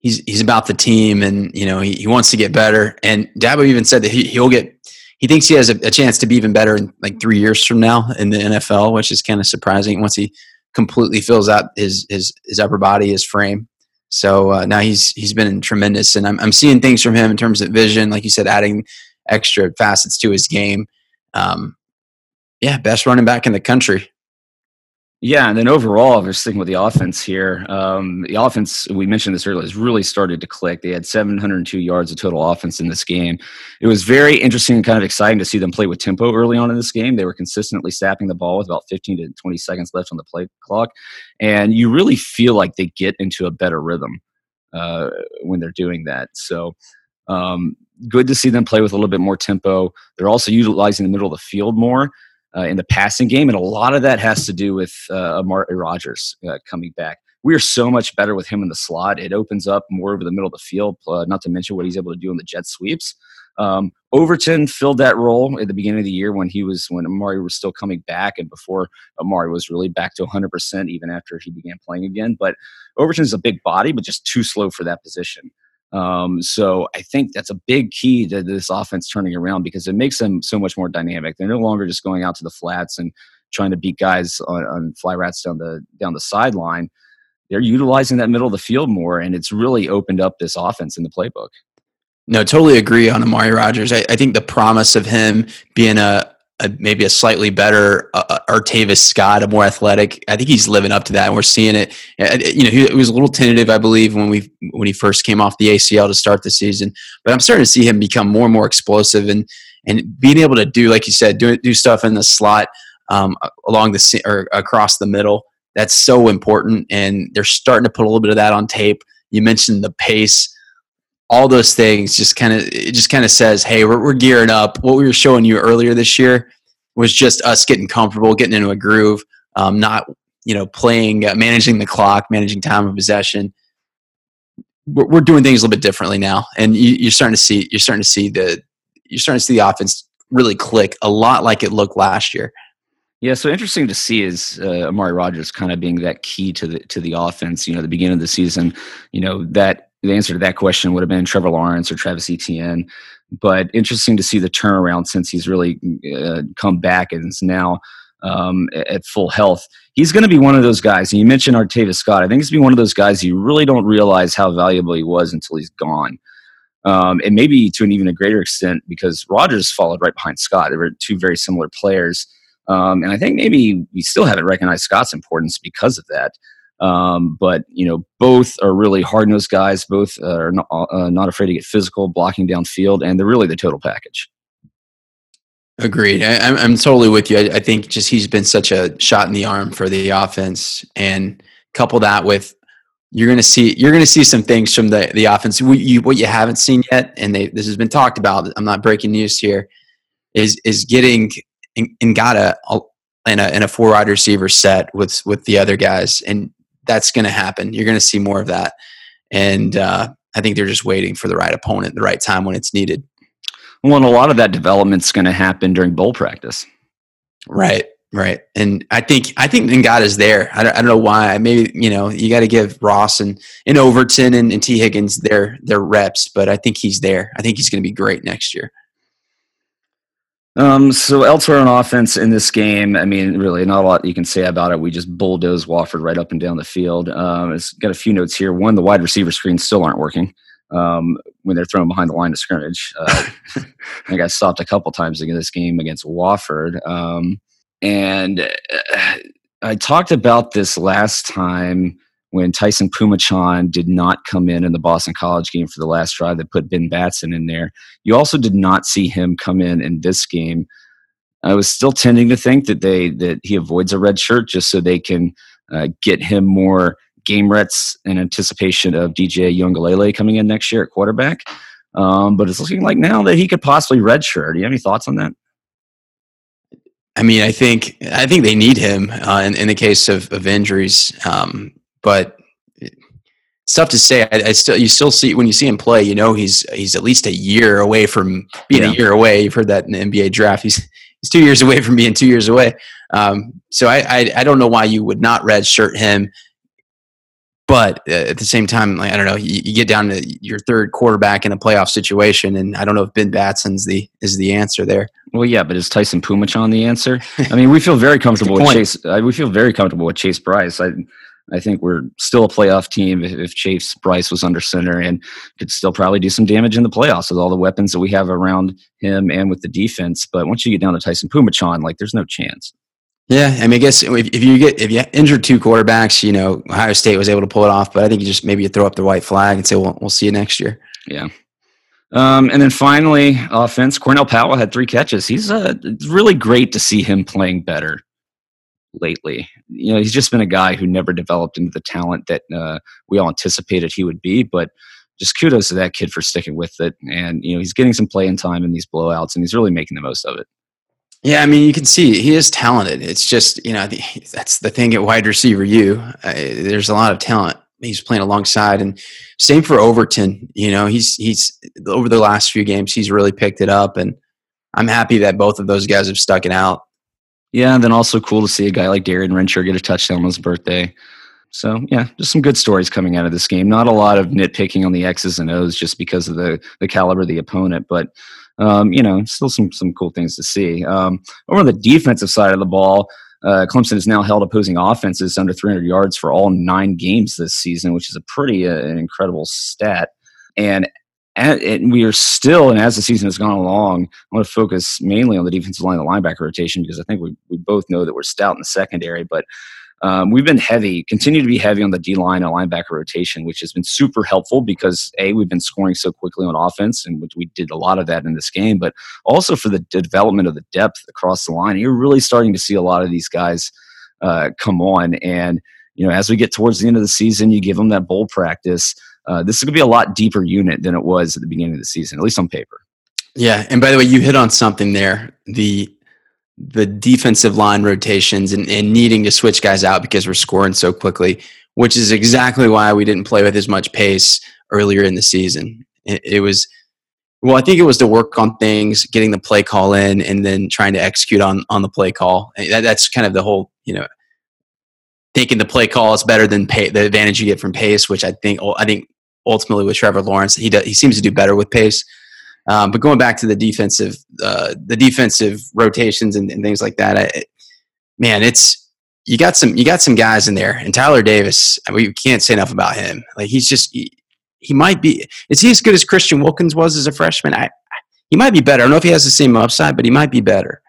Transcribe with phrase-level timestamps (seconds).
[0.00, 2.96] he's he's about the team and you know he, he wants to get better.
[3.02, 4.74] And Dabo even said that he, he'll get
[5.18, 7.64] he thinks he has a, a, chance to be even better in like three years
[7.64, 10.32] from now in the NFL, which is kind of surprising once he
[10.74, 13.68] completely fills out his his his upper body, his frame.
[14.10, 17.36] So uh, now he's he's been tremendous, and I'm I'm seeing things from him in
[17.36, 18.86] terms of vision, like you said, adding
[19.28, 20.86] extra facets to his game.
[21.34, 21.76] Um,
[22.60, 24.10] yeah, best running back in the country.
[25.20, 29.34] Yeah, and then overall, we're sticking with the offense here, um, the offense we mentioned
[29.34, 30.80] this earlier has really started to click.
[30.80, 33.36] They had 702 yards of total offense in this game.
[33.80, 36.56] It was very interesting and kind of exciting to see them play with tempo early
[36.56, 37.16] on in this game.
[37.16, 40.24] They were consistently snapping the ball with about 15 to 20 seconds left on the
[40.24, 40.90] play clock,
[41.40, 44.20] and you really feel like they get into a better rhythm
[44.72, 45.10] uh,
[45.42, 46.28] when they're doing that.
[46.34, 46.76] So.
[47.26, 47.76] Um,
[48.08, 49.92] good to see them play with a little bit more tempo.
[50.16, 52.10] They're also utilizing the middle of the field more
[52.58, 55.38] uh, in the passing game, and a lot of that has to do with uh,
[55.38, 57.18] Amari Rogers uh, coming back.
[57.44, 59.20] We are so much better with him in the slot.
[59.20, 60.96] It opens up more over the middle of the field.
[61.06, 63.14] Uh, not to mention what he's able to do in the jet sweeps.
[63.58, 67.06] Um, Overton filled that role at the beginning of the year when he was when
[67.06, 68.88] Amari was still coming back and before
[69.20, 72.36] Amari was really back to 100% even after he began playing again.
[72.38, 72.54] But
[72.96, 75.50] Overton is a big body, but just too slow for that position.
[75.92, 79.94] Um, so I think that's a big key to this offense turning around because it
[79.94, 81.36] makes them so much more dynamic.
[81.36, 83.12] They're no longer just going out to the flats and
[83.52, 86.90] trying to beat guys on, on fly rats down the down the sideline.
[87.48, 90.98] They're utilizing that middle of the field more, and it's really opened up this offense
[90.98, 91.48] in the playbook.
[92.26, 93.90] No, totally agree on Amari Rogers.
[93.90, 96.30] I, I think the promise of him being a,
[96.60, 100.24] a maybe a slightly better uh, uh Artavis Scott, a more athletic.
[100.28, 101.94] I think he's living up to that, and we're seeing it.
[102.18, 105.40] You know, he was a little tentative, I believe, when we when he first came
[105.40, 106.92] off the ACL to start the season.
[107.24, 109.48] But I'm starting to see him become more and more explosive, and
[109.86, 112.68] and being able to do, like you said, do do stuff in the slot
[113.08, 113.36] um,
[113.66, 115.44] along the or across the middle.
[115.74, 119.02] That's so important, and they're starting to put a little bit of that on tape.
[119.30, 120.52] You mentioned the pace
[121.30, 124.50] all those things just kind of it just kind of says hey we're, we're gearing
[124.50, 126.50] up what we were showing you earlier this year
[126.96, 129.22] was just us getting comfortable getting into a groove
[129.56, 130.10] um, not
[130.44, 133.52] you know playing uh, managing the clock managing time of possession
[134.86, 137.68] we're, we're, doing things a little bit differently now and you, are starting to see
[137.70, 138.62] you're starting to see the
[139.04, 142.52] you're starting to see the offense really click a lot like it looked last year
[143.20, 146.68] yeah, so interesting to see is uh, Amari Rogers kind of being that key to
[146.68, 147.66] the to the offense.
[147.66, 148.74] You know, the beginning of the season,
[149.10, 152.30] you know that the answer to that question would have been Trevor Lawrence or Travis
[152.30, 152.88] Etienne.
[153.40, 155.78] But interesting to see the turnaround since he's really
[156.16, 157.80] uh, come back and is now
[158.22, 159.66] um, at full health.
[159.94, 161.12] He's going to be one of those guys.
[161.12, 162.22] And you mentioned Artavis Scott.
[162.22, 164.52] I think he's going to be one of those guys you really don't realize how
[164.52, 166.18] valuable he was until he's gone.
[166.84, 170.70] Um, and maybe to an even a greater extent because Rogers followed right behind Scott.
[170.70, 172.26] They were two very similar players.
[172.68, 176.32] Um, and I think maybe we still haven't recognized Scott's importance because of that.
[176.80, 179.84] Um, but you know, both are really hard nosed guys.
[179.84, 183.56] Both are not, uh, not afraid to get physical, blocking downfield, and they're really the
[183.56, 184.28] total package.
[185.80, 186.22] Agreed.
[186.22, 187.38] I, am I'm totally with you.
[187.38, 190.84] I, I, think just he's been such a shot in the arm for the offense,
[190.96, 191.40] and
[191.74, 192.54] couple that with
[193.10, 195.62] you're going to see you're going to see some things from the the offense.
[195.62, 198.52] What you, what you haven't seen yet, and they, this has been talked about.
[198.56, 199.68] I'm not breaking news here.
[200.34, 201.30] Is is getting
[201.78, 202.56] Ngata
[203.26, 206.50] in a in a four wide receiver set with with the other guys, and
[206.88, 207.72] that's going to happen.
[207.72, 208.72] You're going to see more of that,
[209.30, 212.56] and uh, I think they're just waiting for the right opponent, the right time when
[212.56, 213.04] it's needed.
[213.84, 216.66] Well, and a lot of that development's going to happen during bowl practice.
[217.48, 217.84] Right.
[218.12, 218.40] Right.
[218.56, 220.50] And I think I think God is there.
[220.54, 221.36] I don't, I don't know why.
[221.36, 225.18] Maybe, you know, you got to give Ross and, and Overton and, and Tee Higgins
[225.18, 227.30] their their reps, but I think he's there.
[227.36, 228.72] I think he's going to be great next year.
[230.58, 234.12] Um, so elsewhere on offense in this game, I mean, really not a lot you
[234.12, 234.80] can say about it.
[234.80, 237.08] We just bulldozed Wofford right up and down the field.
[237.08, 238.52] Um, it's got a few notes here.
[238.52, 240.34] One, the wide receiver screens still aren't working
[240.72, 242.92] um, when they're thrown behind the line of scrimmage.
[242.98, 243.26] Uh,
[244.08, 246.84] I got stopped a couple times in this game against Wofford.
[246.84, 247.40] Um,
[247.80, 249.18] and uh,
[249.62, 251.98] I talked about this last time
[252.30, 256.12] when Taisun Phommachanh did not come in in the Boston College game for the last
[256.12, 257.72] drive that put Ben Batson in there.
[258.04, 260.66] You also did not see him come in in this game.
[261.42, 264.70] I was still tending to think that they that he avoids a red shirt just
[264.70, 265.32] so they can
[265.72, 270.82] uh, get him more game reps in anticipation of DJ Uiagalelei coming in next year
[270.82, 271.42] at quarterback.
[271.94, 274.54] Um, but it's looking like now that he could possibly redshirt.
[274.54, 275.32] Do you have any thoughts on that?
[277.16, 280.32] I mean, I think I think they need him uh, in, in the case of,
[280.32, 281.72] of injuries, um,
[282.08, 282.38] but
[282.80, 284.22] it's tough to say.
[284.22, 286.96] I, I, still you still see when you see him play, you know he's he's
[286.96, 288.92] at least a year away from being yeah.
[288.92, 289.42] a year away.
[289.42, 290.62] You've heard that in the NBA draft.
[290.62, 290.76] He's
[291.20, 292.76] he's two years away from being two years away.
[293.12, 296.32] Um, so I, I, I don't know why you would not redshirt him.
[297.66, 300.26] But uh, at the same time, like, I don't know, you, you, get down to
[300.40, 304.08] your third quarterback in a playoff situation, and I don't know if Ben Batson's the
[304.22, 305.10] is the answer there.
[305.34, 307.20] Well, yeah, but is Taisun Phommachanh the answer?
[307.50, 308.96] I mean, we feel very comfortable with Chase.
[309.04, 310.80] Uh, we feel very comfortable with Chase Brice.
[310.80, 310.92] I,
[311.52, 315.22] I think we're still a playoff team if, if, Chase Brice was under center and
[315.58, 318.10] could still probably do some damage in the playoffs with all the weapons that we
[318.10, 320.26] have around him and with the defense.
[320.26, 322.72] But once you get down to Taisun Phommachanh, like there's no chance.
[323.28, 326.32] Yeah, I mean, I guess if, if you get if you injured two quarterbacks, you
[326.32, 328.62] know, Ohio State was able to pull it off, but I think you just maybe
[328.62, 331.28] you throw up the white flag and say, "Well, we'll see you next year." Yeah.
[332.12, 333.98] Um, and then finally, offense.
[333.98, 335.26] Cornell Powell had three catches.
[335.26, 338.00] He's uh, it's really great to see him playing better
[339.00, 339.48] lately.
[339.68, 342.78] You know, he's just been a guy who never developed into the talent that uh,
[343.08, 344.42] we all anticipated he would be.
[344.42, 344.70] But
[345.18, 346.94] just kudos to that kid for sticking with it.
[347.10, 349.96] And you know, he's getting some playing time in these blowouts, and he's really making
[349.96, 350.46] the most of it.
[351.22, 353.02] Yeah, I mean, you can see he is talented.
[353.02, 354.00] It's just you know the,
[354.32, 355.64] that's the thing at wide receiver.
[355.64, 357.56] You uh, there's a lot of talent.
[357.80, 359.00] He's playing alongside, and
[359.38, 360.48] same for Overton.
[360.54, 364.14] You know, he's he's over the last few games he's really picked it up, and
[364.74, 366.82] I'm happy that both of those guys have stuck it out.
[367.52, 370.18] Yeah, and then also cool to see a guy like Darian Rencher get a touchdown
[370.18, 370.94] on his birthday.
[371.50, 373.68] So yeah, just some good stories coming out of this game.
[373.68, 376.88] Not a lot of nitpicking on the X's and O's just because of the the
[376.88, 378.08] caliber of the opponent, but
[378.58, 380.84] um, you know, still some some cool things to see.
[380.84, 383.08] Um, over on the defensive side of the ball,
[383.44, 387.54] uh, Clemson has now held opposing offenses under 300 yards for all nine games this
[387.54, 390.10] season, which is a pretty uh, incredible stat.
[390.56, 390.88] And
[391.38, 395.00] and we are still, and as the season has gone along, I want to focus
[395.00, 398.04] mainly on the defensive line, the linebacker rotation, because I think we, we both know
[398.04, 399.24] that we're stout in the secondary.
[399.24, 399.44] But
[400.02, 403.44] um, we've been heavy, continue to be heavy on the D line and linebacker rotation,
[403.44, 407.22] which has been super helpful because a we've been scoring so quickly on offense, and
[407.36, 408.78] we did a lot of that in this game.
[408.78, 412.58] But also for the development of the depth across the line, you're really starting to
[412.58, 413.72] see a lot of these guys
[414.20, 415.14] uh, come on.
[415.14, 415.60] And
[415.94, 418.06] you know, as we get towards the end of the season, you give them that
[418.06, 418.94] bowl practice.
[419.28, 421.46] Uh, this is going to be a lot deeper unit than it was at the
[421.46, 422.80] beginning of the season, at least on paper.
[423.34, 425.36] Yeah, and by the way, you hit on something there.
[425.46, 425.94] The
[426.56, 430.92] the defensive line rotations and, and needing to switch guys out because we're scoring so
[430.92, 431.40] quickly,
[431.74, 434.40] which is exactly why we didn't play with as much pace
[434.72, 435.86] earlier in the season.
[436.04, 436.66] It, it was,
[437.42, 440.44] well, I think it was to work on things, getting the play call in, and
[440.44, 442.50] then trying to execute on on the play call.
[442.56, 444.08] That, that's kind of the whole, you know,
[445.34, 448.24] thinking the play call is better than pay, the advantage you get from pace, which
[448.24, 449.08] I think oh I think
[449.46, 452.04] ultimately with Trevor Lawrence, he does, he seems to do better with pace.
[452.68, 456.96] Um, but going back to the defensive, uh, the defensive rotations and, and things like
[456.96, 457.44] that, I,
[458.18, 458.88] man, it's
[459.24, 461.78] you got some you got some guys in there, and Tyler Davis.
[461.86, 463.24] I mean, we can't say enough about him.
[463.36, 464.12] Like he's just he,
[464.58, 465.26] he might be.
[465.48, 467.54] Is he as good as Christian Wilkins was as a freshman?
[467.54, 467.70] I
[468.30, 468.82] he might be better.
[468.82, 470.82] I don't know if he has the same upside, but he might be better.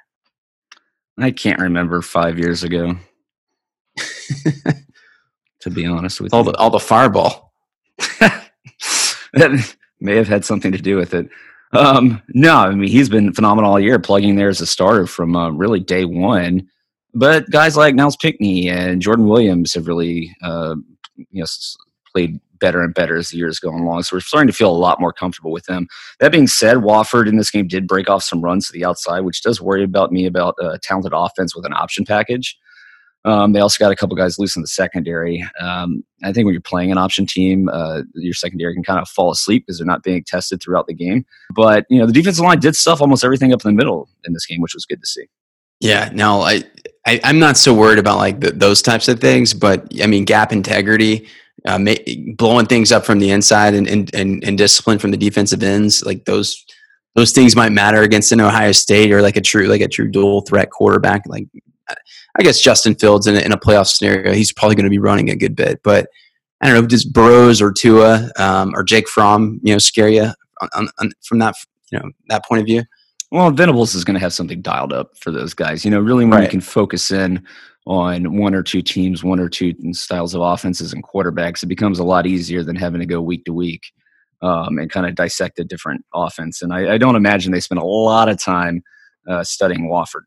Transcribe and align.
I 1.17 1.31
can't 1.31 1.59
remember 1.59 2.01
five 2.01 2.39
years 2.39 2.63
ago. 2.63 2.95
to 5.61 5.69
be 5.69 5.85
honest 5.85 6.21
with 6.21 6.33
all 6.33 6.45
you, 6.45 6.51
the 6.51 6.57
all 6.57 6.69
the 6.69 6.79
fireball 6.79 7.48
that 9.33 9.75
may 9.99 10.15
have 10.15 10.27
had 10.27 10.45
something 10.45 10.71
to 10.71 10.77
do 10.77 10.95
with 10.95 11.13
it. 11.13 11.29
Um, 11.71 12.21
no, 12.29 12.55
I 12.55 12.73
mean 12.73 12.89
he's 12.89 13.09
been 13.09 13.33
phenomenal 13.33 13.71
all 13.71 13.79
year, 13.79 13.99
plugging 13.99 14.35
there 14.35 14.49
as 14.49 14.61
a 14.61 14.65
starter 14.65 15.05
from 15.05 15.35
uh, 15.35 15.49
really 15.51 15.79
day 15.79 16.05
one. 16.05 16.67
But 17.13 17.49
guys 17.49 17.75
like 17.75 17.95
Nyles 17.95 18.19
Pinckney 18.19 18.69
and 18.69 19.01
Jordan 19.01 19.27
Williams 19.27 19.73
have 19.73 19.87
really, 19.87 20.35
uh, 20.43 20.75
you 21.15 21.41
know, 21.41 21.45
played 22.11 22.39
better 22.59 22.81
and 22.81 22.93
better 22.93 23.15
as 23.17 23.29
the 23.29 23.37
years 23.37 23.59
go 23.59 23.69
along. 23.69 24.03
So 24.03 24.15
we're 24.15 24.21
starting 24.21 24.47
to 24.47 24.53
feel 24.53 24.69
a 24.69 24.77
lot 24.77 24.99
more 24.99 25.13
comfortable 25.13 25.51
with 25.51 25.65
them. 25.65 25.87
That 26.19 26.31
being 26.31 26.47
said, 26.47 26.77
Wofford 26.77 27.27
in 27.27 27.37
this 27.37 27.51
game 27.51 27.67
did 27.67 27.87
break 27.87 28.09
off 28.09 28.23
some 28.23 28.41
runs 28.41 28.67
to 28.67 28.73
the 28.73 28.85
outside, 28.85 29.21
which 29.21 29.41
does 29.41 29.61
worry 29.61 29.83
about 29.83 30.11
me 30.11 30.25
about 30.25 30.55
a 30.59 30.77
talented 30.79 31.13
offense 31.15 31.55
with 31.55 31.65
an 31.65 31.73
option 31.73 32.05
package. 32.05 32.57
Um, 33.25 33.51
they 33.51 33.59
also 33.59 33.83
got 33.83 33.91
a 33.91 33.95
couple 33.95 34.15
guys 34.15 34.39
loose 34.39 34.55
in 34.55 34.61
the 34.61 34.67
secondary. 34.67 35.45
Um, 35.59 36.03
I 36.23 36.31
think 36.31 36.45
when 36.45 36.53
you're 36.53 36.61
playing 36.61 36.91
an 36.91 36.97
option 36.97 37.25
team, 37.25 37.69
uh, 37.69 38.01
your 38.15 38.33
secondary 38.33 38.73
can 38.73 38.83
kind 38.83 38.99
of 38.99 39.09
fall 39.09 39.31
asleep 39.31 39.65
because 39.65 39.77
they're 39.77 39.85
not 39.85 40.03
being 40.03 40.23
tested 40.25 40.61
throughout 40.61 40.87
the 40.87 40.93
game. 40.93 41.25
But 41.53 41.85
you 41.89 41.99
know, 41.99 42.05
the 42.05 42.13
defensive 42.13 42.45
line 42.45 42.59
did 42.59 42.75
stuff 42.75 43.01
almost 43.01 43.23
everything 43.23 43.51
up 43.53 43.63
in 43.65 43.71
the 43.71 43.77
middle 43.77 44.09
in 44.23 44.33
this 44.33 44.45
game, 44.45 44.61
which 44.61 44.73
was 44.73 44.85
good 44.85 45.01
to 45.01 45.07
see. 45.07 45.25
Yeah, 45.81 46.09
no, 46.13 46.41
I, 46.41 46.63
I 47.05 47.19
am 47.23 47.39
not 47.39 47.57
so 47.57 47.73
worried 47.73 47.99
about 47.99 48.17
like 48.17 48.39
the, 48.39 48.51
those 48.51 48.81
types 48.81 49.07
of 49.07 49.19
things, 49.19 49.53
but 49.53 49.87
I 50.01 50.07
mean 50.07 50.25
gap 50.25 50.51
integrity, 50.51 51.27
uh, 51.65 51.79
ma- 51.79 51.93
blowing 52.35 52.65
things 52.65 52.91
up 52.91 53.05
from 53.05 53.19
the 53.19 53.31
inside, 53.31 53.73
and, 53.73 53.87
and 53.87 54.13
and 54.13 54.43
and 54.43 54.57
discipline 54.57 54.99
from 54.99 55.11
the 55.11 55.17
defensive 55.17 55.63
ends, 55.63 56.05
like 56.05 56.25
those 56.25 56.65
those 57.15 57.31
things 57.31 57.55
might 57.55 57.71
matter 57.71 58.01
against 58.01 58.31
an 58.31 58.41
Ohio 58.41 58.71
State 58.71 59.11
or 59.11 59.21
like 59.21 59.35
a 59.35 59.41
true 59.41 59.67
like 59.67 59.81
a 59.81 59.87
true 59.87 60.09
dual 60.09 60.41
threat 60.41 60.69
quarterback. 60.69 61.23
Like 61.25 61.47
I 62.39 62.43
guess 62.43 62.61
Justin 62.61 62.95
Fields 62.95 63.27
in 63.27 63.35
a, 63.35 63.39
in 63.39 63.51
a 63.51 63.57
playoff 63.57 63.87
scenario, 63.87 64.33
he's 64.33 64.53
probably 64.53 64.75
going 64.75 64.85
to 64.85 64.89
be 64.89 64.99
running 64.99 65.29
a 65.29 65.35
good 65.35 65.55
bit, 65.55 65.81
but 65.83 66.07
I 66.61 66.67
don't 66.67 66.81
know, 66.81 66.87
does 66.87 67.05
Burrows 67.05 67.61
or 67.61 67.71
Tua 67.71 68.31
um, 68.37 68.73
or 68.75 68.83
Jake 68.83 69.07
Fromm, 69.07 69.59
you 69.63 69.73
know, 69.73 69.79
scare 69.79 70.09
you 70.09 70.31
on, 70.73 70.89
on, 70.99 71.11
from 71.23 71.39
that 71.39 71.55
you 71.91 71.99
know 71.99 72.11
that 72.27 72.45
point 72.45 72.61
of 72.61 72.65
view? 72.65 72.83
Well, 73.31 73.51
Venables 73.51 73.93
is 73.93 74.03
going 74.03 74.15
to 74.15 74.19
have 74.19 74.33
something 74.33 74.61
dialed 74.61 74.91
up 74.91 75.17
for 75.17 75.31
those 75.31 75.53
guys. 75.53 75.85
You 75.85 75.91
know, 75.91 75.99
really 75.99 76.25
when 76.25 76.39
right. 76.39 76.43
you 76.43 76.49
can 76.49 76.61
focus 76.61 77.11
in 77.11 77.45
on 77.85 78.37
one 78.37 78.55
or 78.55 78.63
two 78.63 78.81
teams, 78.81 79.23
one 79.23 79.39
or 79.39 79.49
two 79.49 79.73
styles 79.93 80.33
of 80.33 80.41
offenses 80.41 80.93
and 80.93 81.03
quarterbacks, 81.03 81.63
it 81.63 81.67
becomes 81.67 81.99
a 81.99 82.03
lot 82.03 82.25
easier 82.25 82.63
than 82.63 82.75
having 82.75 82.99
to 82.99 83.05
go 83.05 83.21
week 83.21 83.45
to 83.45 83.53
week 83.53 83.83
um, 84.41 84.77
and 84.77 84.91
kind 84.91 85.05
of 85.05 85.15
dissect 85.15 85.59
a 85.59 85.63
different 85.63 86.03
offense. 86.13 86.61
And 86.61 86.73
I, 86.73 86.93
I, 86.93 86.97
don't 86.97 87.15
imagine 87.15 87.51
they 87.51 87.59
spend 87.59 87.79
a 87.79 87.85
lot 87.85 88.29
of 88.29 88.39
time 88.39 88.83
uh, 89.27 89.43
studying 89.43 89.89
Wofford. 89.89 90.23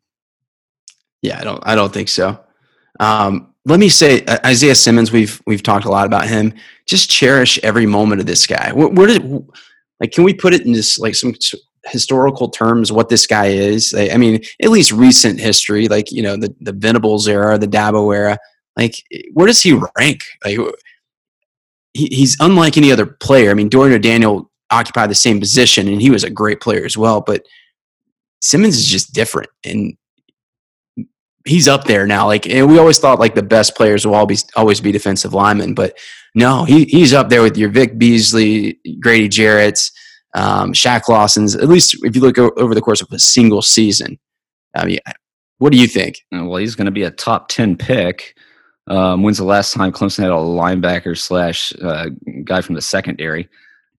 Yeah, 1.22 1.40
I 1.40 1.44
don't. 1.44 1.62
I 1.64 1.74
don't 1.74 1.92
think 1.92 2.08
so. 2.08 2.38
Um, 3.00 3.54
let 3.64 3.80
me 3.80 3.88
say 3.88 4.24
uh, 4.24 4.38
Isaiah 4.44 4.74
Simmons. 4.74 5.12
We've 5.12 5.40
we've 5.46 5.62
talked 5.62 5.86
a 5.86 5.90
lot 5.90 6.06
about 6.06 6.28
him. 6.28 6.52
Just 6.86 7.10
cherish 7.10 7.58
every 7.62 7.86
moment 7.86 8.20
of 8.20 8.26
this 8.26 8.46
guy. 8.46 8.72
Where, 8.72 9.06
did 9.06 9.22
like 10.00 10.12
can 10.12 10.24
we 10.24 10.34
put 10.34 10.52
it 10.52 10.66
in 10.66 10.74
just 10.74 11.00
like 11.00 11.14
some 11.14 11.34
historical 11.86 12.48
terms 12.48 12.92
what 12.92 13.08
this 13.08 13.26
guy 13.26 13.46
is. 13.46 13.94
I 13.94 14.16
mean, 14.16 14.42
at 14.62 14.70
least 14.70 14.92
recent 14.92 15.40
history, 15.40 15.88
like 15.88 16.12
you 16.12 16.22
know 16.22 16.36
the 16.36 16.54
the 16.60 16.72
Venables 16.72 17.28
era, 17.28 17.58
the 17.58 17.66
Dabo 17.66 18.14
era. 18.14 18.38
Like, 18.76 19.02
where 19.34 19.46
does 19.46 19.60
he 19.60 19.78
rank? 19.98 20.22
Like, 20.44 20.58
he, 21.92 22.06
he's 22.06 22.38
unlike 22.40 22.78
any 22.78 22.90
other 22.90 23.04
player. 23.04 23.50
I 23.50 23.54
mean, 23.54 23.68
Dorian 23.68 23.94
O'Daniel 23.94 24.50
occupied 24.70 25.10
the 25.10 25.14
same 25.14 25.40
position, 25.40 25.88
and 25.88 26.00
he 26.00 26.10
was 26.10 26.24
a 26.24 26.30
great 26.30 26.60
player 26.60 26.84
as 26.84 26.96
well. 26.96 27.20
But 27.20 27.44
Simmons 28.40 28.78
is 28.78 28.86
just 28.86 29.12
different, 29.12 29.50
and 29.64 29.96
he's 31.44 31.68
up 31.68 31.84
there 31.84 32.06
now. 32.06 32.26
Like, 32.26 32.46
and 32.48 32.70
we 32.70 32.78
always 32.78 32.98
thought 32.98 33.18
like 33.18 33.34
the 33.34 33.42
best 33.42 33.76
players 33.76 34.06
will 34.06 34.14
always 34.14 34.44
always 34.56 34.80
be 34.80 34.92
defensive 34.92 35.34
linemen, 35.34 35.74
but 35.74 35.96
no, 36.34 36.64
he 36.64 36.84
he's 36.84 37.12
up 37.12 37.28
there 37.28 37.42
with 37.42 37.56
your 37.56 37.68
Vic 37.68 37.98
Beasley, 37.98 38.78
Grady 39.00 39.28
Jarrett's 39.28 39.92
um, 40.34 40.72
Shaq 40.72 41.08
Lawson's, 41.08 41.54
at 41.54 41.68
least 41.68 41.96
if 42.04 42.14
you 42.16 42.22
look 42.22 42.38
over 42.38 42.74
the 42.74 42.80
course 42.80 43.02
of 43.02 43.08
a 43.12 43.18
single 43.18 43.62
season. 43.62 44.18
I 44.74 44.86
mean, 44.86 44.98
what 45.58 45.72
do 45.72 45.78
you 45.78 45.86
think? 45.86 46.20
Uh, 46.34 46.44
well, 46.44 46.56
he's 46.56 46.74
going 46.74 46.86
to 46.86 46.92
be 46.92 47.02
a 47.02 47.10
top 47.10 47.48
10 47.48 47.76
pick. 47.76 48.36
Um, 48.88 49.22
when's 49.22 49.38
the 49.38 49.44
last 49.44 49.74
time 49.74 49.92
Clemson 49.92 50.22
had 50.22 50.32
a 50.32 50.34
linebacker 50.34 51.16
slash 51.16 51.72
uh, 51.82 52.08
guy 52.44 52.62
from 52.62 52.74
the 52.74 52.82
secondary? 52.82 53.48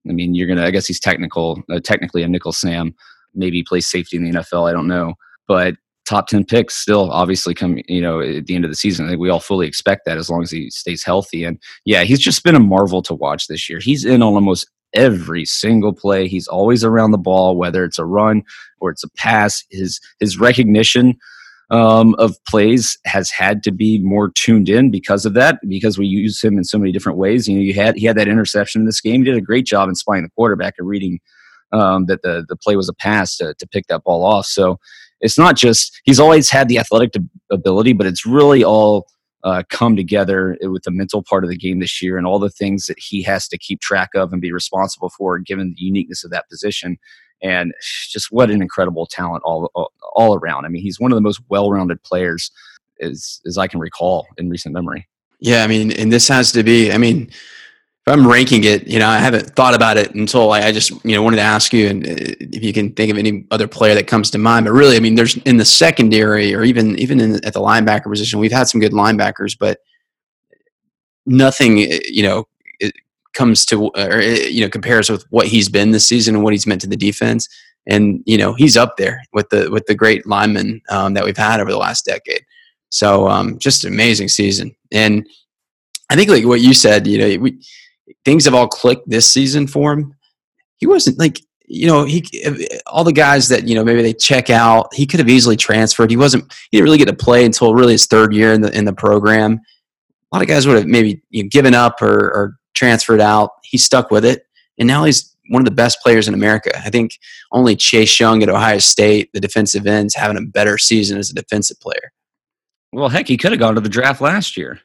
I 0.09 0.11
mean, 0.11 0.35
you're 0.35 0.53
to, 0.53 0.65
I 0.65 0.71
guess 0.71 0.87
he's 0.87 0.99
technical, 0.99 1.63
uh, 1.71 1.79
technically 1.79 2.23
a 2.23 2.27
nickel 2.27 2.51
Sam. 2.51 2.93
Maybe 3.33 3.63
plays 3.63 3.87
safety 3.87 4.17
in 4.17 4.23
the 4.23 4.31
NFL. 4.31 4.69
I 4.69 4.73
don't 4.73 4.87
know. 4.87 5.13
But 5.47 5.75
top 6.05 6.27
10 6.27 6.45
picks 6.45 6.75
still 6.75 7.09
obviously 7.11 7.53
come 7.53 7.79
you 7.87 8.01
know 8.01 8.19
at 8.19 8.45
the 8.45 8.55
end 8.55 8.65
of 8.65 8.71
the 8.71 8.75
season 8.75 9.05
i 9.05 9.09
think 9.09 9.21
we 9.21 9.29
all 9.29 9.39
fully 9.39 9.67
expect 9.67 10.01
that 10.05 10.17
as 10.17 10.29
long 10.29 10.43
as 10.43 10.51
he 10.51 10.69
stays 10.69 11.03
healthy 11.03 11.43
and 11.43 11.57
yeah 11.85 12.03
he's 12.03 12.19
just 12.19 12.43
been 12.43 12.55
a 12.55 12.59
marvel 12.59 13.01
to 13.01 13.13
watch 13.13 13.47
this 13.47 13.69
year 13.69 13.79
he's 13.79 14.03
in 14.03 14.21
on 14.21 14.33
almost 14.33 14.67
every 14.93 15.45
single 15.45 15.93
play. 15.93 16.27
He's 16.27 16.47
always 16.47 16.83
around 16.83 17.11
the 17.11 17.17
ball, 17.17 17.57
whether 17.57 17.83
it's 17.83 17.99
a 17.99 18.05
run 18.05 18.43
or 18.79 18.91
it's 18.91 19.03
a 19.03 19.09
pass. 19.09 19.63
His 19.69 19.99
his 20.19 20.39
recognition 20.39 21.15
um, 21.69 22.15
of 22.15 22.35
plays 22.47 22.97
has 23.05 23.31
had 23.31 23.63
to 23.63 23.71
be 23.71 23.99
more 23.99 24.29
tuned 24.29 24.69
in 24.69 24.91
because 24.91 25.25
of 25.25 25.33
that. 25.33 25.59
Because 25.67 25.97
we 25.97 26.05
use 26.05 26.41
him 26.41 26.57
in 26.57 26.63
so 26.63 26.77
many 26.77 26.91
different 26.91 27.17
ways. 27.17 27.47
You 27.47 27.55
know, 27.55 27.61
you 27.61 27.73
had 27.73 27.95
he 27.97 28.05
had 28.05 28.17
that 28.17 28.27
interception 28.27 28.81
in 28.81 28.85
this 28.85 29.01
game. 29.01 29.23
He 29.23 29.31
did 29.31 29.37
a 29.37 29.41
great 29.41 29.65
job 29.65 29.89
in 29.89 29.95
spying 29.95 30.23
the 30.23 30.29
quarterback 30.35 30.75
and 30.77 30.87
reading 30.87 31.19
um, 31.71 32.05
that 32.05 32.21
the 32.21 32.45
the 32.47 32.55
play 32.55 32.75
was 32.75 32.89
a 32.89 32.93
pass 32.93 33.37
to 33.37 33.53
to 33.55 33.67
pick 33.67 33.87
that 33.87 34.03
ball 34.03 34.23
off. 34.23 34.45
So 34.45 34.79
it's 35.23 35.37
not 35.37 35.55
just 35.55 35.99
he's 36.03 36.19
always 36.19 36.49
had 36.49 36.67
the 36.67 36.77
athletic 36.77 37.13
ability, 37.51 37.93
but 37.93 38.05
it's 38.05 38.25
really 38.25 38.63
all 38.63 39.07
uh, 39.43 39.63
come 39.69 39.95
together 39.95 40.57
with 40.61 40.83
the 40.83 40.91
mental 40.91 41.23
part 41.23 41.43
of 41.43 41.49
the 41.49 41.57
game 41.57 41.79
this 41.79 42.01
year 42.01 42.17
and 42.17 42.27
all 42.27 42.39
the 42.39 42.49
things 42.49 42.85
that 42.85 42.99
he 42.99 43.23
has 43.23 43.47
to 43.47 43.57
keep 43.57 43.81
track 43.81 44.09
of 44.15 44.31
and 44.31 44.41
be 44.41 44.51
responsible 44.51 45.09
for, 45.09 45.39
given 45.39 45.73
the 45.75 45.81
uniqueness 45.81 46.23
of 46.23 46.31
that 46.31 46.47
position. 46.49 46.97
And 47.41 47.73
just 48.09 48.31
what 48.31 48.51
an 48.51 48.61
incredible 48.61 49.05
talent 49.05 49.43
all 49.43 49.71
all 50.13 50.35
around. 50.35 50.65
I 50.65 50.69
mean, 50.69 50.81
he's 50.81 50.99
one 50.99 51.11
of 51.11 51.15
the 51.15 51.21
most 51.21 51.41
well-rounded 51.49 52.03
players 52.03 52.51
as 53.01 53.41
as 53.45 53.57
I 53.57 53.67
can 53.67 53.79
recall 53.79 54.27
in 54.37 54.49
recent 54.49 54.73
memory. 54.73 55.07
Yeah, 55.39 55.63
I 55.63 55.67
mean, 55.67 55.91
and 55.91 56.11
this 56.11 56.27
has 56.29 56.51
to 56.53 56.63
be. 56.63 56.91
I 56.91 56.97
mean, 56.97 57.29
if 58.05 58.11
I'm 58.11 58.27
ranking 58.27 58.65
it, 58.65 58.85
you 58.85 58.99
know, 58.99 59.07
I 59.07 59.17
haven't 59.17 59.55
thought 59.55 59.73
about 59.73 59.95
it 59.95 60.13
until 60.13 60.51
I, 60.51 60.63
I, 60.63 60.71
just, 60.73 60.91
you 61.05 61.15
know, 61.15 61.23
wanted 61.23 61.37
to 61.37 61.43
ask 61.43 61.71
you 61.71 61.87
and 61.87 62.05
uh, 62.05 62.35
if 62.41 62.61
you 62.61 62.73
can 62.73 62.91
think 62.91 63.09
of 63.09 63.17
any 63.17 63.45
other 63.49 63.65
player 63.67 63.95
that 63.95 64.07
comes 64.07 64.29
to 64.31 64.37
mind. 64.37 64.65
But 64.65 64.73
really, 64.73 64.97
I 64.97 64.99
mean, 64.99 65.15
there's 65.15 65.37
in 65.37 65.55
the 65.55 65.63
secondary 65.63 66.53
or 66.53 66.63
even 66.63 66.99
even 66.99 67.21
in, 67.21 67.35
at 67.45 67.53
the 67.53 67.61
linebacker 67.61 68.09
position, 68.09 68.39
we've 68.39 68.51
had 68.51 68.67
some 68.67 68.81
good 68.81 68.91
linebackers, 68.91 69.57
but 69.57 69.79
nothing, 71.25 71.79
uh, 71.79 71.99
you 72.09 72.23
know, 72.23 72.45
comes 73.33 73.65
to 73.65 73.87
or 73.95 74.13
uh, 74.13 74.21
you 74.21 74.61
know 74.61 74.69
compares 74.69 75.09
with 75.09 75.23
what 75.31 75.47
he's 75.47 75.69
been 75.69 75.91
this 75.91 76.05
season 76.05 76.35
and 76.35 76.43
what 76.43 76.53
he's 76.53 76.67
meant 76.67 76.81
to 76.81 76.87
the 76.87 76.97
defense. 76.97 77.47
And 77.87 78.21
you 78.25 78.37
know, 78.37 78.53
he's 78.53 78.77
up 78.77 78.97
there 78.97 79.23
with 79.31 79.49
the 79.49 79.69
with 79.71 79.85
the 79.87 79.95
great 79.95 80.27
linemen 80.27 80.81
um, 80.89 81.13
that 81.13 81.23
we've 81.23 81.37
had 81.37 81.59
over 81.59 81.71
the 81.71 81.77
last 81.77 82.05
decade. 82.05 82.45
So 82.89 83.27
um, 83.27 83.57
just 83.59 83.85
an 83.85 83.93
amazing 83.93 84.27
season. 84.27 84.75
And 84.91 85.25
I 86.09 86.15
think 86.15 86.29
like 86.29 86.45
what 86.45 86.61
you 86.61 86.73
said, 86.73 87.07
you 87.07 87.17
know, 87.17 87.41
we 87.41 87.59
things 88.25 88.45
have 88.45 88.53
all 88.53 88.67
clicked 88.67 89.09
this 89.09 89.29
season 89.29 89.67
for 89.67 89.93
him. 89.93 90.15
He 90.77 90.87
wasn't 90.87 91.19
like 91.19 91.39
you 91.65 91.87
know 91.87 92.03
he 92.03 92.23
all 92.87 93.03
the 93.03 93.13
guys 93.13 93.49
that 93.49 93.67
you 93.67 93.75
know 93.75 93.83
maybe 93.83 94.01
they 94.01 94.13
check 94.13 94.49
out. 94.49 94.93
He 94.93 95.05
could 95.05 95.19
have 95.19 95.29
easily 95.29 95.55
transferred. 95.55 96.09
He 96.09 96.17
wasn't. 96.17 96.51
He 96.71 96.77
didn't 96.77 96.85
really 96.85 96.97
get 96.97 97.07
to 97.07 97.13
play 97.13 97.45
until 97.45 97.73
really 97.73 97.93
his 97.93 98.05
third 98.05 98.33
year 98.33 98.53
in 98.53 98.61
the 98.61 98.75
in 98.77 98.85
the 98.85 98.93
program. 98.93 99.59
A 100.31 100.35
lot 100.35 100.41
of 100.41 100.47
guys 100.47 100.65
would 100.65 100.77
have 100.77 100.87
maybe 100.87 101.21
you 101.29 101.43
know, 101.43 101.49
given 101.49 101.75
up 101.75 102.01
or, 102.01 102.31
or 102.31 102.57
transferred 102.73 103.21
out. 103.21 103.51
He 103.63 103.77
stuck 103.77 104.11
with 104.11 104.25
it, 104.25 104.45
and 104.77 104.87
now 104.87 105.03
he's 105.03 105.35
one 105.49 105.61
of 105.61 105.65
the 105.65 105.71
best 105.71 105.99
players 106.01 106.27
in 106.27 106.33
America. 106.33 106.71
I 106.77 106.89
think 106.89 107.19
only 107.51 107.75
Chase 107.75 108.19
Young 108.19 108.41
at 108.41 108.49
Ohio 108.49 108.79
State, 108.79 109.29
the 109.33 109.39
defensive 109.39 109.85
ends, 109.85 110.15
having 110.15 110.37
a 110.37 110.41
better 110.41 110.77
season 110.77 111.17
as 111.17 111.29
a 111.29 111.35
defensive 111.35 111.79
player. 111.79 112.11
Well, 112.91 113.09
heck, 113.09 113.27
he 113.27 113.37
could 113.37 113.51
have 113.51 113.59
gone 113.59 113.75
to 113.75 113.81
the 113.81 113.89
draft 113.89 114.21
last 114.21 114.55
year. 114.55 114.79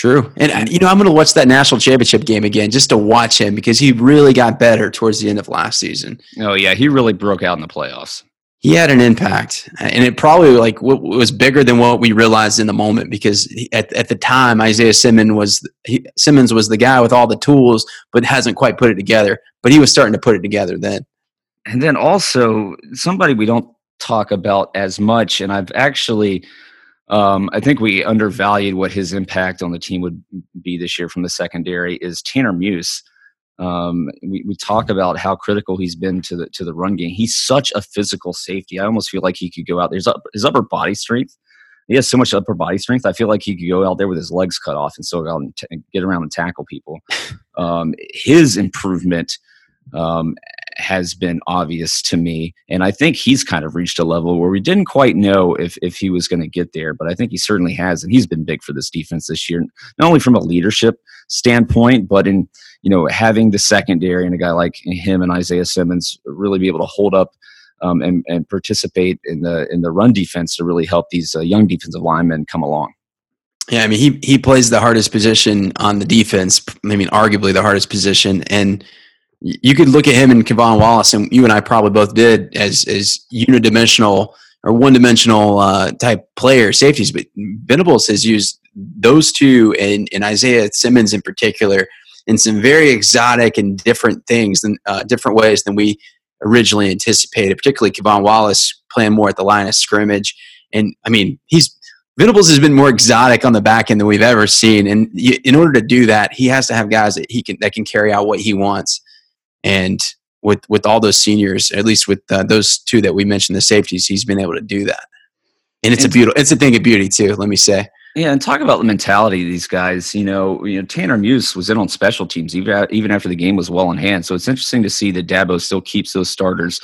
True. 0.00 0.32
And, 0.38 0.70
you 0.70 0.78
know, 0.78 0.86
I'm 0.86 0.96
going 0.96 1.10
to 1.10 1.14
watch 1.14 1.34
that 1.34 1.46
national 1.46 1.78
championship 1.78 2.24
game 2.24 2.42
again 2.42 2.70
just 2.70 2.88
to 2.88 2.96
watch 2.96 3.38
him 3.38 3.54
because 3.54 3.78
he 3.78 3.92
really 3.92 4.32
got 4.32 4.58
better 4.58 4.90
towards 4.90 5.20
the 5.20 5.28
end 5.28 5.38
of 5.38 5.46
last 5.46 5.78
season. 5.78 6.18
Oh, 6.38 6.54
yeah. 6.54 6.72
He 6.72 6.88
really 6.88 7.12
broke 7.12 7.42
out 7.42 7.58
in 7.58 7.60
the 7.60 7.68
playoffs. 7.68 8.22
He 8.60 8.72
had 8.72 8.90
an 8.90 9.02
impact. 9.02 9.68
And 9.78 10.02
it 10.02 10.16
probably 10.16 10.52
like 10.52 10.80
was 10.80 11.30
bigger 11.30 11.62
than 11.62 11.76
what 11.76 12.00
we 12.00 12.12
realized 12.12 12.58
in 12.58 12.66
the 12.66 12.72
moment 12.72 13.10
because 13.10 13.46
at, 13.74 13.92
at 13.92 14.08
the 14.08 14.14
time, 14.14 14.62
Isaiah 14.62 14.94
Simmons 14.94 15.32
was, 15.32 15.68
he, 15.84 16.06
Simmons 16.16 16.54
was 16.54 16.70
the 16.70 16.78
guy 16.78 16.98
with 17.02 17.12
all 17.12 17.26
the 17.26 17.36
tools, 17.36 17.84
but 18.10 18.24
hasn't 18.24 18.56
quite 18.56 18.78
put 18.78 18.90
it 18.90 18.94
together. 18.94 19.38
But 19.62 19.70
he 19.70 19.78
was 19.78 19.92
starting 19.92 20.14
to 20.14 20.18
put 20.18 20.34
it 20.34 20.40
together 20.40 20.78
then. 20.78 21.04
And 21.66 21.82
then 21.82 21.94
also, 21.94 22.74
somebody 22.94 23.34
we 23.34 23.44
don't 23.44 23.68
talk 23.98 24.30
about 24.30 24.70
as 24.74 24.98
much, 24.98 25.42
and 25.42 25.52
I've 25.52 25.70
actually– 25.74 26.42
um, 27.10 27.50
I 27.52 27.60
think 27.60 27.80
we 27.80 28.04
undervalued 28.04 28.74
what 28.74 28.92
his 28.92 29.12
impact 29.12 29.62
on 29.62 29.72
the 29.72 29.78
team 29.78 30.00
would 30.00 30.22
be 30.62 30.78
this 30.78 30.98
year 30.98 31.08
from 31.08 31.22
the 31.22 31.28
secondary. 31.28 31.96
Is 31.96 32.22
Tanner 32.22 32.52
Muse? 32.52 33.02
Um, 33.58 34.08
we, 34.22 34.42
we 34.46 34.56
talk 34.56 34.88
about 34.88 35.18
how 35.18 35.36
critical 35.36 35.76
he's 35.76 35.96
been 35.96 36.22
to 36.22 36.36
the 36.36 36.48
to 36.54 36.64
the 36.64 36.72
run 36.72 36.96
game. 36.96 37.10
He's 37.10 37.36
such 37.36 37.72
a 37.72 37.82
physical 37.82 38.32
safety. 38.32 38.78
I 38.78 38.86
almost 38.86 39.10
feel 39.10 39.22
like 39.22 39.36
he 39.36 39.50
could 39.50 39.66
go 39.66 39.80
out 39.80 39.90
there. 39.90 39.98
His, 39.98 40.06
up, 40.06 40.22
his 40.32 40.44
upper 40.44 40.62
body 40.62 40.94
strength. 40.94 41.36
He 41.88 41.96
has 41.96 42.08
so 42.08 42.16
much 42.16 42.32
upper 42.32 42.54
body 42.54 42.78
strength. 42.78 43.04
I 43.04 43.12
feel 43.12 43.26
like 43.26 43.42
he 43.42 43.56
could 43.56 43.68
go 43.68 43.84
out 43.84 43.98
there 43.98 44.06
with 44.06 44.16
his 44.16 44.30
legs 44.30 44.58
cut 44.58 44.76
off 44.76 44.94
and 44.96 45.04
still 45.04 45.22
go 45.22 45.30
out 45.32 45.42
and 45.42 45.56
t- 45.56 45.66
get 45.92 46.04
around 46.04 46.22
and 46.22 46.32
tackle 46.32 46.64
people. 46.64 47.00
Um, 47.58 47.94
his 48.14 48.56
improvement 48.56 49.36
um, 49.94 50.36
has 50.76 51.14
been 51.14 51.40
obvious 51.46 52.02
to 52.02 52.16
me. 52.16 52.54
And 52.68 52.82
I 52.82 52.90
think 52.90 53.16
he's 53.16 53.44
kind 53.44 53.64
of 53.64 53.74
reached 53.74 53.98
a 53.98 54.04
level 54.04 54.38
where 54.38 54.50
we 54.50 54.60
didn't 54.60 54.86
quite 54.86 55.16
know 55.16 55.54
if, 55.54 55.76
if 55.82 55.96
he 55.96 56.10
was 56.10 56.26
going 56.26 56.40
to 56.40 56.48
get 56.48 56.72
there, 56.72 56.94
but 56.94 57.08
I 57.08 57.14
think 57.14 57.30
he 57.30 57.36
certainly 57.36 57.74
has. 57.74 58.02
And 58.02 58.12
he's 58.12 58.26
been 58.26 58.44
big 58.44 58.62
for 58.62 58.72
this 58.72 58.90
defense 58.90 59.26
this 59.26 59.48
year, 59.48 59.64
not 59.98 60.08
only 60.08 60.20
from 60.20 60.34
a 60.34 60.40
leadership 60.40 60.96
standpoint, 61.28 62.08
but 62.08 62.26
in, 62.26 62.48
you 62.82 62.90
know, 62.90 63.06
having 63.06 63.50
the 63.50 63.58
secondary 63.58 64.24
and 64.24 64.34
a 64.34 64.38
guy 64.38 64.52
like 64.52 64.76
him 64.82 65.22
and 65.22 65.32
Isaiah 65.32 65.66
Simmons 65.66 66.18
really 66.24 66.58
be 66.58 66.68
able 66.68 66.80
to 66.80 66.86
hold 66.86 67.14
up 67.14 67.32
um, 67.82 68.02
and, 68.02 68.24
and 68.28 68.48
participate 68.48 69.20
in 69.24 69.42
the, 69.42 69.66
in 69.70 69.82
the 69.82 69.90
run 69.90 70.12
defense 70.12 70.56
to 70.56 70.64
really 70.64 70.86
help 70.86 71.06
these 71.10 71.34
uh, 71.34 71.40
young 71.40 71.66
defensive 71.66 72.02
linemen 72.02 72.46
come 72.46 72.62
along. 72.62 72.92
Yeah, 73.68 73.84
I 73.84 73.86
mean 73.86 74.00
he 74.00 74.18
he 74.24 74.36
plays 74.36 74.70
the 74.70 74.80
hardest 74.80 75.12
position 75.12 75.72
on 75.76 76.00
the 76.00 76.04
defense. 76.04 76.60
I 76.84 76.96
mean, 76.96 77.06
arguably 77.08 77.52
the 77.52 77.62
hardest 77.62 77.88
position, 77.88 78.42
and 78.48 78.84
you 79.40 79.74
could 79.74 79.88
look 79.88 80.06
at 80.06 80.14
him 80.14 80.30
and 80.30 80.44
K'Von 80.44 80.78
Wallace, 80.78 81.14
and 81.14 81.30
you 81.32 81.44
and 81.44 81.52
I 81.52 81.60
probably 81.60 81.90
both 81.90 82.14
did 82.14 82.56
as 82.56 82.84
as 82.84 83.24
unidimensional 83.32 84.34
or 84.62 84.72
one 84.72 84.92
dimensional 84.92 85.58
uh, 85.58 85.90
type 85.92 86.28
player 86.36 86.72
safeties. 86.72 87.12
But 87.12 87.26
Venables 87.36 88.06
has 88.08 88.24
used 88.24 88.60
those 88.74 89.32
two 89.32 89.74
and, 89.80 90.08
and 90.12 90.22
Isaiah 90.22 90.68
Simmons 90.72 91.14
in 91.14 91.22
particular 91.22 91.88
in 92.26 92.36
some 92.36 92.60
very 92.60 92.90
exotic 92.90 93.56
and 93.56 93.78
different 93.82 94.26
things 94.26 94.60
than 94.60 94.76
uh, 94.86 95.02
different 95.04 95.38
ways 95.38 95.62
than 95.62 95.74
we 95.74 95.98
originally 96.42 96.90
anticipated. 96.90 97.56
Particularly 97.56 97.92
K'Von 97.92 98.22
Wallace 98.22 98.82
playing 98.92 99.12
more 99.12 99.30
at 99.30 99.36
the 99.36 99.44
line 99.44 99.66
of 99.66 99.74
scrimmage, 99.74 100.36
and 100.72 100.94
I 101.06 101.08
mean 101.08 101.38
he's 101.46 101.74
Venables 102.18 102.50
has 102.50 102.58
been 102.58 102.74
more 102.74 102.90
exotic 102.90 103.46
on 103.46 103.54
the 103.54 103.62
back 103.62 103.90
end 103.90 103.98
than 103.98 104.06
we've 104.06 104.20
ever 104.20 104.46
seen, 104.46 104.86
and 104.86 105.08
in 105.18 105.54
order 105.54 105.72
to 105.72 105.80
do 105.80 106.04
that, 106.04 106.34
he 106.34 106.48
has 106.48 106.66
to 106.66 106.74
have 106.74 106.90
guys 106.90 107.14
that 107.14 107.24
he 107.30 107.42
can 107.42 107.56
that 107.62 107.72
can 107.72 107.86
carry 107.86 108.12
out 108.12 108.26
what 108.26 108.40
he 108.40 108.52
wants. 108.52 109.00
And 109.64 110.00
with 110.42 110.60
with 110.68 110.86
all 110.86 111.00
those 111.00 111.18
seniors, 111.18 111.70
at 111.72 111.84
least 111.84 112.08
with 112.08 112.22
uh, 112.30 112.42
those 112.42 112.78
two 112.78 113.00
that 113.02 113.14
we 113.14 113.24
mentioned, 113.24 113.56
the 113.56 113.60
safeties, 113.60 114.06
he's 114.06 114.24
been 114.24 114.40
able 114.40 114.54
to 114.54 114.60
do 114.60 114.84
that. 114.84 115.04
And 115.82 115.94
it's 115.94 116.04
a 116.04 116.08
beautiful, 116.08 116.38
it's 116.38 116.52
a 116.52 116.56
thing 116.56 116.76
of 116.76 116.82
beauty 116.82 117.08
too. 117.08 117.34
Let 117.36 117.48
me 117.48 117.56
say. 117.56 117.88
Yeah, 118.16 118.32
and 118.32 118.42
talk 118.42 118.60
about 118.60 118.78
the 118.78 118.84
mentality 118.84 119.42
of 119.42 119.48
these 119.48 119.68
guys. 119.68 120.14
You 120.14 120.24
know, 120.24 120.64
you 120.64 120.80
know, 120.80 120.86
Tanner 120.86 121.16
Muse 121.16 121.54
was 121.54 121.70
in 121.70 121.78
on 121.78 121.88
special 121.88 122.26
teams 122.26 122.56
even 122.56 122.86
even 122.90 123.10
after 123.10 123.28
the 123.28 123.36
game 123.36 123.56
was 123.56 123.70
well 123.70 123.90
in 123.90 123.98
hand. 123.98 124.26
So 124.26 124.34
it's 124.34 124.48
interesting 124.48 124.82
to 124.82 124.90
see 124.90 125.10
that 125.12 125.26
Dabo 125.26 125.60
still 125.60 125.80
keeps 125.80 126.12
those 126.12 126.28
starters 126.28 126.80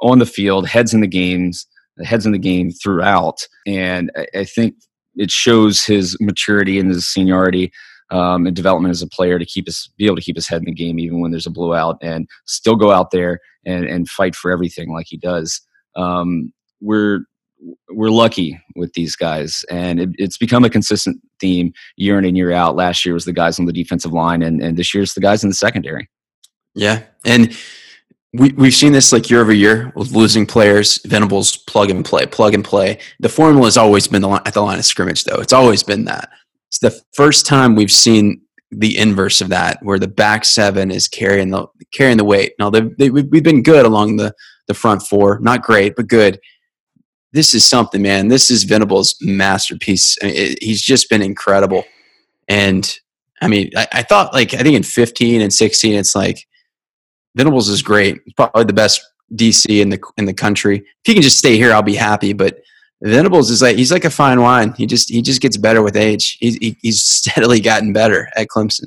on 0.00 0.18
the 0.18 0.26
field, 0.26 0.66
heads 0.66 0.94
in 0.94 1.00
the 1.00 1.06
games, 1.06 1.66
heads 2.02 2.24
in 2.24 2.32
the 2.32 2.38
game 2.38 2.70
throughout. 2.70 3.46
And 3.66 4.10
I, 4.16 4.26
I 4.40 4.44
think 4.44 4.74
it 5.16 5.30
shows 5.30 5.84
his 5.84 6.16
maturity 6.20 6.78
and 6.78 6.88
his 6.88 7.06
seniority 7.06 7.72
um, 8.10 8.46
and 8.46 8.56
development 8.56 8.90
as 8.90 9.02
a 9.02 9.08
player 9.08 9.38
to 9.38 9.46
keep 9.46 9.68
us 9.68 9.88
be 9.96 10.06
able 10.06 10.16
to 10.16 10.22
keep 10.22 10.36
his 10.36 10.48
head 10.48 10.58
in 10.58 10.66
the 10.66 10.72
game 10.72 10.98
even 10.98 11.20
when 11.20 11.30
there's 11.30 11.46
a 11.46 11.50
blowout 11.50 11.96
and 12.02 12.28
still 12.46 12.76
go 12.76 12.90
out 12.90 13.10
there 13.10 13.38
and, 13.64 13.84
and 13.84 14.08
fight 14.08 14.34
for 14.34 14.50
everything 14.50 14.92
like 14.92 15.06
he 15.08 15.16
does. 15.16 15.60
Um, 15.96 16.52
we're 16.80 17.20
we're 17.90 18.10
lucky 18.10 18.58
with 18.74 18.92
these 18.94 19.16
guys, 19.16 19.64
and 19.70 20.00
it, 20.00 20.08
it's 20.16 20.38
become 20.38 20.64
a 20.64 20.70
consistent 20.70 21.20
theme 21.40 21.72
year 21.96 22.18
in 22.18 22.24
and 22.24 22.36
year 22.36 22.52
out. 22.52 22.76
Last 22.76 23.04
year 23.04 23.14
was 23.14 23.26
the 23.26 23.32
guys 23.32 23.58
on 23.58 23.66
the 23.66 23.72
defensive 23.72 24.12
line, 24.12 24.42
and, 24.42 24.62
and 24.62 24.76
this 24.76 24.94
year's 24.94 25.14
the 25.14 25.20
guys 25.20 25.42
in 25.42 25.50
the 25.50 25.54
secondary. 25.54 26.08
Yeah, 26.74 27.02
and 27.24 27.54
we, 28.32 28.52
we've 28.52 28.74
seen 28.74 28.92
this 28.92 29.12
like 29.12 29.28
year 29.28 29.40
over 29.40 29.52
year 29.52 29.92
with 29.94 30.12
losing 30.12 30.46
players, 30.46 31.00
Venables 31.04 31.56
plug 31.56 31.90
and 31.90 32.04
play, 32.04 32.26
plug 32.26 32.54
and 32.54 32.64
play. 32.64 32.98
The 33.18 33.28
formula 33.28 33.66
has 33.66 33.76
always 33.76 34.06
been 34.06 34.22
the, 34.22 34.30
at 34.46 34.54
the 34.54 34.62
line 34.62 34.78
of 34.78 34.84
scrimmage, 34.84 35.24
though. 35.24 35.40
It's 35.40 35.52
always 35.52 35.82
been 35.82 36.04
that. 36.04 36.30
It's 36.70 36.78
the 36.78 37.02
first 37.12 37.46
time 37.46 37.74
we've 37.74 37.90
seen 37.90 38.42
the 38.70 38.96
inverse 38.96 39.40
of 39.40 39.48
that, 39.48 39.82
where 39.82 39.98
the 39.98 40.06
back 40.06 40.44
seven 40.44 40.92
is 40.92 41.08
carrying 41.08 41.50
the 41.50 41.66
carrying 41.92 42.16
the 42.16 42.24
weight. 42.24 42.52
Now 42.60 42.70
they, 42.70 42.82
they, 42.96 43.10
we've 43.10 43.42
been 43.42 43.64
good 43.64 43.84
along 43.84 44.16
the 44.16 44.32
the 44.68 44.74
front 44.74 45.02
four, 45.02 45.40
not 45.40 45.62
great, 45.62 45.96
but 45.96 46.06
good. 46.06 46.38
This 47.32 47.54
is 47.54 47.68
something, 47.68 48.00
man. 48.00 48.28
This 48.28 48.50
is 48.50 48.62
Venables' 48.62 49.16
masterpiece. 49.20 50.16
I 50.22 50.26
mean, 50.26 50.34
it, 50.36 50.62
he's 50.62 50.80
just 50.80 51.10
been 51.10 51.22
incredible, 51.22 51.84
and 52.46 52.88
I 53.42 53.48
mean, 53.48 53.70
I, 53.76 53.88
I 53.92 54.02
thought 54.04 54.32
like 54.32 54.54
I 54.54 54.58
think 54.58 54.76
in 54.76 54.84
15 54.84 55.40
and 55.40 55.52
16, 55.52 55.94
it's 55.94 56.14
like 56.14 56.46
Venables 57.34 57.68
is 57.68 57.82
great. 57.82 58.20
Probably 58.36 58.62
the 58.62 58.72
best 58.72 59.00
DC 59.34 59.80
in 59.80 59.88
the 59.88 60.00
in 60.16 60.26
the 60.26 60.34
country. 60.34 60.78
If 60.78 60.84
he 61.04 61.14
can 61.14 61.22
just 61.22 61.38
stay 61.38 61.56
here, 61.56 61.72
I'll 61.72 61.82
be 61.82 61.96
happy. 61.96 62.32
But 62.32 62.60
Venables 63.02 63.50
is 63.50 63.62
like 63.62 63.76
he's 63.76 63.92
like 63.92 64.04
a 64.04 64.10
fine 64.10 64.40
wine. 64.40 64.74
He 64.76 64.86
just 64.86 65.10
he 65.10 65.22
just 65.22 65.40
gets 65.40 65.56
better 65.56 65.82
with 65.82 65.96
age. 65.96 66.36
He's 66.40 66.56
he, 66.56 66.76
he's 66.82 67.02
steadily 67.04 67.60
gotten 67.60 67.92
better 67.92 68.28
at 68.36 68.48
Clemson. 68.48 68.84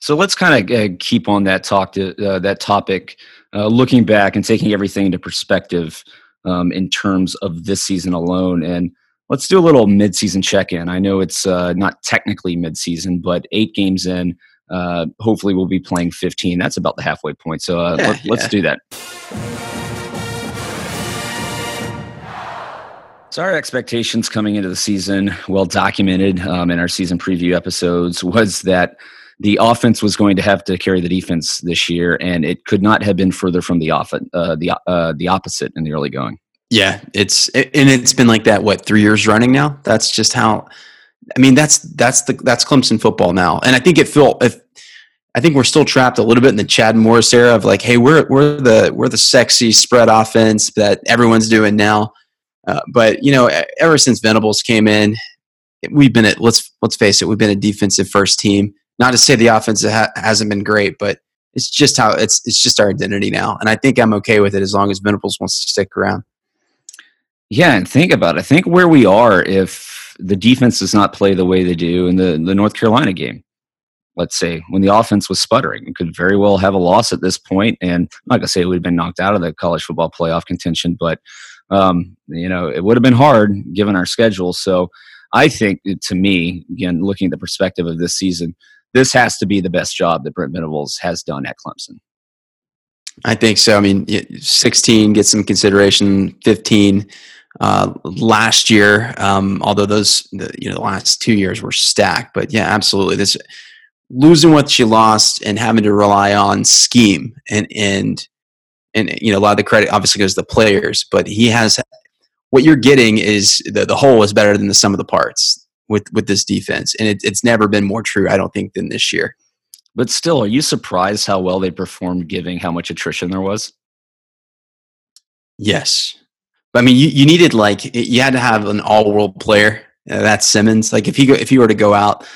So 0.00 0.14
let's 0.14 0.34
kind 0.34 0.70
of 0.70 0.76
uh, 0.76 0.94
keep 0.98 1.28
on 1.28 1.44
that 1.44 1.64
talk 1.64 1.92
to 1.92 2.14
uh, 2.22 2.38
that 2.40 2.60
topic, 2.60 3.16
uh, 3.54 3.68
looking 3.68 4.04
back 4.04 4.36
and 4.36 4.44
taking 4.44 4.72
everything 4.74 5.06
into 5.06 5.18
perspective 5.18 6.04
um, 6.44 6.72
in 6.72 6.90
terms 6.90 7.34
of 7.36 7.64
this 7.64 7.82
season 7.82 8.12
alone. 8.12 8.62
And 8.62 8.92
let's 9.30 9.48
do 9.48 9.58
a 9.58 9.60
little 9.60 9.86
midseason 9.86 10.44
check-in. 10.44 10.90
I 10.90 10.98
know 10.98 11.20
it's 11.20 11.46
uh, 11.46 11.72
not 11.72 12.02
technically 12.02 12.54
midseason, 12.54 13.22
but 13.22 13.46
eight 13.52 13.74
games 13.74 14.04
in. 14.04 14.36
Uh, 14.70 15.06
hopefully, 15.20 15.54
we'll 15.54 15.66
be 15.66 15.80
playing 15.80 16.10
15. 16.10 16.58
That's 16.58 16.76
about 16.76 16.96
the 16.96 17.02
halfway 17.02 17.32
point. 17.32 17.62
So 17.62 17.80
uh, 17.80 17.96
yeah, 17.98 18.16
let, 18.26 18.42
us 18.42 18.48
do 18.48 18.60
that. 18.60 18.80
So 23.34 23.42
our 23.42 23.52
expectations 23.52 24.28
coming 24.28 24.54
into 24.54 24.68
the 24.68 24.76
season, 24.76 25.34
well 25.48 25.64
documented 25.64 26.38
um, 26.42 26.70
in 26.70 26.78
our 26.78 26.86
season 26.86 27.18
preview 27.18 27.52
episodes, 27.56 28.22
was 28.22 28.62
that 28.62 28.96
the 29.40 29.58
offense 29.60 30.04
was 30.04 30.14
going 30.14 30.36
to 30.36 30.42
have 30.42 30.62
to 30.62 30.78
carry 30.78 31.00
the 31.00 31.08
defense 31.08 31.58
this 31.58 31.88
year, 31.88 32.16
and 32.20 32.44
it 32.44 32.64
could 32.64 32.80
not 32.80 33.02
have 33.02 33.16
been 33.16 33.32
further 33.32 33.60
from 33.60 33.80
the 33.80 33.90
off- 33.90 34.14
uh, 34.14 34.54
the 34.54 34.78
uh, 34.86 35.14
the 35.16 35.26
opposite 35.26 35.72
in 35.74 35.82
the 35.82 35.92
early 35.92 36.10
going. 36.10 36.38
Yeah, 36.70 37.00
it's 37.12 37.48
and 37.48 37.90
it's 37.90 38.12
been 38.12 38.28
like 38.28 38.44
that. 38.44 38.62
What 38.62 38.86
three 38.86 39.00
years 39.00 39.26
running 39.26 39.50
now? 39.50 39.80
That's 39.82 40.12
just 40.12 40.32
how. 40.32 40.68
I 41.36 41.40
mean, 41.40 41.56
that's 41.56 41.78
that's 41.78 42.22
the 42.22 42.34
that's 42.34 42.64
Clemson 42.64 43.00
football 43.00 43.32
now, 43.32 43.58
and 43.64 43.74
I 43.74 43.80
think 43.80 43.98
it 43.98 44.06
felt 44.06 44.44
if 44.44 44.60
I 45.34 45.40
think 45.40 45.56
we're 45.56 45.64
still 45.64 45.84
trapped 45.84 46.18
a 46.18 46.22
little 46.22 46.40
bit 46.40 46.50
in 46.50 46.56
the 46.56 46.62
Chad 46.62 46.94
Morris 46.94 47.34
era 47.34 47.56
of 47.56 47.64
like, 47.64 47.82
hey, 47.82 47.96
we're 47.96 48.28
we're 48.30 48.60
the 48.60 48.92
we're 48.94 49.08
the 49.08 49.18
sexy 49.18 49.72
spread 49.72 50.08
offense 50.08 50.70
that 50.74 51.00
everyone's 51.08 51.48
doing 51.48 51.74
now. 51.74 52.12
Uh, 52.66 52.80
but 52.92 53.22
you 53.22 53.32
know, 53.32 53.50
ever 53.78 53.98
since 53.98 54.20
Venables 54.20 54.62
came 54.62 54.88
in, 54.88 55.16
we've 55.90 56.12
been 56.12 56.24
at 56.24 56.40
let's 56.40 56.70
let's 56.82 56.96
face 56.96 57.20
it, 57.20 57.26
we've 57.26 57.38
been 57.38 57.50
a 57.50 57.56
defensive 57.56 58.08
first 58.08 58.38
team. 58.38 58.72
Not 58.98 59.10
to 59.10 59.18
say 59.18 59.34
the 59.34 59.48
offense 59.48 59.84
ha- 59.84 60.12
hasn't 60.16 60.50
been 60.50 60.62
great, 60.62 60.96
but 60.98 61.18
it's 61.54 61.68
just 61.70 61.96
how 61.96 62.12
it's 62.12 62.40
it's 62.44 62.62
just 62.62 62.80
our 62.80 62.90
identity 62.90 63.30
now, 63.30 63.56
and 63.60 63.68
I 63.68 63.76
think 63.76 63.98
I'm 63.98 64.14
okay 64.14 64.40
with 64.40 64.54
it 64.54 64.62
as 64.62 64.72
long 64.72 64.90
as 64.90 64.98
Venables 64.98 65.38
wants 65.40 65.64
to 65.64 65.70
stick 65.70 65.96
around. 65.96 66.24
Yeah, 67.50 67.74
and 67.74 67.88
think 67.88 68.12
about 68.12 68.38
it. 68.38 68.44
Think 68.44 68.66
where 68.66 68.88
we 68.88 69.06
are 69.06 69.42
if 69.42 70.14
the 70.18 70.36
defense 70.36 70.78
does 70.78 70.94
not 70.94 71.12
play 71.12 71.34
the 71.34 71.44
way 71.44 71.62
they 71.62 71.74
do 71.74 72.06
in 72.06 72.16
the 72.16 72.40
the 72.44 72.54
North 72.54 72.74
Carolina 72.74 73.12
game. 73.12 73.42
Let's 74.16 74.38
say 74.38 74.62
when 74.70 74.80
the 74.80 74.94
offense 74.94 75.28
was 75.28 75.40
sputtering, 75.40 75.88
it 75.88 75.96
could 75.96 76.14
very 76.14 76.36
well 76.36 76.56
have 76.58 76.74
a 76.74 76.78
loss 76.78 77.12
at 77.12 77.20
this 77.20 77.36
point, 77.36 77.78
and 77.80 78.02
I'm 78.12 78.20
not 78.26 78.36
gonna 78.38 78.48
say 78.48 78.62
it 78.62 78.66
would 78.66 78.76
have 78.76 78.82
been 78.82 78.96
knocked 78.96 79.20
out 79.20 79.34
of 79.34 79.40
the 79.40 79.52
college 79.52 79.84
football 79.84 80.10
playoff 80.10 80.46
contention, 80.46 80.96
but 80.98 81.20
um, 81.70 82.16
you 82.28 82.48
know, 82.48 82.68
it 82.68 82.84
would 82.84 82.96
have 82.96 83.02
been 83.02 83.12
hard 83.12 83.74
given 83.74 83.96
our 83.96 84.06
schedule. 84.06 84.52
So 84.52 84.88
I 85.32 85.48
think 85.48 85.80
to 85.84 86.14
me, 86.14 86.64
again, 86.70 87.02
looking 87.02 87.26
at 87.26 87.30
the 87.32 87.38
perspective 87.38 87.86
of 87.86 87.98
this 87.98 88.14
season, 88.14 88.54
this 88.92 89.12
has 89.12 89.36
to 89.38 89.46
be 89.46 89.60
the 89.60 89.70
best 89.70 89.96
job 89.96 90.24
that 90.24 90.34
Brent 90.34 90.52
Venables 90.52 90.98
has 91.00 91.22
done 91.22 91.46
at 91.46 91.56
Clemson. 91.64 91.98
I 93.24 93.34
think 93.34 93.58
so. 93.58 93.76
I 93.76 93.80
mean, 93.80 94.06
16 94.40 95.12
gets 95.12 95.30
some 95.30 95.44
consideration, 95.44 96.36
15 96.44 97.06
uh, 97.60 97.92
last 98.04 98.70
year, 98.70 99.14
um, 99.18 99.62
although 99.62 99.86
those, 99.86 100.22
the, 100.32 100.52
you 100.58 100.68
know, 100.68 100.76
the 100.76 100.80
last 100.80 101.22
two 101.22 101.34
years 101.34 101.62
were 101.62 101.72
stacked. 101.72 102.34
But 102.34 102.52
yeah, 102.52 102.64
absolutely. 102.64 103.16
This 103.16 103.36
losing 104.10 104.52
what 104.52 104.70
she 104.70 104.84
lost 104.84 105.44
and 105.44 105.58
having 105.58 105.84
to 105.84 105.92
rely 105.92 106.34
on 106.34 106.64
scheme 106.64 107.34
and, 107.50 107.66
and 107.74 108.26
and 108.94 109.16
you 109.20 109.32
know 109.32 109.38
a 109.38 109.40
lot 109.40 109.52
of 109.52 109.56
the 109.56 109.64
credit 109.64 109.90
obviously 109.90 110.18
goes 110.18 110.34
to 110.34 110.40
the 110.40 110.46
players, 110.46 111.04
but 111.10 111.26
he 111.26 111.48
has 111.48 111.78
what 112.50 112.62
you're 112.62 112.76
getting 112.76 113.18
is 113.18 113.62
the 113.66 113.84
the 113.84 113.96
whole 113.96 114.22
is 114.22 114.32
better 114.32 114.56
than 114.56 114.68
the 114.68 114.74
sum 114.74 114.94
of 114.94 114.98
the 114.98 115.04
parts 115.04 115.66
with 115.88 116.04
with 116.12 116.26
this 116.26 116.44
defense, 116.44 116.94
and 116.98 117.08
it, 117.08 117.18
it's 117.24 117.44
never 117.44 117.68
been 117.68 117.84
more 117.84 118.02
true, 118.02 118.28
I 118.28 118.36
don't 118.36 118.52
think, 118.52 118.74
than 118.74 118.88
this 118.88 119.12
year. 119.12 119.36
But 119.94 120.10
still, 120.10 120.42
are 120.42 120.46
you 120.46 120.62
surprised 120.62 121.26
how 121.26 121.40
well 121.40 121.60
they 121.60 121.70
performed, 121.70 122.28
given 122.28 122.58
how 122.58 122.72
much 122.72 122.90
attrition 122.90 123.30
there 123.30 123.40
was? 123.40 123.72
Yes, 125.58 126.16
I 126.74 126.82
mean 126.82 126.96
you 126.96 127.08
you 127.08 127.26
needed 127.26 127.54
like 127.54 127.94
you 127.94 128.20
had 128.22 128.32
to 128.34 128.40
have 128.40 128.66
an 128.66 128.80
all 128.80 129.12
world 129.12 129.40
player. 129.40 129.82
Uh, 130.08 130.20
that's 130.20 130.46
Simmons. 130.46 130.92
Like 130.92 131.08
if 131.08 131.16
he 131.16 131.26
go, 131.26 131.34
if 131.34 131.48
he 131.48 131.58
were 131.58 131.68
to 131.68 131.74
go 131.74 131.94
out, 131.94 132.26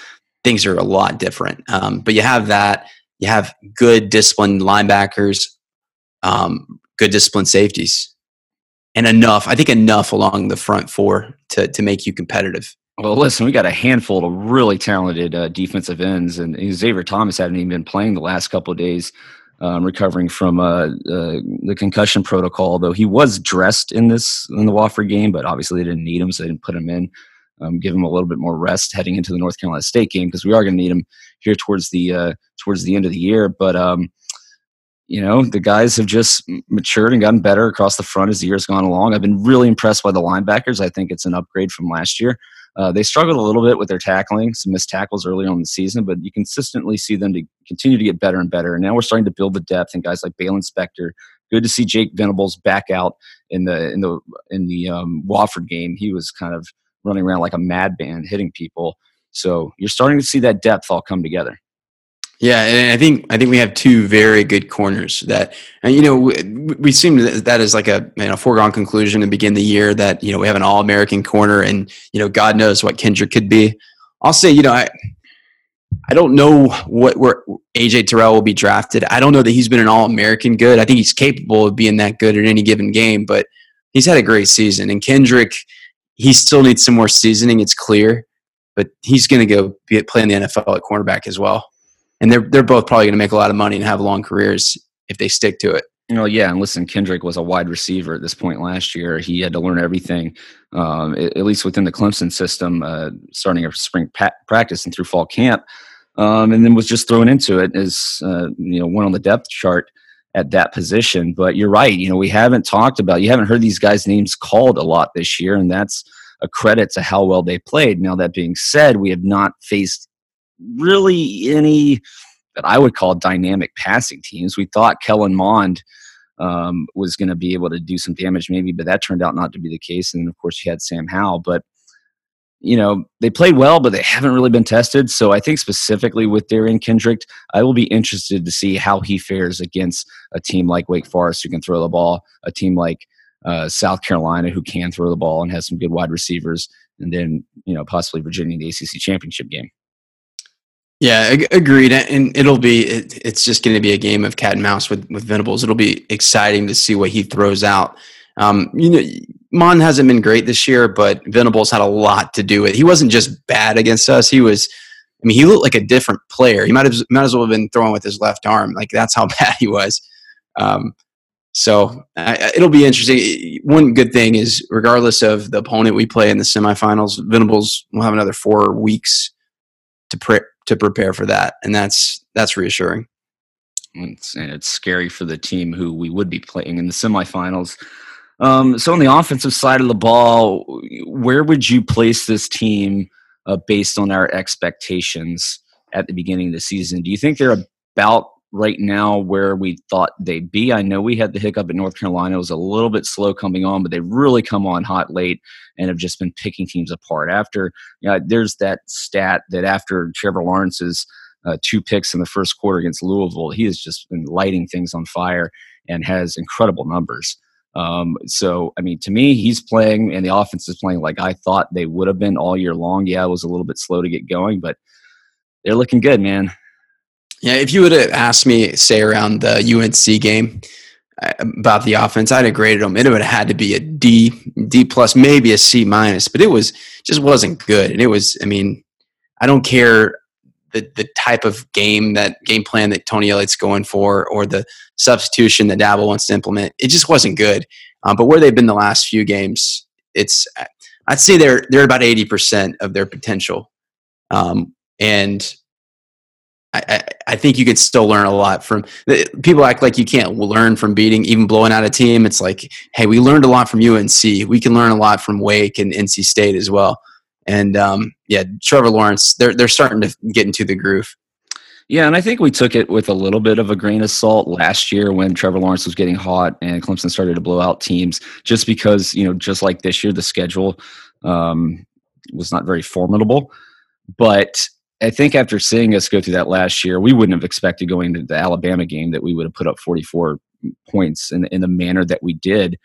things 0.42 0.66
are 0.66 0.76
a 0.76 0.82
lot 0.82 1.18
different. 1.18 1.62
Um, 1.68 2.00
but 2.00 2.14
you 2.14 2.22
have 2.22 2.48
that. 2.48 2.88
You 3.18 3.28
have 3.28 3.54
good 3.74 4.10
disciplined 4.10 4.62
linebackers 4.62 5.44
um, 6.22 6.80
good 6.98 7.10
discipline 7.10 7.46
safeties, 7.46 8.14
and 8.94 9.06
enough. 9.06 9.48
I 9.48 9.54
think 9.54 9.68
enough 9.68 10.12
along 10.12 10.48
the 10.48 10.56
front 10.56 10.90
four 10.90 11.34
to 11.50 11.68
to 11.68 11.82
make 11.82 12.06
you 12.06 12.12
competitive. 12.12 12.74
Well, 12.98 13.16
listen, 13.16 13.46
we 13.46 13.52
got 13.52 13.66
a 13.66 13.70
handful 13.70 14.24
of 14.24 14.32
really 14.50 14.76
talented 14.78 15.34
uh, 15.34 15.48
defensive 15.48 16.00
ends, 16.00 16.38
and 16.38 16.56
Xavier 16.74 17.04
Thomas 17.04 17.38
hadn't 17.38 17.56
even 17.56 17.68
been 17.68 17.84
playing 17.84 18.14
the 18.14 18.20
last 18.20 18.48
couple 18.48 18.72
of 18.72 18.78
days. 18.78 19.12
um, 19.60 19.84
recovering 19.84 20.28
from 20.28 20.60
uh, 20.60 20.86
uh, 20.86 21.40
the 21.62 21.74
concussion 21.76 22.22
protocol. 22.22 22.78
Though 22.78 22.92
he 22.92 23.04
was 23.04 23.38
dressed 23.38 23.92
in 23.92 24.08
this 24.08 24.46
in 24.50 24.66
the 24.66 24.72
Wofford 24.72 25.08
game, 25.08 25.32
but 25.32 25.44
obviously 25.44 25.80
they 25.80 25.88
didn't 25.88 26.04
need 26.04 26.20
him, 26.20 26.30
so 26.32 26.42
they 26.42 26.48
didn't 26.48 26.62
put 26.62 26.76
him 26.76 26.88
in. 26.88 27.10
Um, 27.60 27.80
give 27.80 27.92
him 27.92 28.04
a 28.04 28.10
little 28.10 28.28
bit 28.28 28.38
more 28.38 28.56
rest 28.56 28.94
heading 28.94 29.16
into 29.16 29.32
the 29.32 29.38
North 29.38 29.58
Carolina 29.58 29.82
State 29.82 30.10
game 30.10 30.28
because 30.28 30.44
we 30.44 30.52
are 30.52 30.62
going 30.62 30.76
to 30.76 30.82
need 30.82 30.92
him 30.92 31.04
here 31.40 31.56
towards 31.56 31.90
the 31.90 32.12
uh, 32.12 32.34
towards 32.62 32.84
the 32.84 32.94
end 32.94 33.04
of 33.04 33.10
the 33.10 33.18
year. 33.18 33.48
But 33.48 33.74
um, 33.74 34.10
you 35.08 35.22
know, 35.22 35.42
the 35.42 35.58
guys 35.58 35.96
have 35.96 36.06
just 36.06 36.48
matured 36.68 37.12
and 37.12 37.22
gotten 37.22 37.40
better 37.40 37.66
across 37.66 37.96
the 37.96 38.02
front 38.02 38.28
as 38.28 38.40
the 38.40 38.46
year's 38.46 38.66
gone 38.66 38.84
along. 38.84 39.14
I've 39.14 39.22
been 39.22 39.42
really 39.42 39.66
impressed 39.66 40.02
by 40.02 40.12
the 40.12 40.20
linebackers. 40.20 40.80
I 40.80 40.90
think 40.90 41.10
it's 41.10 41.24
an 41.24 41.32
upgrade 41.32 41.72
from 41.72 41.88
last 41.88 42.20
year. 42.20 42.38
Uh, 42.76 42.92
they 42.92 43.02
struggled 43.02 43.38
a 43.38 43.40
little 43.40 43.64
bit 43.64 43.78
with 43.78 43.88
their 43.88 43.98
tackling, 43.98 44.52
some 44.52 44.72
missed 44.72 44.90
tackles 44.90 45.26
early 45.26 45.46
on 45.46 45.54
in 45.54 45.58
the 45.60 45.66
season, 45.66 46.04
but 46.04 46.22
you 46.22 46.30
consistently 46.30 46.98
see 46.98 47.16
them 47.16 47.32
to 47.32 47.42
continue 47.66 47.96
to 47.96 48.04
get 48.04 48.20
better 48.20 48.38
and 48.38 48.50
better. 48.50 48.74
And 48.74 48.82
now 48.82 48.94
we're 48.94 49.02
starting 49.02 49.24
to 49.24 49.32
build 49.32 49.54
the 49.54 49.60
depth 49.60 49.94
and 49.94 50.04
guys 50.04 50.22
like 50.22 50.36
Baylon 50.36 50.62
Spector. 50.62 51.10
Good 51.50 51.62
to 51.62 51.68
see 51.70 51.86
Jake 51.86 52.10
Venables 52.12 52.56
back 52.56 52.84
out 52.90 53.16
in 53.48 53.64
the 53.64 53.90
in 53.90 54.02
the 54.02 54.20
in 54.50 54.66
the 54.66 54.90
um, 54.90 55.24
Wofford 55.26 55.66
game. 55.66 55.96
He 55.96 56.12
was 56.12 56.30
kind 56.30 56.54
of 56.54 56.68
running 57.02 57.24
around 57.24 57.40
like 57.40 57.54
a 57.54 57.58
madman, 57.58 58.24
hitting 58.28 58.52
people. 58.52 58.98
So 59.30 59.72
you're 59.78 59.88
starting 59.88 60.18
to 60.18 60.24
see 60.24 60.38
that 60.40 60.60
depth 60.60 60.90
all 60.90 61.00
come 61.00 61.22
together. 61.22 61.58
Yeah, 62.40 62.62
and 62.66 62.92
I 62.92 62.96
think 62.96 63.26
I 63.30 63.36
think 63.36 63.50
we 63.50 63.58
have 63.58 63.74
two 63.74 64.06
very 64.06 64.44
good 64.44 64.70
corners 64.70 65.20
that, 65.22 65.54
and 65.82 65.92
you 65.92 66.02
know, 66.02 66.16
we, 66.16 66.34
we 66.78 66.92
seem 66.92 67.16
that, 67.16 67.44
that 67.46 67.60
is 67.60 67.74
like 67.74 67.88
a 67.88 68.12
you 68.16 68.26
know, 68.26 68.36
foregone 68.36 68.70
conclusion 68.70 69.20
to 69.22 69.26
begin 69.26 69.54
the 69.54 69.62
year 69.62 69.92
that 69.94 70.22
you 70.22 70.30
know 70.30 70.38
we 70.38 70.46
have 70.46 70.54
an 70.54 70.62
All 70.62 70.78
American 70.78 71.24
corner, 71.24 71.62
and 71.62 71.92
you 72.12 72.20
know, 72.20 72.28
God 72.28 72.56
knows 72.56 72.84
what 72.84 72.96
Kendrick 72.96 73.32
could 73.32 73.48
be. 73.48 73.76
I'll 74.22 74.32
say, 74.32 74.52
you 74.52 74.62
know, 74.62 74.72
I 74.72 74.88
I 76.08 76.14
don't 76.14 76.36
know 76.36 76.68
what 76.86 77.16
where 77.16 77.42
AJ 77.76 78.06
Terrell 78.06 78.34
will 78.34 78.42
be 78.42 78.54
drafted. 78.54 79.02
I 79.10 79.18
don't 79.18 79.32
know 79.32 79.42
that 79.42 79.50
he's 79.50 79.68
been 79.68 79.80
an 79.80 79.88
All 79.88 80.04
American 80.04 80.56
good. 80.56 80.78
I 80.78 80.84
think 80.84 80.98
he's 80.98 81.12
capable 81.12 81.66
of 81.66 81.74
being 81.74 81.96
that 81.96 82.20
good 82.20 82.36
in 82.36 82.46
any 82.46 82.62
given 82.62 82.92
game, 82.92 83.26
but 83.26 83.46
he's 83.92 84.06
had 84.06 84.16
a 84.16 84.22
great 84.22 84.46
season. 84.46 84.90
And 84.90 85.02
Kendrick, 85.02 85.54
he 86.14 86.32
still 86.32 86.62
needs 86.62 86.84
some 86.84 86.94
more 86.94 87.08
seasoning. 87.08 87.58
It's 87.58 87.74
clear, 87.74 88.26
but 88.76 88.90
he's 89.02 89.26
going 89.26 89.40
to 89.40 89.52
go 89.52 89.74
be, 89.88 90.00
play 90.04 90.22
in 90.22 90.28
the 90.28 90.36
NFL 90.36 90.76
at 90.76 90.82
cornerback 90.82 91.26
as 91.26 91.36
well 91.36 91.66
and 92.20 92.30
they're 92.30 92.40
they're 92.40 92.62
both 92.62 92.86
probably 92.86 93.06
going 93.06 93.12
to 93.12 93.18
make 93.18 93.32
a 93.32 93.36
lot 93.36 93.50
of 93.50 93.56
money 93.56 93.76
and 93.76 93.84
have 93.84 94.00
long 94.00 94.22
careers 94.22 94.76
if 95.08 95.18
they 95.18 95.28
stick 95.28 95.58
to 95.60 95.74
it. 95.74 95.84
You 96.08 96.16
know, 96.16 96.24
yeah, 96.24 96.50
and 96.50 96.58
listen, 96.58 96.86
Kendrick 96.86 97.22
was 97.22 97.36
a 97.36 97.42
wide 97.42 97.68
receiver 97.68 98.14
at 98.14 98.22
this 98.22 98.34
point 98.34 98.62
last 98.62 98.94
year. 98.94 99.18
He 99.18 99.40
had 99.40 99.52
to 99.52 99.60
learn 99.60 99.78
everything, 99.78 100.34
um, 100.72 101.14
at, 101.14 101.44
least 101.44 101.66
within 101.66 101.84
the 101.84 101.92
Clemson 101.92 102.32
system, 102.32 102.82
uh, 102.82 103.10
starting 103.32 103.66
a 103.66 103.72
spring 103.72 104.10
pa- 104.14 104.30
practice 104.46 104.86
and 104.86 104.94
through 104.94 105.04
fall 105.04 105.26
camp, 105.26 105.64
um, 106.16 106.52
and 106.52 106.64
then 106.64 106.74
was 106.74 106.88
just 106.88 107.08
thrown 107.08 107.28
into 107.28 107.58
it 107.58 107.76
as 107.76 108.22
uh, 108.24 108.48
you 108.56 108.80
know 108.80 108.86
one 108.86 109.04
on 109.04 109.12
the 109.12 109.18
depth 109.18 109.50
chart 109.50 109.90
at 110.34 110.50
that 110.50 110.72
position. 110.72 111.34
But 111.34 111.56
you're 111.56 111.68
right. 111.68 111.92
You 111.92 112.08
know, 112.08 112.16
we 112.16 112.28
haven't 112.28 112.64
talked 112.64 113.00
about, 113.00 113.22
you 113.22 113.28
haven't 113.28 113.46
heard 113.46 113.60
these 113.60 113.78
guys' 113.78 114.06
names 114.06 114.34
called 114.34 114.78
a 114.78 114.82
lot 114.82 115.10
this 115.14 115.38
year, 115.38 115.56
and 115.56 115.70
that's 115.70 116.04
a 116.40 116.48
credit 116.48 116.90
to 116.92 117.02
how 117.02 117.24
well 117.24 117.42
they 117.42 117.58
played. 117.58 118.00
Now 118.00 118.14
that 118.16 118.32
being 118.32 118.54
said, 118.54 118.96
we 118.96 119.10
have 119.10 119.24
not 119.24 119.52
faced 119.60 120.07
really 120.76 121.48
any 121.50 122.00
that 122.56 122.64
I 122.64 122.78
would 122.78 122.96
call 122.96 123.14
dynamic 123.14 123.74
passing 123.76 124.20
teams. 124.24 124.56
We 124.56 124.66
thought 124.66 125.02
Kellen 125.02 125.34
Mond 125.34 125.82
um, 126.40 126.86
was 126.94 127.16
going 127.16 127.28
to 127.28 127.36
be 127.36 127.54
able 127.54 127.70
to 127.70 127.80
do 127.80 127.98
some 127.98 128.14
damage, 128.14 128.50
maybe, 128.50 128.72
but 128.72 128.86
that 128.86 129.02
turned 129.02 129.22
out 129.22 129.34
not 129.34 129.52
to 129.52 129.60
be 129.60 129.68
the 129.68 129.78
case. 129.78 130.14
And 130.14 130.28
of 130.28 130.36
course, 130.38 130.64
you 130.64 130.70
had 130.70 130.82
Sam 130.82 131.06
Howell, 131.06 131.40
but 131.40 131.62
you 132.60 132.76
know 132.76 133.04
they 133.20 133.30
played 133.30 133.56
well, 133.56 133.78
but 133.78 133.92
they 133.92 134.02
haven't 134.02 134.32
really 134.32 134.50
been 134.50 134.64
tested. 134.64 135.10
So 135.10 135.32
I 135.32 135.40
think 135.40 135.58
specifically 135.58 136.26
with 136.26 136.48
Derion 136.48 136.82
Kendrick, 136.82 137.20
I 137.54 137.62
will 137.62 137.74
be 137.74 137.84
interested 137.84 138.44
to 138.44 138.50
see 138.50 138.76
how 138.76 139.00
he 139.00 139.18
fares 139.18 139.60
against 139.60 140.08
a 140.32 140.40
team 140.40 140.66
like 140.66 140.88
Wake 140.88 141.06
Forest 141.06 141.42
who 141.42 141.50
can 141.50 141.60
throw 141.60 141.80
the 141.80 141.88
ball, 141.88 142.24
a 142.44 142.50
team 142.50 142.74
like 142.74 143.06
uh, 143.44 143.68
South 143.68 144.02
Carolina 144.02 144.50
who 144.50 144.62
can 144.62 144.90
throw 144.90 145.08
the 145.08 145.16
ball 145.16 145.42
and 145.42 145.52
has 145.52 145.68
some 145.68 145.78
good 145.78 145.92
wide 145.92 146.10
receivers, 146.10 146.68
and 146.98 147.12
then 147.12 147.44
you 147.64 147.74
know 147.74 147.84
possibly 147.84 148.20
Virginia 148.20 148.54
in 148.54 148.60
the 148.60 148.68
ACC 148.68 149.00
championship 149.00 149.48
game. 149.48 149.70
Yeah, 151.00 151.36
agreed. 151.52 151.92
And 151.92 152.36
it'll 152.36 152.58
be 152.58 152.86
it, 152.86 153.18
it's 153.24 153.44
just 153.44 153.62
going 153.62 153.74
to 153.74 153.80
be 153.80 153.92
a 153.92 153.98
game 153.98 154.24
of 154.24 154.36
cat 154.36 154.54
and 154.54 154.62
mouse 154.62 154.90
with 154.90 155.08
with 155.10 155.24
Venables. 155.24 155.62
It'll 155.62 155.76
be 155.76 156.04
exciting 156.10 156.66
to 156.66 156.74
see 156.74 156.94
what 156.94 157.10
he 157.10 157.22
throws 157.22 157.62
out. 157.62 157.96
Um, 158.36 158.70
you 158.74 158.90
know, 158.90 159.02
Mond 159.52 159.80
hasn't 159.80 160.08
been 160.08 160.20
great 160.20 160.46
this 160.46 160.66
year, 160.66 160.88
but 160.88 161.22
Venables 161.26 161.70
had 161.70 161.80
a 161.80 161.86
lot 161.86 162.34
to 162.34 162.42
do 162.42 162.62
with. 162.62 162.70
It. 162.72 162.76
He 162.76 162.84
wasn't 162.84 163.12
just 163.12 163.46
bad 163.46 163.78
against 163.78 164.08
us. 164.08 164.28
He 164.28 164.40
was. 164.40 164.68
I 165.22 165.26
mean, 165.26 165.36
he 165.36 165.46
looked 165.46 165.64
like 165.64 165.74
a 165.74 165.84
different 165.84 166.20
player. 166.30 166.64
He 166.64 166.72
might 166.72 166.86
have 166.86 166.94
might 167.10 167.24
as 167.24 167.34
well 167.34 167.44
have 167.44 167.50
been 167.50 167.68
throwing 167.70 167.92
with 167.92 168.04
his 168.04 168.20
left 168.20 168.46
arm. 168.46 168.72
Like 168.72 168.90
that's 168.90 169.14
how 169.14 169.26
bad 169.40 169.54
he 169.58 169.68
was. 169.68 170.00
Um, 170.58 170.94
so 171.52 172.04
uh, 172.16 172.50
it'll 172.54 172.68
be 172.68 172.84
interesting. 172.84 173.60
One 173.64 173.94
good 173.94 174.12
thing 174.12 174.34
is, 174.34 174.66
regardless 174.70 175.22
of 175.22 175.50
the 175.50 175.58
opponent 175.58 175.96
we 175.96 176.06
play 176.06 176.30
in 176.30 176.38
the 176.38 176.44
semifinals, 176.44 177.20
Venables 177.24 177.86
will 177.92 178.02
have 178.02 178.12
another 178.12 178.32
four 178.32 178.72
weeks 178.72 179.32
to 180.10 180.18
pre- 180.18 180.40
to 180.68 180.76
prepare 180.76 181.12
for 181.12 181.26
that, 181.26 181.54
and 181.62 181.74
that's 181.74 182.24
that's 182.34 182.56
reassuring. 182.56 183.06
It's, 183.94 184.36
and 184.36 184.50
it's 184.52 184.68
scary 184.68 185.08
for 185.08 185.24
the 185.24 185.38
team 185.38 185.72
who 185.72 185.92
we 185.92 186.10
would 186.10 186.30
be 186.30 186.40
playing 186.40 186.78
in 186.78 186.86
the 186.86 186.92
semifinals. 186.92 187.76
Um, 188.38 188.78
so 188.78 188.92
on 188.92 189.00
the 189.00 189.12
offensive 189.12 189.52
side 189.52 189.80
of 189.80 189.88
the 189.88 189.94
ball, 189.94 190.64
where 191.06 191.42
would 191.42 191.68
you 191.68 191.82
place 191.82 192.26
this 192.26 192.48
team 192.48 193.08
uh, 193.46 193.56
based 193.66 193.98
on 193.98 194.12
our 194.12 194.32
expectations 194.32 195.58
at 195.92 196.06
the 196.06 196.12
beginning 196.12 196.48
of 196.48 196.52
the 196.52 196.60
season? 196.60 197.02
Do 197.02 197.10
you 197.10 197.16
think 197.16 197.38
they're 197.38 197.56
about 197.96 198.26
right 198.52 198.78
now 198.78 199.18
where 199.18 199.54
we 199.54 199.78
thought 199.90 200.12
they'd 200.20 200.50
be. 200.50 200.72
I 200.72 200.82
know 200.82 201.02
we 201.02 201.16
had 201.16 201.32
the 201.32 201.38
hiccup 201.38 201.68
at 201.68 201.76
North 201.76 201.98
Carolina. 201.98 202.36
It 202.36 202.38
was 202.38 202.50
a 202.50 202.56
little 202.56 202.90
bit 202.90 203.04
slow 203.04 203.34
coming 203.34 203.64
on, 203.64 203.82
but 203.82 203.90
they've 203.90 204.04
really 204.04 204.42
come 204.42 204.66
on 204.66 204.84
hot 204.84 205.12
late 205.12 205.40
and 205.76 205.88
have 205.88 205.98
just 205.98 206.18
been 206.18 206.32
picking 206.32 206.66
teams 206.66 206.90
apart. 206.90 207.30
After, 207.30 207.72
you 208.00 208.08
know, 208.08 208.18
there's 208.24 208.56
that 208.56 208.80
stat 208.86 209.42
that 209.50 209.64
after 209.64 210.10
Trevor 210.14 210.42
Lawrence's 210.42 211.06
uh, 211.46 211.58
two 211.62 211.82
picks 211.82 212.14
in 212.14 212.20
the 212.20 212.26
first 212.26 212.58
quarter 212.58 212.78
against 212.78 213.02
Louisville, 213.02 213.50
he 213.50 213.64
has 213.64 213.78
just 213.78 214.08
been 214.08 214.24
lighting 214.24 214.66
things 214.66 214.94
on 214.94 215.04
fire 215.04 215.50
and 215.88 216.04
has 216.04 216.36
incredible 216.36 216.84
numbers. 216.86 217.36
Um, 217.74 218.16
so, 218.26 218.72
I 218.78 218.80
mean, 218.80 218.98
to 219.00 219.10
me, 219.10 219.34
he's 219.34 219.60
playing 219.60 220.14
and 220.14 220.24
the 220.24 220.34
offense 220.34 220.68
is 220.68 220.78
playing 220.78 221.00
like 221.00 221.20
I 221.20 221.34
thought 221.34 221.72
they 221.72 221.86
would 221.86 222.08
have 222.08 222.18
been 222.18 222.36
all 222.36 222.56
year 222.56 222.74
long. 222.74 223.06
Yeah, 223.06 223.24
it 223.24 223.28
was 223.28 223.44
a 223.44 223.48
little 223.48 223.64
bit 223.64 223.78
slow 223.78 224.02
to 224.02 224.08
get 224.08 224.28
going, 224.28 224.58
but 224.58 224.78
they're 225.64 225.74
looking 225.74 226.00
good, 226.00 226.20
man. 226.20 226.50
Yeah, 227.40 227.54
if 227.54 227.72
you 227.72 227.82
would 227.82 227.92
have 227.92 228.10
asked 228.10 228.46
me, 228.46 228.74
say 228.74 229.00
around 229.00 229.40
the 229.40 229.58
UNC 229.58 230.20
game 230.20 230.60
uh, 231.22 231.32
about 231.40 231.84
the 231.84 231.94
offense, 231.94 232.32
I'd 232.32 232.44
have 232.44 232.54
graded 232.54 232.82
them. 232.82 232.96
It 232.96 233.06
would 233.08 233.20
have 233.22 233.30
had 233.30 233.48
to 233.48 233.54
be 233.54 233.74
a 233.74 233.80
D, 233.80 234.30
D 234.66 234.84
plus, 234.84 235.14
maybe 235.14 235.52
a 235.52 235.58
C 235.58 235.84
minus, 235.84 236.28
but 236.28 236.40
it 236.40 236.48
was 236.48 236.72
just 237.04 237.20
wasn't 237.20 237.64
good. 237.64 237.90
And 237.90 238.00
it 238.00 238.08
was, 238.08 238.36
I 238.42 238.46
mean, 238.46 238.82
I 239.40 239.46
don't 239.46 239.64
care 239.64 240.18
the 240.72 240.90
the 240.96 241.08
type 241.16 241.44
of 241.44 241.70
game 241.72 242.14
that 242.14 242.38
game 242.44 242.64
plan 242.64 242.90
that 242.90 243.06
Tony 243.06 243.30
Elliott's 243.30 243.56
going 243.56 243.84
for, 243.84 244.26
or 244.28 244.44
the 244.44 244.64
substitution 244.96 245.68
that 245.68 245.78
Dabo 245.78 246.06
wants 246.06 246.26
to 246.26 246.34
implement. 246.34 246.74
It 246.78 246.88
just 246.88 247.08
wasn't 247.08 247.38
good. 247.38 247.66
Um, 248.02 248.16
but 248.16 248.26
where 248.26 248.40
they've 248.40 248.54
been 248.54 248.66
the 248.66 248.74
last 248.74 249.06
few 249.06 249.24
games, 249.24 249.86
it's 250.14 250.46
I'd 251.06 251.20
say 251.20 251.36
they're 251.36 251.66
they're 251.70 251.84
about 251.84 252.02
eighty 252.02 252.24
percent 252.24 252.76
of 252.80 252.92
their 252.94 253.06
potential. 253.06 253.70
Um, 254.30 254.74
and 255.00 255.54
I, 256.88 257.02
I, 257.26 257.36
think 257.36 257.58
you 257.58 257.64
could 257.64 257.78
still 257.78 258.06
learn 258.06 258.26
a 258.26 258.34
lot 258.34 258.64
from 258.64 258.84
people 259.42 259.64
act 259.64 259.82
like 259.82 259.98
you 259.98 260.04
can't 260.04 260.36
learn 260.36 260.76
from 260.76 260.94
beating 260.94 261.24
even 261.24 261.46
blowing 261.46 261.72
out 261.72 261.84
a 261.84 261.90
team. 261.90 262.26
It's 262.26 262.40
like 262.40 262.70
hey 262.94 263.06
we 263.06 263.20
learned 263.20 263.44
a 263.44 263.48
lot 263.48 263.68
from 263.68 263.80
unc 263.82 264.22
we 264.22 264.60
can 264.60 264.74
learn 264.74 264.90
a 264.90 264.96
lot 264.96 265.20
from 265.20 265.40
wake 265.40 265.78
and 265.78 265.92
nc 265.92 266.24
state 266.24 266.54
as 266.54 266.70
well. 266.70 267.00
And 267.46 267.76
um, 267.76 268.12
yeah 268.26 268.44
trevor 268.62 268.90
lawrence 268.90 269.34
they're, 269.34 269.54
they're 269.54 269.68
starting 269.68 270.00
to 270.02 270.16
get 270.32 270.46
into 270.46 270.64
the 270.64 270.74
groove. 270.74 271.14
Yeah, 271.88 272.06
and 272.06 272.14
I 272.14 272.20
think 272.20 272.38
we 272.38 272.50
took 272.50 272.74
it 272.74 272.90
with 272.90 273.08
a 273.08 273.14
little 273.14 273.40
bit 273.40 273.58
of 273.58 273.70
a 273.70 273.76
grain 273.76 274.02
of 274.02 274.10
salt 274.10 274.46
last 274.46 274.92
year 274.92 275.10
when 275.10 275.32
Trevor 275.32 275.58
Lawrence 275.58 275.86
was 275.86 275.94
getting 275.94 276.14
hot 276.14 276.58
and 276.60 276.82
Clemson 276.82 277.10
started 277.10 277.34
to 277.36 277.40
blow 277.40 277.60
out 277.60 277.80
teams, 277.80 278.20
just 278.44 278.66
because 278.66 279.14
you 279.14 279.24
know, 279.24 279.32
just 279.32 279.62
like 279.62 279.80
this 279.80 280.04
year, 280.04 280.12
the 280.12 280.20
schedule 280.20 280.78
um, 281.24 281.86
was 282.34 282.52
not 282.52 282.66
very 282.66 282.82
formidable. 282.82 283.50
But 284.18 284.68
I 285.00 285.10
think 285.10 285.34
after 285.34 285.58
seeing 285.58 285.94
us 285.94 286.08
go 286.08 286.20
through 286.20 286.34
that 286.34 286.48
last 286.48 286.84
year, 286.84 286.98
we 286.98 287.12
wouldn't 287.12 287.36
have 287.36 287.44
expected 287.44 287.88
going 287.88 288.14
to 288.14 288.22
the 288.22 288.34
Alabama 288.34 288.84
game 288.84 289.12
that 289.12 289.22
we 289.22 289.34
would 289.34 289.46
have 289.46 289.54
put 289.54 289.68
up 289.68 289.78
44 289.78 290.38
points 290.88 291.30
in, 291.30 291.46
in 291.46 291.60
the 291.60 291.68
manner 291.68 292.04
that 292.04 292.22
we 292.22 292.34
did, 292.34 292.78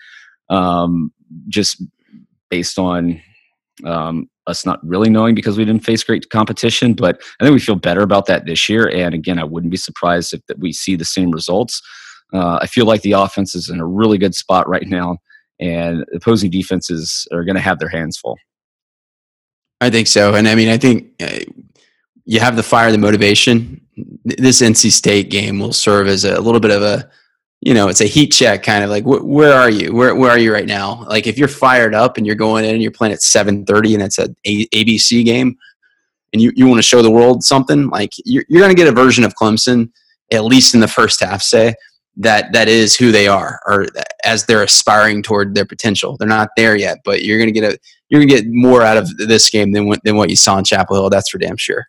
um, 0.49 1.11
just 1.48 1.81
based 2.49 2.77
on 2.77 3.19
um, 3.84 4.30
us 4.45 4.65
not 4.65 4.80
really 4.85 5.10
knowing 5.10 5.34
because 5.34 5.57
we 5.57 5.65
didn't 5.65 5.84
face 5.84 6.03
great 6.03 6.30
competition. 6.30 6.94
But 6.94 7.19
I 7.40 7.45
think 7.45 7.53
we 7.53 7.60
feel 7.60 7.76
better 7.76 8.02
about 8.02 8.27
that 8.27 8.45
this 8.45 8.69
year. 8.69 8.88
And 8.90 9.15
again, 9.15 9.40
I 9.40 9.44
wouldn't 9.44 9.72
be 9.72 9.77
surprised 9.77 10.34
if 10.34 10.41
we 10.60 10.72
see 10.72 10.95
the 10.95 11.06
same 11.06 11.31
results. 11.31 11.81
Uh, 12.31 12.60
I 12.61 12.68
feel 12.68 12.85
like 12.85 13.02
the 13.02 13.14
offense 13.14 13.56
is 13.56 13.69
in 13.69 13.80
a 13.80 13.85
really 13.85 14.18
good 14.18 14.35
spot 14.35 14.68
right 14.68 14.88
now, 14.88 15.18
and 15.60 16.03
opposing 16.15 16.49
defenses 16.49 17.27
are 17.31 17.44
going 17.44 17.56
to 17.56 17.61
have 17.61 17.80
their 17.80 17.90
hands 17.90 18.18
full. 18.18 18.38
I 19.81 19.90
think 19.90 20.07
so, 20.07 20.34
and 20.34 20.48
I 20.48 20.56
mean, 20.56 20.69
I 20.69 20.77
think 20.77 21.11
uh, 21.22 21.40
you 22.25 22.39
have 22.39 22.55
the 22.55 22.63
fire, 22.63 22.91
the 22.91 22.97
motivation. 22.97 23.81
This 24.25 24.61
NC 24.61 24.91
State 24.91 25.29
game 25.29 25.59
will 25.59 25.73
serve 25.73 26.07
as 26.07 26.23
a, 26.23 26.35
a 26.35 26.39
little 26.39 26.59
bit 26.59 26.71
of 26.71 26.81
a, 26.81 27.09
you 27.61 27.73
know, 27.73 27.87
it's 27.87 28.01
a 28.01 28.05
heat 28.05 28.27
check 28.27 28.63
kind 28.63 28.83
of 28.83 28.89
like, 28.89 29.03
wh- 29.03 29.25
where 29.25 29.53
are 29.53 29.69
you? 29.69 29.93
Where, 29.93 30.15
where 30.15 30.31
are 30.31 30.37
you 30.37 30.53
right 30.53 30.65
now? 30.65 31.05
Like 31.07 31.27
if 31.27 31.37
you're 31.37 31.47
fired 31.47 31.93
up 31.93 32.17
and 32.17 32.25
you're 32.25 32.35
going 32.35 32.65
in 32.65 32.73
and 32.73 32.81
you're 32.81 32.91
playing 32.91 33.13
at 33.13 33.21
730 33.21 33.95
and 33.95 34.03
it's 34.03 34.19
a, 34.19 34.27
a 34.45 34.67
ABC 34.67 35.23
game 35.23 35.57
and 36.33 36.41
you, 36.41 36.51
you 36.55 36.67
want 36.67 36.79
to 36.79 36.83
show 36.83 37.01
the 37.01 37.11
world 37.11 37.43
something 37.43 37.89
like 37.89 38.11
you're, 38.25 38.43
you're 38.49 38.61
going 38.61 38.75
to 38.75 38.81
get 38.81 38.87
a 38.87 38.95
version 38.95 39.23
of 39.23 39.35
Clemson, 39.35 39.91
at 40.31 40.43
least 40.43 40.73
in 40.73 40.81
the 40.81 40.87
first 40.87 41.21
half, 41.21 41.41
say 41.41 41.75
that 42.17 42.53
that 42.53 42.67
is 42.67 42.95
who 42.95 43.11
they 43.11 43.27
are 43.27 43.59
or 43.65 43.87
as 44.23 44.45
they're 44.45 44.63
aspiring 44.63 45.23
toward 45.23 45.55
their 45.55 45.65
potential. 45.65 46.15
They're 46.17 46.27
not 46.27 46.49
there 46.55 46.75
yet, 46.75 46.99
but 47.03 47.23
you're 47.23 47.39
going 47.39 47.53
to 47.53 47.59
get 47.59 47.73
a, 47.73 47.77
you're 48.09 48.19
going 48.19 48.29
to 48.29 48.35
get 48.35 48.45
more 48.47 48.83
out 48.83 48.97
of 48.97 49.15
this 49.17 49.49
game 49.49 49.71
than 49.71 49.91
than 50.03 50.15
what 50.15 50.29
you 50.29 50.35
saw 50.35 50.57
in 50.57 50.63
Chapel 50.63 50.95
Hill. 50.95 51.09
That's 51.09 51.29
for 51.29 51.39
damn 51.39 51.57
sure. 51.57 51.87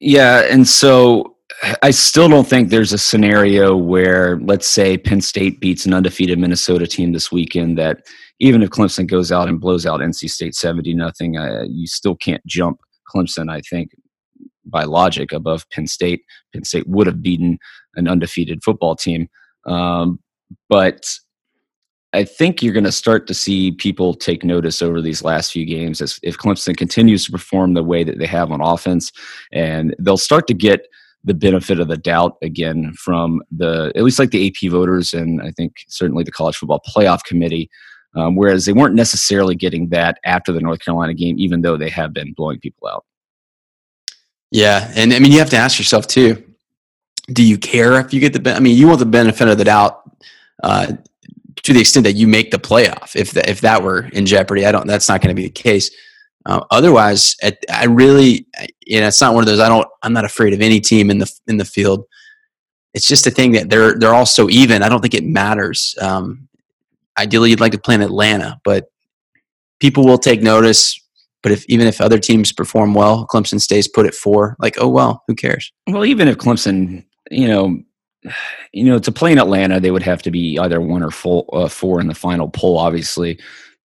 Yeah, 0.00 0.42
and 0.50 0.66
so 0.66 1.36
I 1.82 1.90
still 1.90 2.28
don't 2.28 2.46
think 2.46 2.70
there's 2.70 2.92
a 2.92 2.98
scenario 2.98 3.76
where, 3.76 4.38
let's 4.40 4.68
say, 4.68 4.96
Penn 4.96 5.20
State 5.20 5.60
beats 5.60 5.86
an 5.86 5.94
undefeated 5.94 6.38
Minnesota 6.38 6.86
team 6.86 7.12
this 7.12 7.32
weekend. 7.32 7.78
That 7.78 8.06
even 8.38 8.62
if 8.62 8.70
Clemson 8.70 9.08
goes 9.08 9.32
out 9.32 9.48
and 9.48 9.60
blows 9.60 9.86
out 9.86 10.00
NC 10.00 10.30
State 10.30 10.54
seventy 10.54 10.94
nothing, 10.94 11.36
uh, 11.36 11.64
you 11.68 11.86
still 11.86 12.14
can't 12.14 12.44
jump 12.46 12.78
Clemson. 13.12 13.50
I 13.50 13.60
think 13.62 13.90
by 14.64 14.84
logic 14.84 15.32
above 15.32 15.68
Penn 15.70 15.86
State. 15.86 16.22
Penn 16.52 16.64
State 16.64 16.86
would 16.86 17.06
have 17.06 17.22
beaten 17.22 17.58
an 17.96 18.06
undefeated 18.06 18.62
football 18.62 18.94
team, 18.94 19.28
um, 19.66 20.20
but 20.68 21.10
I 22.12 22.24
think 22.24 22.62
you're 22.62 22.72
going 22.72 22.84
to 22.84 22.92
start 22.92 23.26
to 23.26 23.34
see 23.34 23.72
people 23.72 24.14
take 24.14 24.42
notice 24.42 24.80
over 24.80 25.02
these 25.02 25.22
last 25.22 25.52
few 25.52 25.66
games 25.66 26.00
as 26.00 26.18
if 26.22 26.38
Clemson 26.38 26.76
continues 26.76 27.26
to 27.26 27.32
perform 27.32 27.74
the 27.74 27.82
way 27.82 28.02
that 28.02 28.18
they 28.18 28.26
have 28.26 28.50
on 28.50 28.62
offense, 28.62 29.12
and 29.52 29.94
they'll 29.98 30.16
start 30.16 30.46
to 30.46 30.54
get 30.54 30.86
the 31.24 31.34
benefit 31.34 31.80
of 31.80 31.88
the 31.88 31.96
doubt 31.96 32.36
again 32.42 32.92
from 32.94 33.42
the 33.50 33.92
at 33.96 34.04
least 34.04 34.18
like 34.18 34.30
the 34.30 34.46
AP 34.46 34.70
voters 34.70 35.12
and 35.12 35.42
I 35.42 35.50
think 35.50 35.84
certainly 35.88 36.22
the 36.22 36.30
college 36.30 36.56
football 36.56 36.80
playoff 36.86 37.24
committee. 37.24 37.68
Um, 38.14 38.36
whereas 38.36 38.64
they 38.64 38.72
weren't 38.72 38.94
necessarily 38.94 39.54
getting 39.54 39.90
that 39.90 40.18
after 40.24 40.50
the 40.50 40.60
North 40.60 40.80
Carolina 40.80 41.12
game, 41.12 41.36
even 41.38 41.60
though 41.60 41.76
they 41.76 41.90
have 41.90 42.14
been 42.14 42.32
blowing 42.32 42.58
people 42.58 42.88
out. 42.88 43.04
Yeah, 44.50 44.90
and 44.96 45.12
I 45.12 45.18
mean 45.18 45.30
you 45.30 45.38
have 45.40 45.50
to 45.50 45.58
ask 45.58 45.78
yourself 45.78 46.06
too: 46.06 46.42
Do 47.26 47.44
you 47.44 47.58
care 47.58 48.00
if 48.00 48.14
you 48.14 48.20
get 48.20 48.32
the? 48.32 48.54
I 48.54 48.60
mean, 48.60 48.76
you 48.76 48.86
want 48.86 49.00
the 49.00 49.06
benefit 49.06 49.48
of 49.48 49.58
the 49.58 49.64
doubt. 49.64 50.10
Uh, 50.62 50.94
to 51.68 51.74
the 51.74 51.80
extent 51.80 52.04
that 52.04 52.14
you 52.14 52.26
make 52.26 52.50
the 52.50 52.58
playoff. 52.58 53.14
If 53.14 53.32
the, 53.32 53.48
if 53.48 53.60
that 53.60 53.82
were 53.82 54.06
in 54.14 54.24
jeopardy, 54.24 54.64
I 54.64 54.72
don't. 54.72 54.86
That's 54.86 55.06
not 55.06 55.20
going 55.20 55.28
to 55.28 55.34
be 55.34 55.48
the 55.48 55.52
case. 55.52 55.90
Uh, 56.46 56.64
otherwise, 56.70 57.36
I 57.70 57.84
really, 57.84 58.46
you 58.86 59.00
know, 59.00 59.08
it's 59.08 59.20
not 59.20 59.34
one 59.34 59.42
of 59.42 59.46
those. 59.46 59.60
I 59.60 59.68
don't. 59.68 59.86
I'm 60.02 60.14
not 60.14 60.24
afraid 60.24 60.54
of 60.54 60.62
any 60.62 60.80
team 60.80 61.10
in 61.10 61.18
the 61.18 61.30
in 61.46 61.58
the 61.58 61.66
field. 61.66 62.06
It's 62.94 63.06
just 63.06 63.26
a 63.26 63.30
thing 63.30 63.52
that 63.52 63.68
they're 63.68 63.98
they're 63.98 64.14
all 64.14 64.24
so 64.24 64.48
even. 64.48 64.82
I 64.82 64.88
don't 64.88 65.02
think 65.02 65.12
it 65.12 65.24
matters. 65.24 65.94
Um, 66.00 66.48
ideally, 67.18 67.50
you'd 67.50 67.60
like 67.60 67.72
to 67.72 67.78
play 67.78 67.96
in 67.96 68.00
Atlanta, 68.00 68.58
but 68.64 68.86
people 69.78 70.06
will 70.06 70.16
take 70.16 70.40
notice. 70.40 70.98
But 71.42 71.52
if 71.52 71.66
even 71.68 71.86
if 71.86 72.00
other 72.00 72.18
teams 72.18 72.50
perform 72.50 72.94
well, 72.94 73.26
Clemson 73.26 73.60
stays 73.60 73.86
put 73.86 74.06
at 74.06 74.14
four. 74.14 74.56
Like, 74.58 74.76
oh 74.80 74.88
well, 74.88 75.22
who 75.28 75.34
cares? 75.34 75.70
Well, 75.86 76.06
even 76.06 76.28
if 76.28 76.38
Clemson, 76.38 77.04
you 77.30 77.46
know, 77.46 77.78
you 78.72 78.84
know, 78.84 78.98
to 78.98 79.12
play 79.12 79.32
in 79.32 79.38
Atlanta, 79.38 79.80
they 79.80 79.90
would 79.90 80.02
have 80.02 80.22
to 80.22 80.30
be 80.30 80.58
either 80.58 80.80
one 80.80 81.02
or 81.02 81.10
four, 81.10 81.44
uh, 81.52 81.68
four 81.68 82.00
in 82.00 82.06
the 82.06 82.14
final 82.14 82.48
poll. 82.48 82.78
Obviously, 82.78 83.38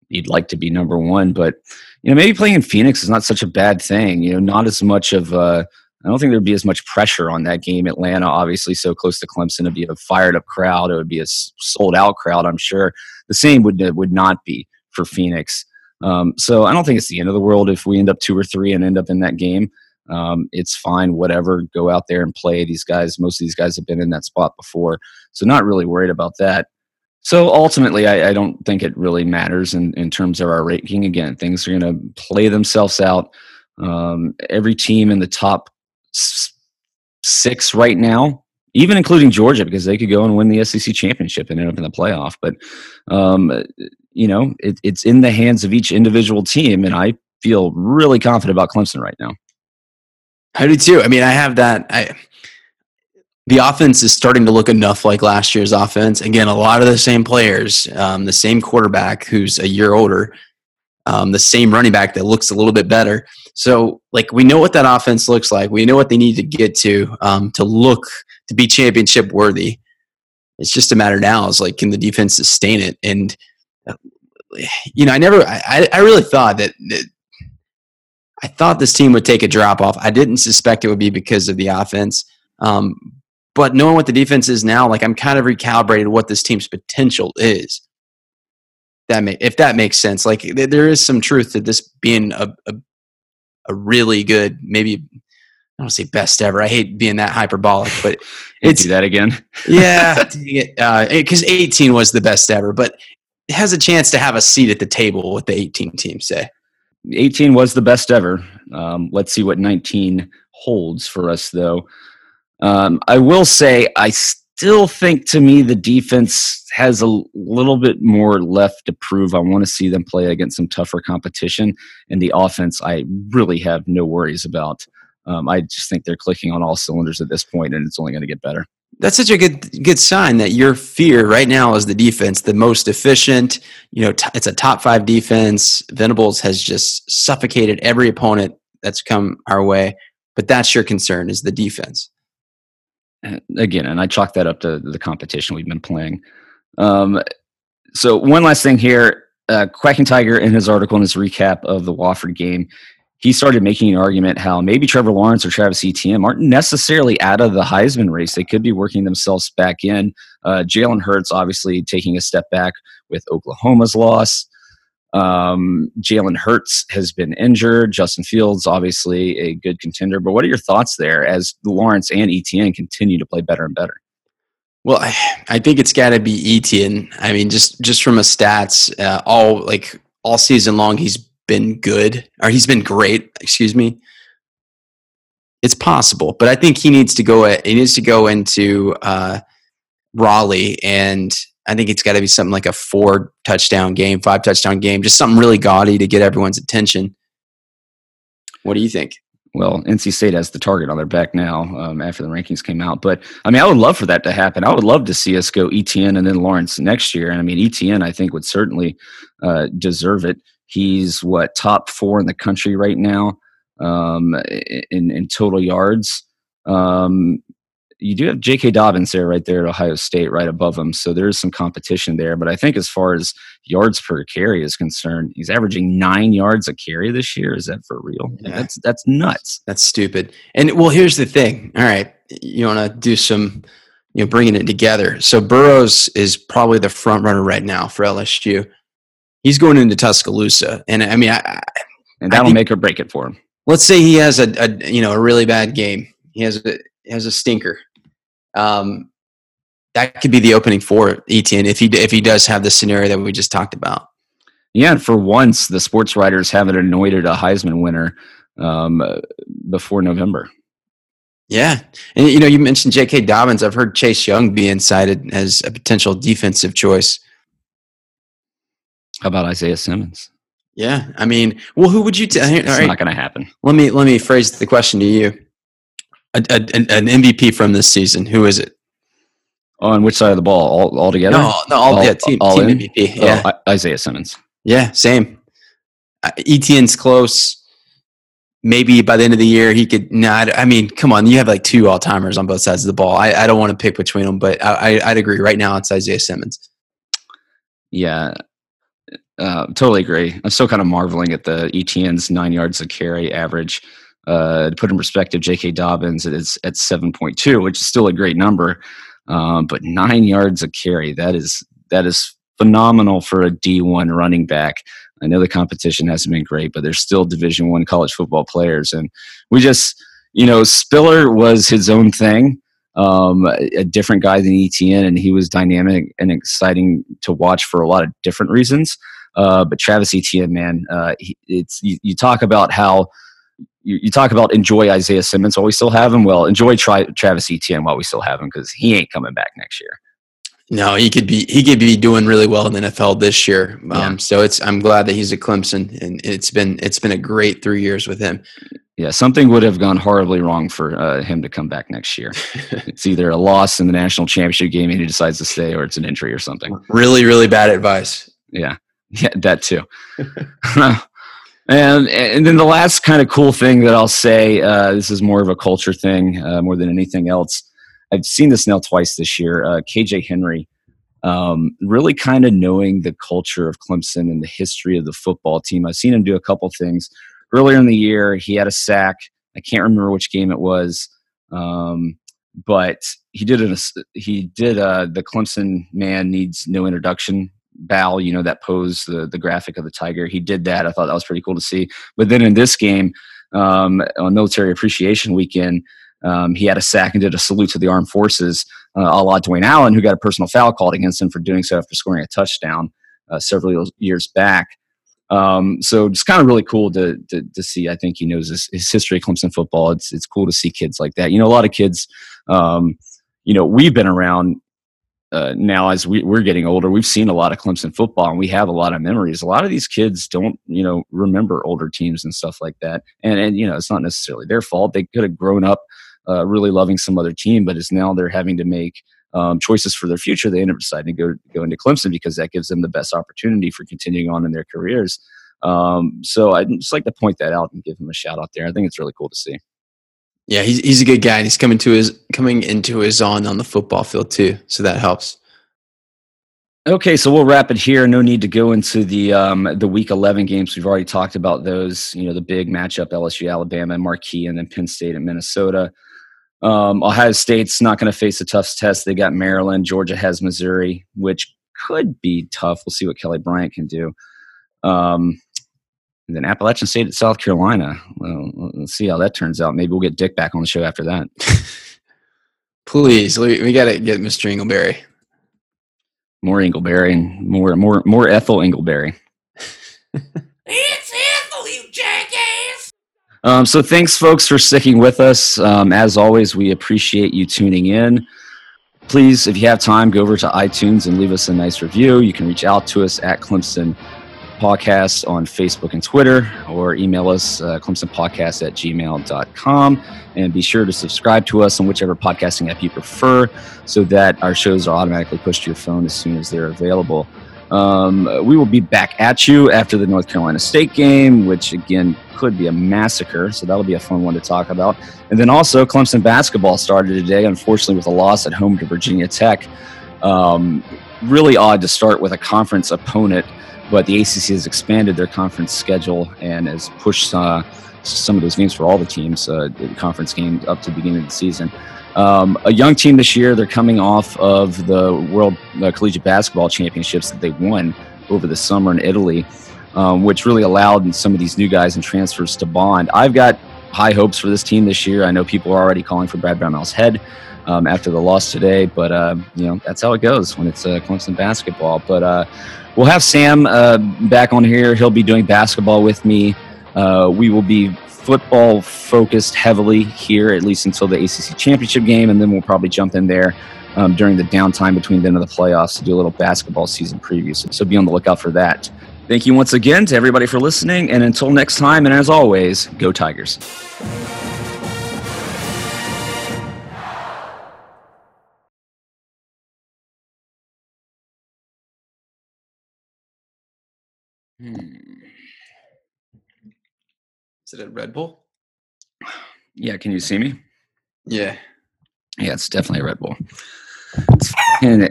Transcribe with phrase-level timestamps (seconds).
[0.10, 1.56] you'd like to be number one, but
[2.02, 4.24] you know, maybe playing in Phoenix is not such a bad thing.
[4.24, 5.34] You know, not as much of.
[5.34, 5.66] Uh,
[6.06, 7.88] I don't think there'd be as much pressure on that game.
[7.88, 10.92] Atlanta, obviously, so close to Clemson, it'd be a fired up crowd.
[10.92, 12.46] It would be a sold out crowd.
[12.46, 12.94] I'm sure
[13.30, 15.66] the same would would not be for Phoenix.
[16.02, 18.20] Um, so I don't think it's the end of the world if we end up
[18.20, 19.72] two or three and end up in that game.
[20.10, 21.64] Um, it's fine, whatever.
[21.74, 22.66] Go out there and play.
[22.66, 25.00] These guys, most of these guys have been in that spot before,
[25.32, 26.68] so not really worried about that.
[27.22, 31.06] So ultimately, I, I don't think it really matters in, in terms of our ranking.
[31.06, 33.34] Again, things are going to play themselves out.
[33.82, 35.70] Um, every team in the top
[37.24, 38.44] six right now,
[38.74, 41.78] even including Georgia, because they could go and win the SEC championship and end up
[41.78, 42.36] in the playoff.
[42.42, 42.56] But
[43.10, 43.64] um,
[44.12, 48.20] you know, it, it's in the hands of each individual team, and I feel really
[48.20, 49.32] confident about Clemson right now.
[50.56, 51.02] I do too.
[51.02, 51.88] I mean, I have that.
[51.90, 52.16] I,
[53.48, 56.22] the offense is starting to look enough like last year's offense.
[56.22, 60.34] Again, a lot of the same players, um, the same quarterback who's a year older,
[61.06, 63.26] um, the same running back that looks a little bit better.
[63.54, 65.70] So, like, we know what that offense looks like.
[65.70, 68.08] We know what they need to get to um, to look
[68.48, 69.80] to be championship worthy.
[70.58, 71.48] It's just a matter now.
[71.48, 72.98] Is like, can the defense sustain it?
[73.04, 73.36] And
[73.88, 73.96] uh,
[74.94, 77.06] you know, I never, I, I really thought that, that
[78.44, 79.98] I thought this team would take a drop off.
[80.00, 82.26] I didn't suspect it would be because of the offense.
[82.60, 82.96] Um,
[83.56, 86.68] but knowing what the defense is now, like I'm kind of recalibrated what this team's
[86.68, 87.82] potential is.
[89.10, 92.54] That may, if that makes sense, like there is some truth to this being a,
[92.68, 92.74] a,
[93.70, 95.04] a really good, maybe
[95.80, 96.62] I don't say best ever.
[96.62, 98.20] I hate being that hyperbolic, but
[98.62, 99.32] it's do that again.
[99.68, 102.96] yeah, because uh, 18 was the best ever, but
[103.48, 106.20] it has a chance to have a seat at the table with the 18 team
[106.20, 106.50] say.
[107.12, 108.44] 18 was the best ever.
[108.74, 111.88] Um, let's see what 19 holds for us, though.
[112.62, 118.02] Um, I will say, I still think to me the defense has a little bit
[118.02, 119.36] more left to prove.
[119.36, 121.76] I want to see them play against some tougher competition.
[122.10, 124.86] And the offense, I really have no worries about.
[125.26, 128.12] Um, I just think they're clicking on all cylinders at this point, and it's only
[128.12, 128.66] going to get better
[129.00, 132.54] that's such a good good sign that your fear right now is the defense, the
[132.54, 133.60] most efficient.
[133.92, 135.84] You know, t- it's a top five defense.
[135.92, 139.96] Venables has just suffocated every opponent that's come our way.
[140.36, 142.10] But that's your concern is the defense.
[143.58, 146.22] Again, and I chalk that up to the competition we've been playing.
[146.78, 147.22] Um,
[147.94, 151.86] so one last thing here, uh, Quacking Tiger in his article in his recap of
[151.86, 152.68] the Wofford game,
[153.24, 157.40] he started making an argument how maybe Trevor Lawrence or Travis Etienne aren't necessarily out
[157.40, 158.36] of the Heisman race.
[158.36, 160.14] They could be working themselves back in.
[160.44, 162.74] Uh, Jalen Hurts obviously taking a step back
[163.10, 164.46] with Oklahoma's loss.
[165.14, 167.94] Um, Jalen Hurts has been injured.
[167.94, 170.20] Justin Fields, obviously a good contender.
[170.20, 173.74] But what are your thoughts there as Lawrence and Etienne continue to play better and
[173.74, 174.02] better?
[174.84, 175.16] Well, I,
[175.48, 177.10] I think it's got to be Etienne.
[177.20, 181.80] I mean, just just from a stats, uh, all like all season long, he's been
[181.80, 184.00] good, or he's been great, excuse me.
[185.62, 187.46] it's possible, but I think he needs to go.
[187.64, 189.40] He needs to go into uh,
[190.14, 191.34] Raleigh, and
[191.68, 195.02] I think it's got to be something like a four touchdown game, five touchdown game,
[195.02, 197.16] just something really gaudy to get everyone's attention.
[198.64, 199.16] What do you think?
[199.56, 202.82] well, NC State has the target on their back now um, after the rankings came
[202.82, 203.02] out.
[203.02, 204.64] But I mean, I would love for that to happen.
[204.64, 207.30] I would love to see us go Etienne and then Lawrence next year.
[207.30, 208.98] And I mean, Etienne, I think, would certainly
[209.44, 210.38] uh, deserve it.
[210.74, 213.38] He's what top four in the country right now
[213.80, 214.36] um,
[214.90, 216.24] in in total yards.
[216.66, 217.44] Um,
[218.00, 218.72] you do have J.K.
[218.72, 220.92] Dobbins there, right there at Ohio State, right above him.
[220.92, 222.36] So there is some competition there.
[222.36, 223.34] But I think as far as
[223.66, 227.56] yards per carry is concerned, he's averaging nine yards a carry this year.
[227.56, 228.30] Is that for real?
[228.40, 228.58] Yeah.
[228.58, 229.62] That's that's nuts.
[229.68, 230.34] That's stupid.
[230.54, 231.72] And well, here's the thing.
[231.76, 233.64] All right, you want to do some,
[234.14, 235.22] you know, bringing it together.
[235.22, 238.70] So Burrows is probably the front runner right now for LSU.
[239.44, 241.62] He's going into Tuscaloosa, and I mean, I,
[242.22, 243.38] and that'll think, make or break it for him.
[243.68, 246.14] Let's say he has a, a you know a really bad game.
[246.32, 246.80] He has a,
[247.10, 247.80] has a stinker
[248.56, 249.10] um,
[249.94, 253.10] that could be the opening for Etienne if he if he does have the scenario
[253.10, 254.10] that we just talked about.
[254.74, 258.16] Yeah, and for once, the sports writers haven't anointed a Heisman winner
[258.58, 259.04] um,
[259.70, 260.50] before November.
[261.48, 261.82] Yeah,
[262.16, 263.22] and you know, you mentioned J.K.
[263.22, 263.62] Dobbins.
[263.62, 267.20] I've heard Chase Young being cited as a potential defensive choice.
[269.24, 270.32] How about Isaiah Simmons?
[270.76, 272.48] Yeah, I mean, well, who would you tell?
[272.52, 272.86] It's right.
[272.86, 273.50] not going to happen.
[273.64, 275.28] Let me let me phrase the question to you
[276.34, 278.26] a, a, an MVP from this season.
[278.26, 278.76] Who is it?
[279.80, 280.68] On which side of the ball?
[280.68, 281.38] All, all together?
[281.38, 283.18] No, no, all, all yeah, team, all team MVP.
[283.22, 284.38] Oh, yeah, Isaiah Simmons.
[284.66, 285.40] Yeah, same.
[286.22, 287.62] Uh, Etienne's close.
[288.62, 290.12] Maybe by the end of the year he could.
[290.12, 292.88] Nah, I mean, come on, you have like two all timers on both sides of
[292.88, 293.16] the ball.
[293.16, 295.40] I, I don't want to pick between them, but I, I, would agree.
[295.40, 296.70] Right now, it's Isaiah Simmons.
[297.92, 298.34] Yeah,
[299.40, 300.40] uh, totally agree.
[300.44, 303.82] I'm still kind of marveling at the Etienne's nine yards a carry average.
[304.28, 305.72] Uh, to put in perspective, J.K.
[305.72, 308.80] Dobbins is at 7.2, which is still a great number,
[309.28, 314.46] um, but nine yards a carry that is that is phenomenal for a D1 running
[314.46, 314.78] back.
[315.22, 318.94] I know the competition hasn't been great, but there's still Division One college football players,
[318.94, 319.10] and
[319.52, 320.02] we just
[320.34, 322.62] you know Spiller was his own thing.
[322.96, 327.82] Um, a different guy than Etienne, and he was dynamic and exciting to watch for
[327.82, 328.98] a lot of different reasons.
[329.36, 333.08] Uh, but Travis Etienne, man, uh, he, it's you, you, talk about how
[333.84, 336.24] you, you, talk about enjoy Isaiah Simmons while we still have him.
[336.24, 339.52] Well, enjoy Tri- Travis Etienne while we still have him because he ain't coming back
[339.58, 340.00] next year.
[340.70, 343.80] No, he could be he could be doing really well in the NFL this year.
[343.92, 344.18] Um, yeah.
[344.18, 347.62] So it's I'm glad that he's at Clemson, and it's been it's been a great
[347.62, 348.42] three years with him.
[348.96, 352.32] Yeah, something would have gone horribly wrong for uh, him to come back next year.
[352.72, 355.84] it's either a loss in the national championship game and he decides to stay, or
[355.84, 356.80] it's an injury or something.
[356.90, 358.30] Really, really bad advice.
[358.52, 358.78] Yeah,
[359.22, 359.84] yeah, that too.
[361.70, 365.22] And and then the last kind of cool thing that I'll say, uh, this is
[365.22, 367.64] more of a culture thing uh, more than anything else.
[368.12, 369.64] I've seen this now twice this year.
[369.64, 370.68] Uh, KJ Henry,
[371.24, 375.62] um, really kind of knowing the culture of Clemson and the history of the football
[375.62, 375.86] team.
[375.86, 377.10] I've seen him do a couple things.
[377.54, 379.16] Earlier in the year, he had a sack.
[379.56, 381.08] I can't remember which game it was,
[381.52, 382.18] um,
[382.66, 382.98] but
[383.32, 383.80] he did it.
[384.14, 389.28] He did uh, the Clemson man needs no introduction bow, you know, that pose, the,
[389.28, 390.28] the graphic of the tiger.
[390.28, 390.86] He did that.
[390.86, 391.90] I thought that was pretty cool to see.
[392.18, 393.14] But then in this game,
[393.54, 395.84] um, on Military Appreciation Weekend,
[396.24, 398.66] um, he had a sack and did a salute to the armed forces,
[398.98, 401.64] uh, a la Dwayne Allen, who got a personal foul called against him for doing
[401.64, 402.92] so after scoring a touchdown
[403.30, 404.68] uh, several years back.
[405.30, 407.90] Um, so it's kind of really cool to, to, to see.
[407.90, 409.92] I think he knows his, his, history of Clemson football.
[409.92, 411.32] It's it's cool to see kids like that.
[411.32, 412.08] You know, a lot of kids.
[412.48, 412.98] Um,
[413.44, 414.58] you know, we've been around
[415.34, 418.38] uh, now as we, we're getting older, we've seen a lot of Clemson football and
[418.38, 419.42] we have a lot of memories.
[419.42, 423.04] A lot of these kids don't, you know, remember older teams and stuff like that.
[423.24, 424.94] And, and you know, it's not necessarily their fault.
[424.94, 425.82] They could have grown up
[426.30, 429.02] uh, really loving some other team, but it's now they're having to make
[429.34, 430.52] um, choices for their future.
[430.52, 433.14] They end up deciding to go, go into Clemson because that gives them the best
[433.14, 435.20] opportunity for continuing on in their careers.
[435.64, 438.52] Um, so I'd just like to point that out and give him a shout out
[438.54, 438.68] there.
[438.68, 439.58] I think it's really cool to see.
[440.48, 443.48] Yeah, he's he's a good guy, and he's coming to his coming into his own
[443.48, 445.38] on the football field too, so that helps.
[446.86, 448.06] Okay, so we'll wrap it here.
[448.08, 450.76] No need to go into the um, the Week 11 games.
[450.76, 452.14] We've already talked about those.
[452.14, 455.92] You know, the big matchup: LSU, Alabama, and Marquee, and then Penn State and Minnesota.
[456.62, 459.06] Um, Ohio State's not going to face a tough test.
[459.06, 459.86] They got Maryland.
[459.86, 461.54] Georgia has Missouri, which
[461.88, 462.82] could be tough.
[462.86, 464.14] We'll see what Kelly Bryant can do.
[464.84, 465.40] Um,
[466.28, 467.96] and then Appalachian State at South Carolina.
[468.18, 469.76] Well, let's see how that turns out.
[469.76, 471.28] Maybe we'll get Dick back on the show after that.
[472.86, 474.52] Please, we, we got to get Mr.
[474.52, 474.98] Ingleberry.
[476.42, 479.16] More Ingleberry and more more more Ethel Ingleberry.
[480.14, 482.92] it's Ethel, you jackass.
[483.46, 485.58] Um, so thanks, folks, for sticking with us.
[485.58, 488.28] Um, as always, we appreciate you tuning in.
[489.08, 492.20] Please, if you have time, go over to iTunes and leave us a nice review.
[492.20, 493.96] You can reach out to us at Clemson
[494.60, 500.04] Podcast on Facebook and Twitter, or email us uh, clemsonpodcast at gmail.com.
[500.36, 503.50] And be sure to subscribe to us on whichever podcasting app you prefer
[503.86, 507.28] so that our shows are automatically pushed to your phone as soon as they're available.
[507.72, 512.16] Um, we will be back at you after the North Carolina State game, which again
[512.36, 513.52] could be a massacre.
[513.52, 514.96] So that'll be a fun one to talk about.
[515.32, 519.28] And then also, Clemson basketball started today, unfortunately, with a loss at home to Virginia
[519.28, 519.68] Tech.
[520.22, 520.84] Um,
[521.24, 523.46] really odd to start with a conference opponent,
[523.94, 527.62] but the ACC has expanded their conference schedule and has pushed uh,
[528.02, 531.20] some of those games for all the teams, uh, conference games, up to the beginning
[531.20, 531.72] of the season.
[532.16, 533.54] Um, a young team this year.
[533.54, 537.94] They're coming off of the World uh, Collegiate Basketball Championships that they won
[538.32, 539.46] over the summer in Italy,
[539.94, 543.12] um, which really allowed some of these new guys and transfers to bond.
[543.14, 543.60] I've got
[543.92, 545.24] high hopes for this team this year.
[545.24, 547.22] I know people are already calling for Brad Brownell's head
[547.68, 550.84] um, after the loss today, but uh, you know that's how it goes when it's
[550.84, 552.02] uh, Clemson basketball.
[552.08, 552.46] But uh,
[552.96, 554.96] we'll have Sam uh, back on here.
[554.96, 556.56] He'll be doing basketball with me.
[556.96, 562.30] Uh, we will be football focused heavily here, at least until the ACC championship game,
[562.30, 563.54] and then we'll probably jump in there
[563.96, 566.88] um, during the downtime between the end of the playoffs to do a little basketball
[566.88, 567.56] season preview.
[567.56, 568.90] So, so be on the lookout for that.
[569.28, 572.88] Thank you once again to everybody for listening, and until next time, and as always,
[572.88, 573.58] go Tigers.
[584.64, 584.76] Hmm.
[587.68, 588.44] Is it a Red Bull?
[589.76, 590.60] Yeah, can you see me?
[591.26, 591.58] Yeah.
[592.38, 593.36] Yeah, it's definitely a Red Bull.
[594.34, 595.10] It's fucking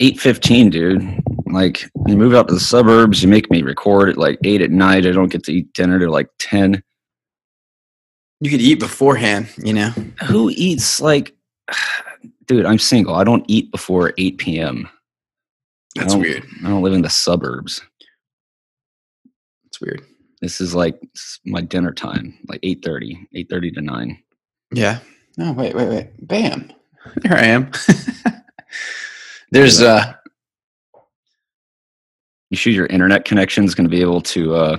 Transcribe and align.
eight 0.00 0.20
fifteen, 0.20 0.70
dude. 0.70 1.22
Like 1.46 1.82
you 2.06 2.16
move 2.16 2.34
out 2.34 2.48
to 2.48 2.54
the 2.54 2.60
suburbs, 2.60 3.22
you 3.22 3.28
make 3.28 3.50
me 3.50 3.62
record 3.62 4.08
at 4.10 4.16
like 4.18 4.38
eight 4.44 4.60
at 4.60 4.70
night. 4.70 5.06
I 5.06 5.12
don't 5.12 5.30
get 5.30 5.44
to 5.44 5.52
eat 5.52 5.72
dinner 5.72 5.98
till 5.98 6.10
like 6.10 6.28
ten. 6.38 6.82
You 8.40 8.50
could 8.50 8.60
eat 8.60 8.80
beforehand, 8.80 9.48
you 9.58 9.72
know. 9.72 9.90
Who 10.26 10.50
eats 10.50 11.00
like, 11.00 11.34
dude? 12.46 12.66
I'm 12.66 12.78
single. 12.78 13.14
I 13.14 13.24
don't 13.24 13.44
eat 13.48 13.70
before 13.70 14.12
eight 14.18 14.38
p.m. 14.38 14.88
That's 15.94 16.12
don't- 16.12 16.22
weird. 16.22 16.44
I 16.64 16.68
don't 16.68 16.82
live 16.82 16.92
in 16.94 17.02
the 17.02 17.10
suburbs. 17.10 17.80
Weird. 19.80 20.02
This 20.40 20.60
is 20.60 20.74
like 20.74 21.00
my 21.44 21.60
dinner 21.60 21.92
time, 21.92 22.38
like 22.48 22.60
8.30, 22.62 23.26
8.30 23.34 23.74
to 23.74 23.80
9. 23.82 24.22
Yeah. 24.72 24.98
No, 25.36 25.52
wait, 25.52 25.74
wait, 25.74 25.88
wait. 25.88 26.08
Bam. 26.26 26.72
Here 27.22 27.32
I 27.34 27.44
am. 27.46 27.70
There's 29.52 29.80
uh 29.82 30.12
You 32.50 32.56
sure 32.56 32.72
your 32.72 32.86
internet 32.86 33.24
connection 33.24 33.64
is 33.64 33.74
going 33.74 33.84
to 33.86 33.90
be 33.90 34.00
able 34.00 34.20
to 34.22 34.54
uh, 34.54 34.76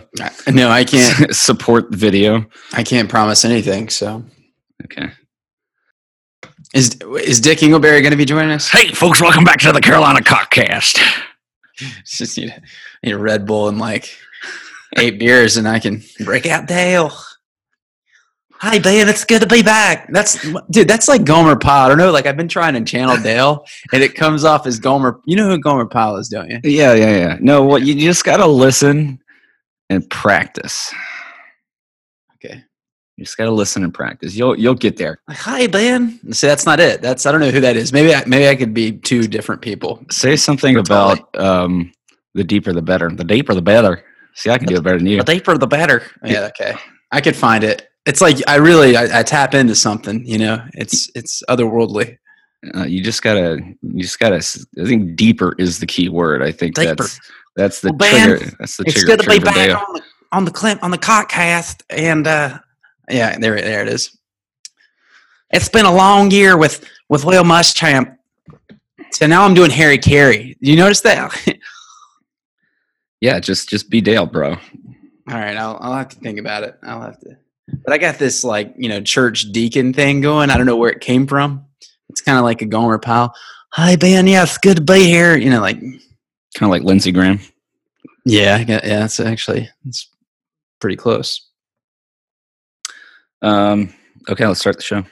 no, 0.48 0.70
I 0.70 0.84
can't 0.86 1.36
support 1.36 1.92
the 1.92 1.98
video? 1.98 2.46
I 2.74 2.84
can't 2.84 3.10
promise 3.10 3.44
anything, 3.46 3.90
so 3.90 4.24
Okay. 4.86 5.10
is 6.74 6.96
is 7.24 7.40
Dick 7.40 7.60
Ingleberry 7.60 8.02
gonna 8.04 8.16
be 8.16 8.26
joining 8.26 8.52
us? 8.52 8.68
Hey, 8.70 8.90
folks, 8.94 9.22
welcome 9.22 9.44
back 9.44 9.60
to 9.60 9.72
the 9.72 9.82
Carolina 9.82 10.20
Cockcast. 10.22 11.00
Just 12.06 12.38
need 12.38 12.50
a, 12.50 12.62
need 13.06 13.14
a 13.14 13.18
Red 13.18 13.46
Bull 13.46 13.68
and 13.70 13.80
like 13.80 14.16
eight 14.98 15.20
beers 15.20 15.58
and 15.58 15.68
I 15.68 15.80
can 15.80 16.02
break 16.26 16.46
out 16.46 16.68
Dale. 16.68 17.12
Hi 18.54 18.78
Ben, 18.78 19.10
it's 19.10 19.26
good 19.26 19.42
to 19.42 19.48
be 19.48 19.64
back. 19.64 20.08
That's 20.12 20.40
dude, 20.70 20.88
that's 20.88 21.08
like 21.08 21.24
Gomer 21.24 21.56
Pyle. 21.56 21.86
I 21.86 21.90
don't 21.90 21.98
know, 21.98 22.12
like 22.12 22.28
I've 22.28 22.38
been 22.38 22.48
trying 22.48 22.76
to 22.76 22.84
channel 22.84 23.18
Dale 23.18 23.66
and 23.92 24.04
it 24.04 24.14
comes 24.14 24.44
off 24.44 24.68
as 24.68 24.80
Gomer. 24.80 25.20
You 25.26 25.36
know 25.36 25.48
who 25.50 25.58
Gomer 25.58 25.88
Pyle 25.88 26.16
is, 26.18 26.30
don't 26.30 26.50
you? 26.50 26.60
Yeah, 26.64 26.94
yeah, 26.94 27.18
yeah. 27.18 27.38
No, 27.42 27.64
what 27.64 27.82
you 27.82 27.96
just 27.96 28.24
got 28.24 28.38
to 28.38 28.46
listen 28.46 29.20
and 29.90 30.08
practice. 30.12 30.94
Okay. 32.36 32.64
You 33.18 33.26
just 33.26 33.36
got 33.36 33.46
to 33.46 33.52
listen 33.52 33.84
and 33.84 33.94
practice. 33.94 34.36
You'll 34.36 34.58
you'll 34.60 34.76
get 34.76 34.96
there. 34.96 35.20
Like, 35.28 35.38
hi 35.38 35.66
Ben. 35.66 36.20
See, 36.32 36.46
that's 36.46 36.68
not 36.68 36.80
it. 36.80 37.02
That's 37.02 37.26
I 37.26 37.32
don't 37.32 37.42
know 37.42 37.50
who 37.52 37.62
that 37.62 37.76
is. 37.76 37.92
Maybe 37.92 38.14
I, 38.14 38.24
maybe 38.26 38.48
I 38.48 38.56
could 38.56 38.76
be 38.76 38.92
two 38.92 39.28
different 39.28 39.64
people. 39.64 40.06
Say 40.12 40.36
something 40.36 40.78
about 40.78 41.36
um, 41.36 41.92
the 42.36 42.44
deeper 42.44 42.74
the 42.74 42.84
better. 42.84 43.10
The 43.10 43.24
deeper 43.24 43.56
the 43.56 43.62
better. 43.64 44.04
See, 44.36 44.50
I 44.50 44.58
can 44.58 44.68
do 44.68 44.76
it 44.76 44.84
better 44.84 44.98
than 44.98 45.08
you. 45.08 45.18
The 45.18 45.34
deeper 45.34 45.58
the 45.58 45.68
better. 45.68 46.04
Yeah, 46.24 46.42
okay. 46.48 46.76
I 47.12 47.22
could 47.22 47.36
find 47.36 47.64
it. 47.64 47.88
It's 48.06 48.22
like 48.22 48.38
I 48.48 48.56
really 48.56 48.96
I, 48.96 49.20
I 49.20 49.24
tap 49.24 49.54
into 49.54 49.76
something, 49.76 50.26
you 50.26 50.38
know. 50.38 50.64
It's 50.74 51.10
it's 51.16 51.44
otherworldly. 51.50 52.18
Uh, 52.76 52.84
you 52.86 53.04
just 53.04 53.22
gotta, 53.24 53.60
you 53.82 54.02
just 54.04 54.20
gotta. 54.20 54.36
I 54.38 54.86
think 54.86 55.16
deeper 55.16 55.56
is 55.58 55.80
the 55.80 55.86
key 55.88 56.10
word. 56.10 56.44
I 56.44 56.52
think 56.52 56.76
Deeper. 56.76 56.96
that's 56.96 57.20
that's 57.56 57.82
the 57.82 57.90
Well, 57.90 57.98
Ben, 57.98 58.30
trigger. 58.30 58.56
That's 58.60 58.78
the 58.78 58.84
It's 58.86 58.94
trigger. 58.94 59.18
good 59.18 59.24
to 59.24 59.30
be 59.30 59.40
back 59.40 59.56
on 59.88 59.94
the 59.96 60.02
on 60.32 60.46
the 60.46 60.52
clip 60.52 60.82
on 60.84 60.92
the 60.92 60.98
cockcast 60.98 61.84
and 61.90 62.26
uh 62.28 62.60
yeah, 63.10 63.38
there 63.38 63.60
there 63.60 63.82
it 63.82 63.88
is. 63.90 64.18
It's 65.52 65.70
been 65.70 65.86
a 65.86 65.94
long 65.94 66.32
year 66.32 66.56
with 66.58 66.86
with 67.10 67.26
Will 67.26 67.44
Muschamp. 67.44 68.16
So 69.12 69.28
now 69.28 69.44
I'm 69.44 69.54
doing 69.54 69.72
Harry 69.72 69.98
Caray. 69.98 70.56
You 70.60 70.76
notice 70.78 71.02
that? 71.02 71.36
Yeah, 73.22 73.40
just 73.40 73.70
just 73.70 73.90
be 73.90 74.02
Dale, 74.02 74.26
bro. 74.26 74.52
All 74.52 74.58
right, 75.28 75.56
I'll 75.56 75.78
I'll 75.80 75.94
have 75.94 76.10
to 76.10 76.16
think 76.18 76.40
about 76.40 76.64
it. 76.64 76.78
I'll 76.84 77.02
have 77.02 77.20
to. 77.22 77.38
But 77.86 77.94
I 77.94 77.98
got 77.98 78.18
this 78.18 78.44
like 78.44 78.74
you 78.78 78.90
know 78.90 79.00
church 79.02 79.52
deacon 79.52 79.94
thing 79.94 80.22
going. 80.22 80.50
I 80.50 80.58
don't 80.58 80.66
know 80.66 80.76
where 80.76 80.92
it 80.92 81.00
came 81.02 81.28
from. 81.28 81.66
It's 82.10 82.22
kind 82.22 82.38
of 82.38 82.44
like 82.44 82.62
a 82.62 82.66
Gomer 82.66 82.98
Pyle. 83.00 83.34
Hi 83.74 83.96
Ben, 83.96 84.28
yeah, 84.28 84.44
it's 84.44 84.58
good 84.58 84.78
to 84.78 84.84
be 84.84 85.06
here. 85.06 85.38
You 85.38 85.50
know, 85.50 85.62
like 85.62 85.80
Kind 85.80 86.64
of 86.64 86.70
like 86.70 86.84
Lindsey 86.84 87.12
Graham. 87.14 87.40
yeah, 88.26 88.58
yeah. 88.68 89.06
It's 89.06 89.20
actually 89.20 89.70
it's 89.88 90.10
pretty 90.82 90.98
close. 90.98 91.48
Um, 93.42 93.94
okay, 94.30 94.46
let's 94.46 94.60
start 94.60 94.76
the 94.78 94.84
show. 94.84 95.04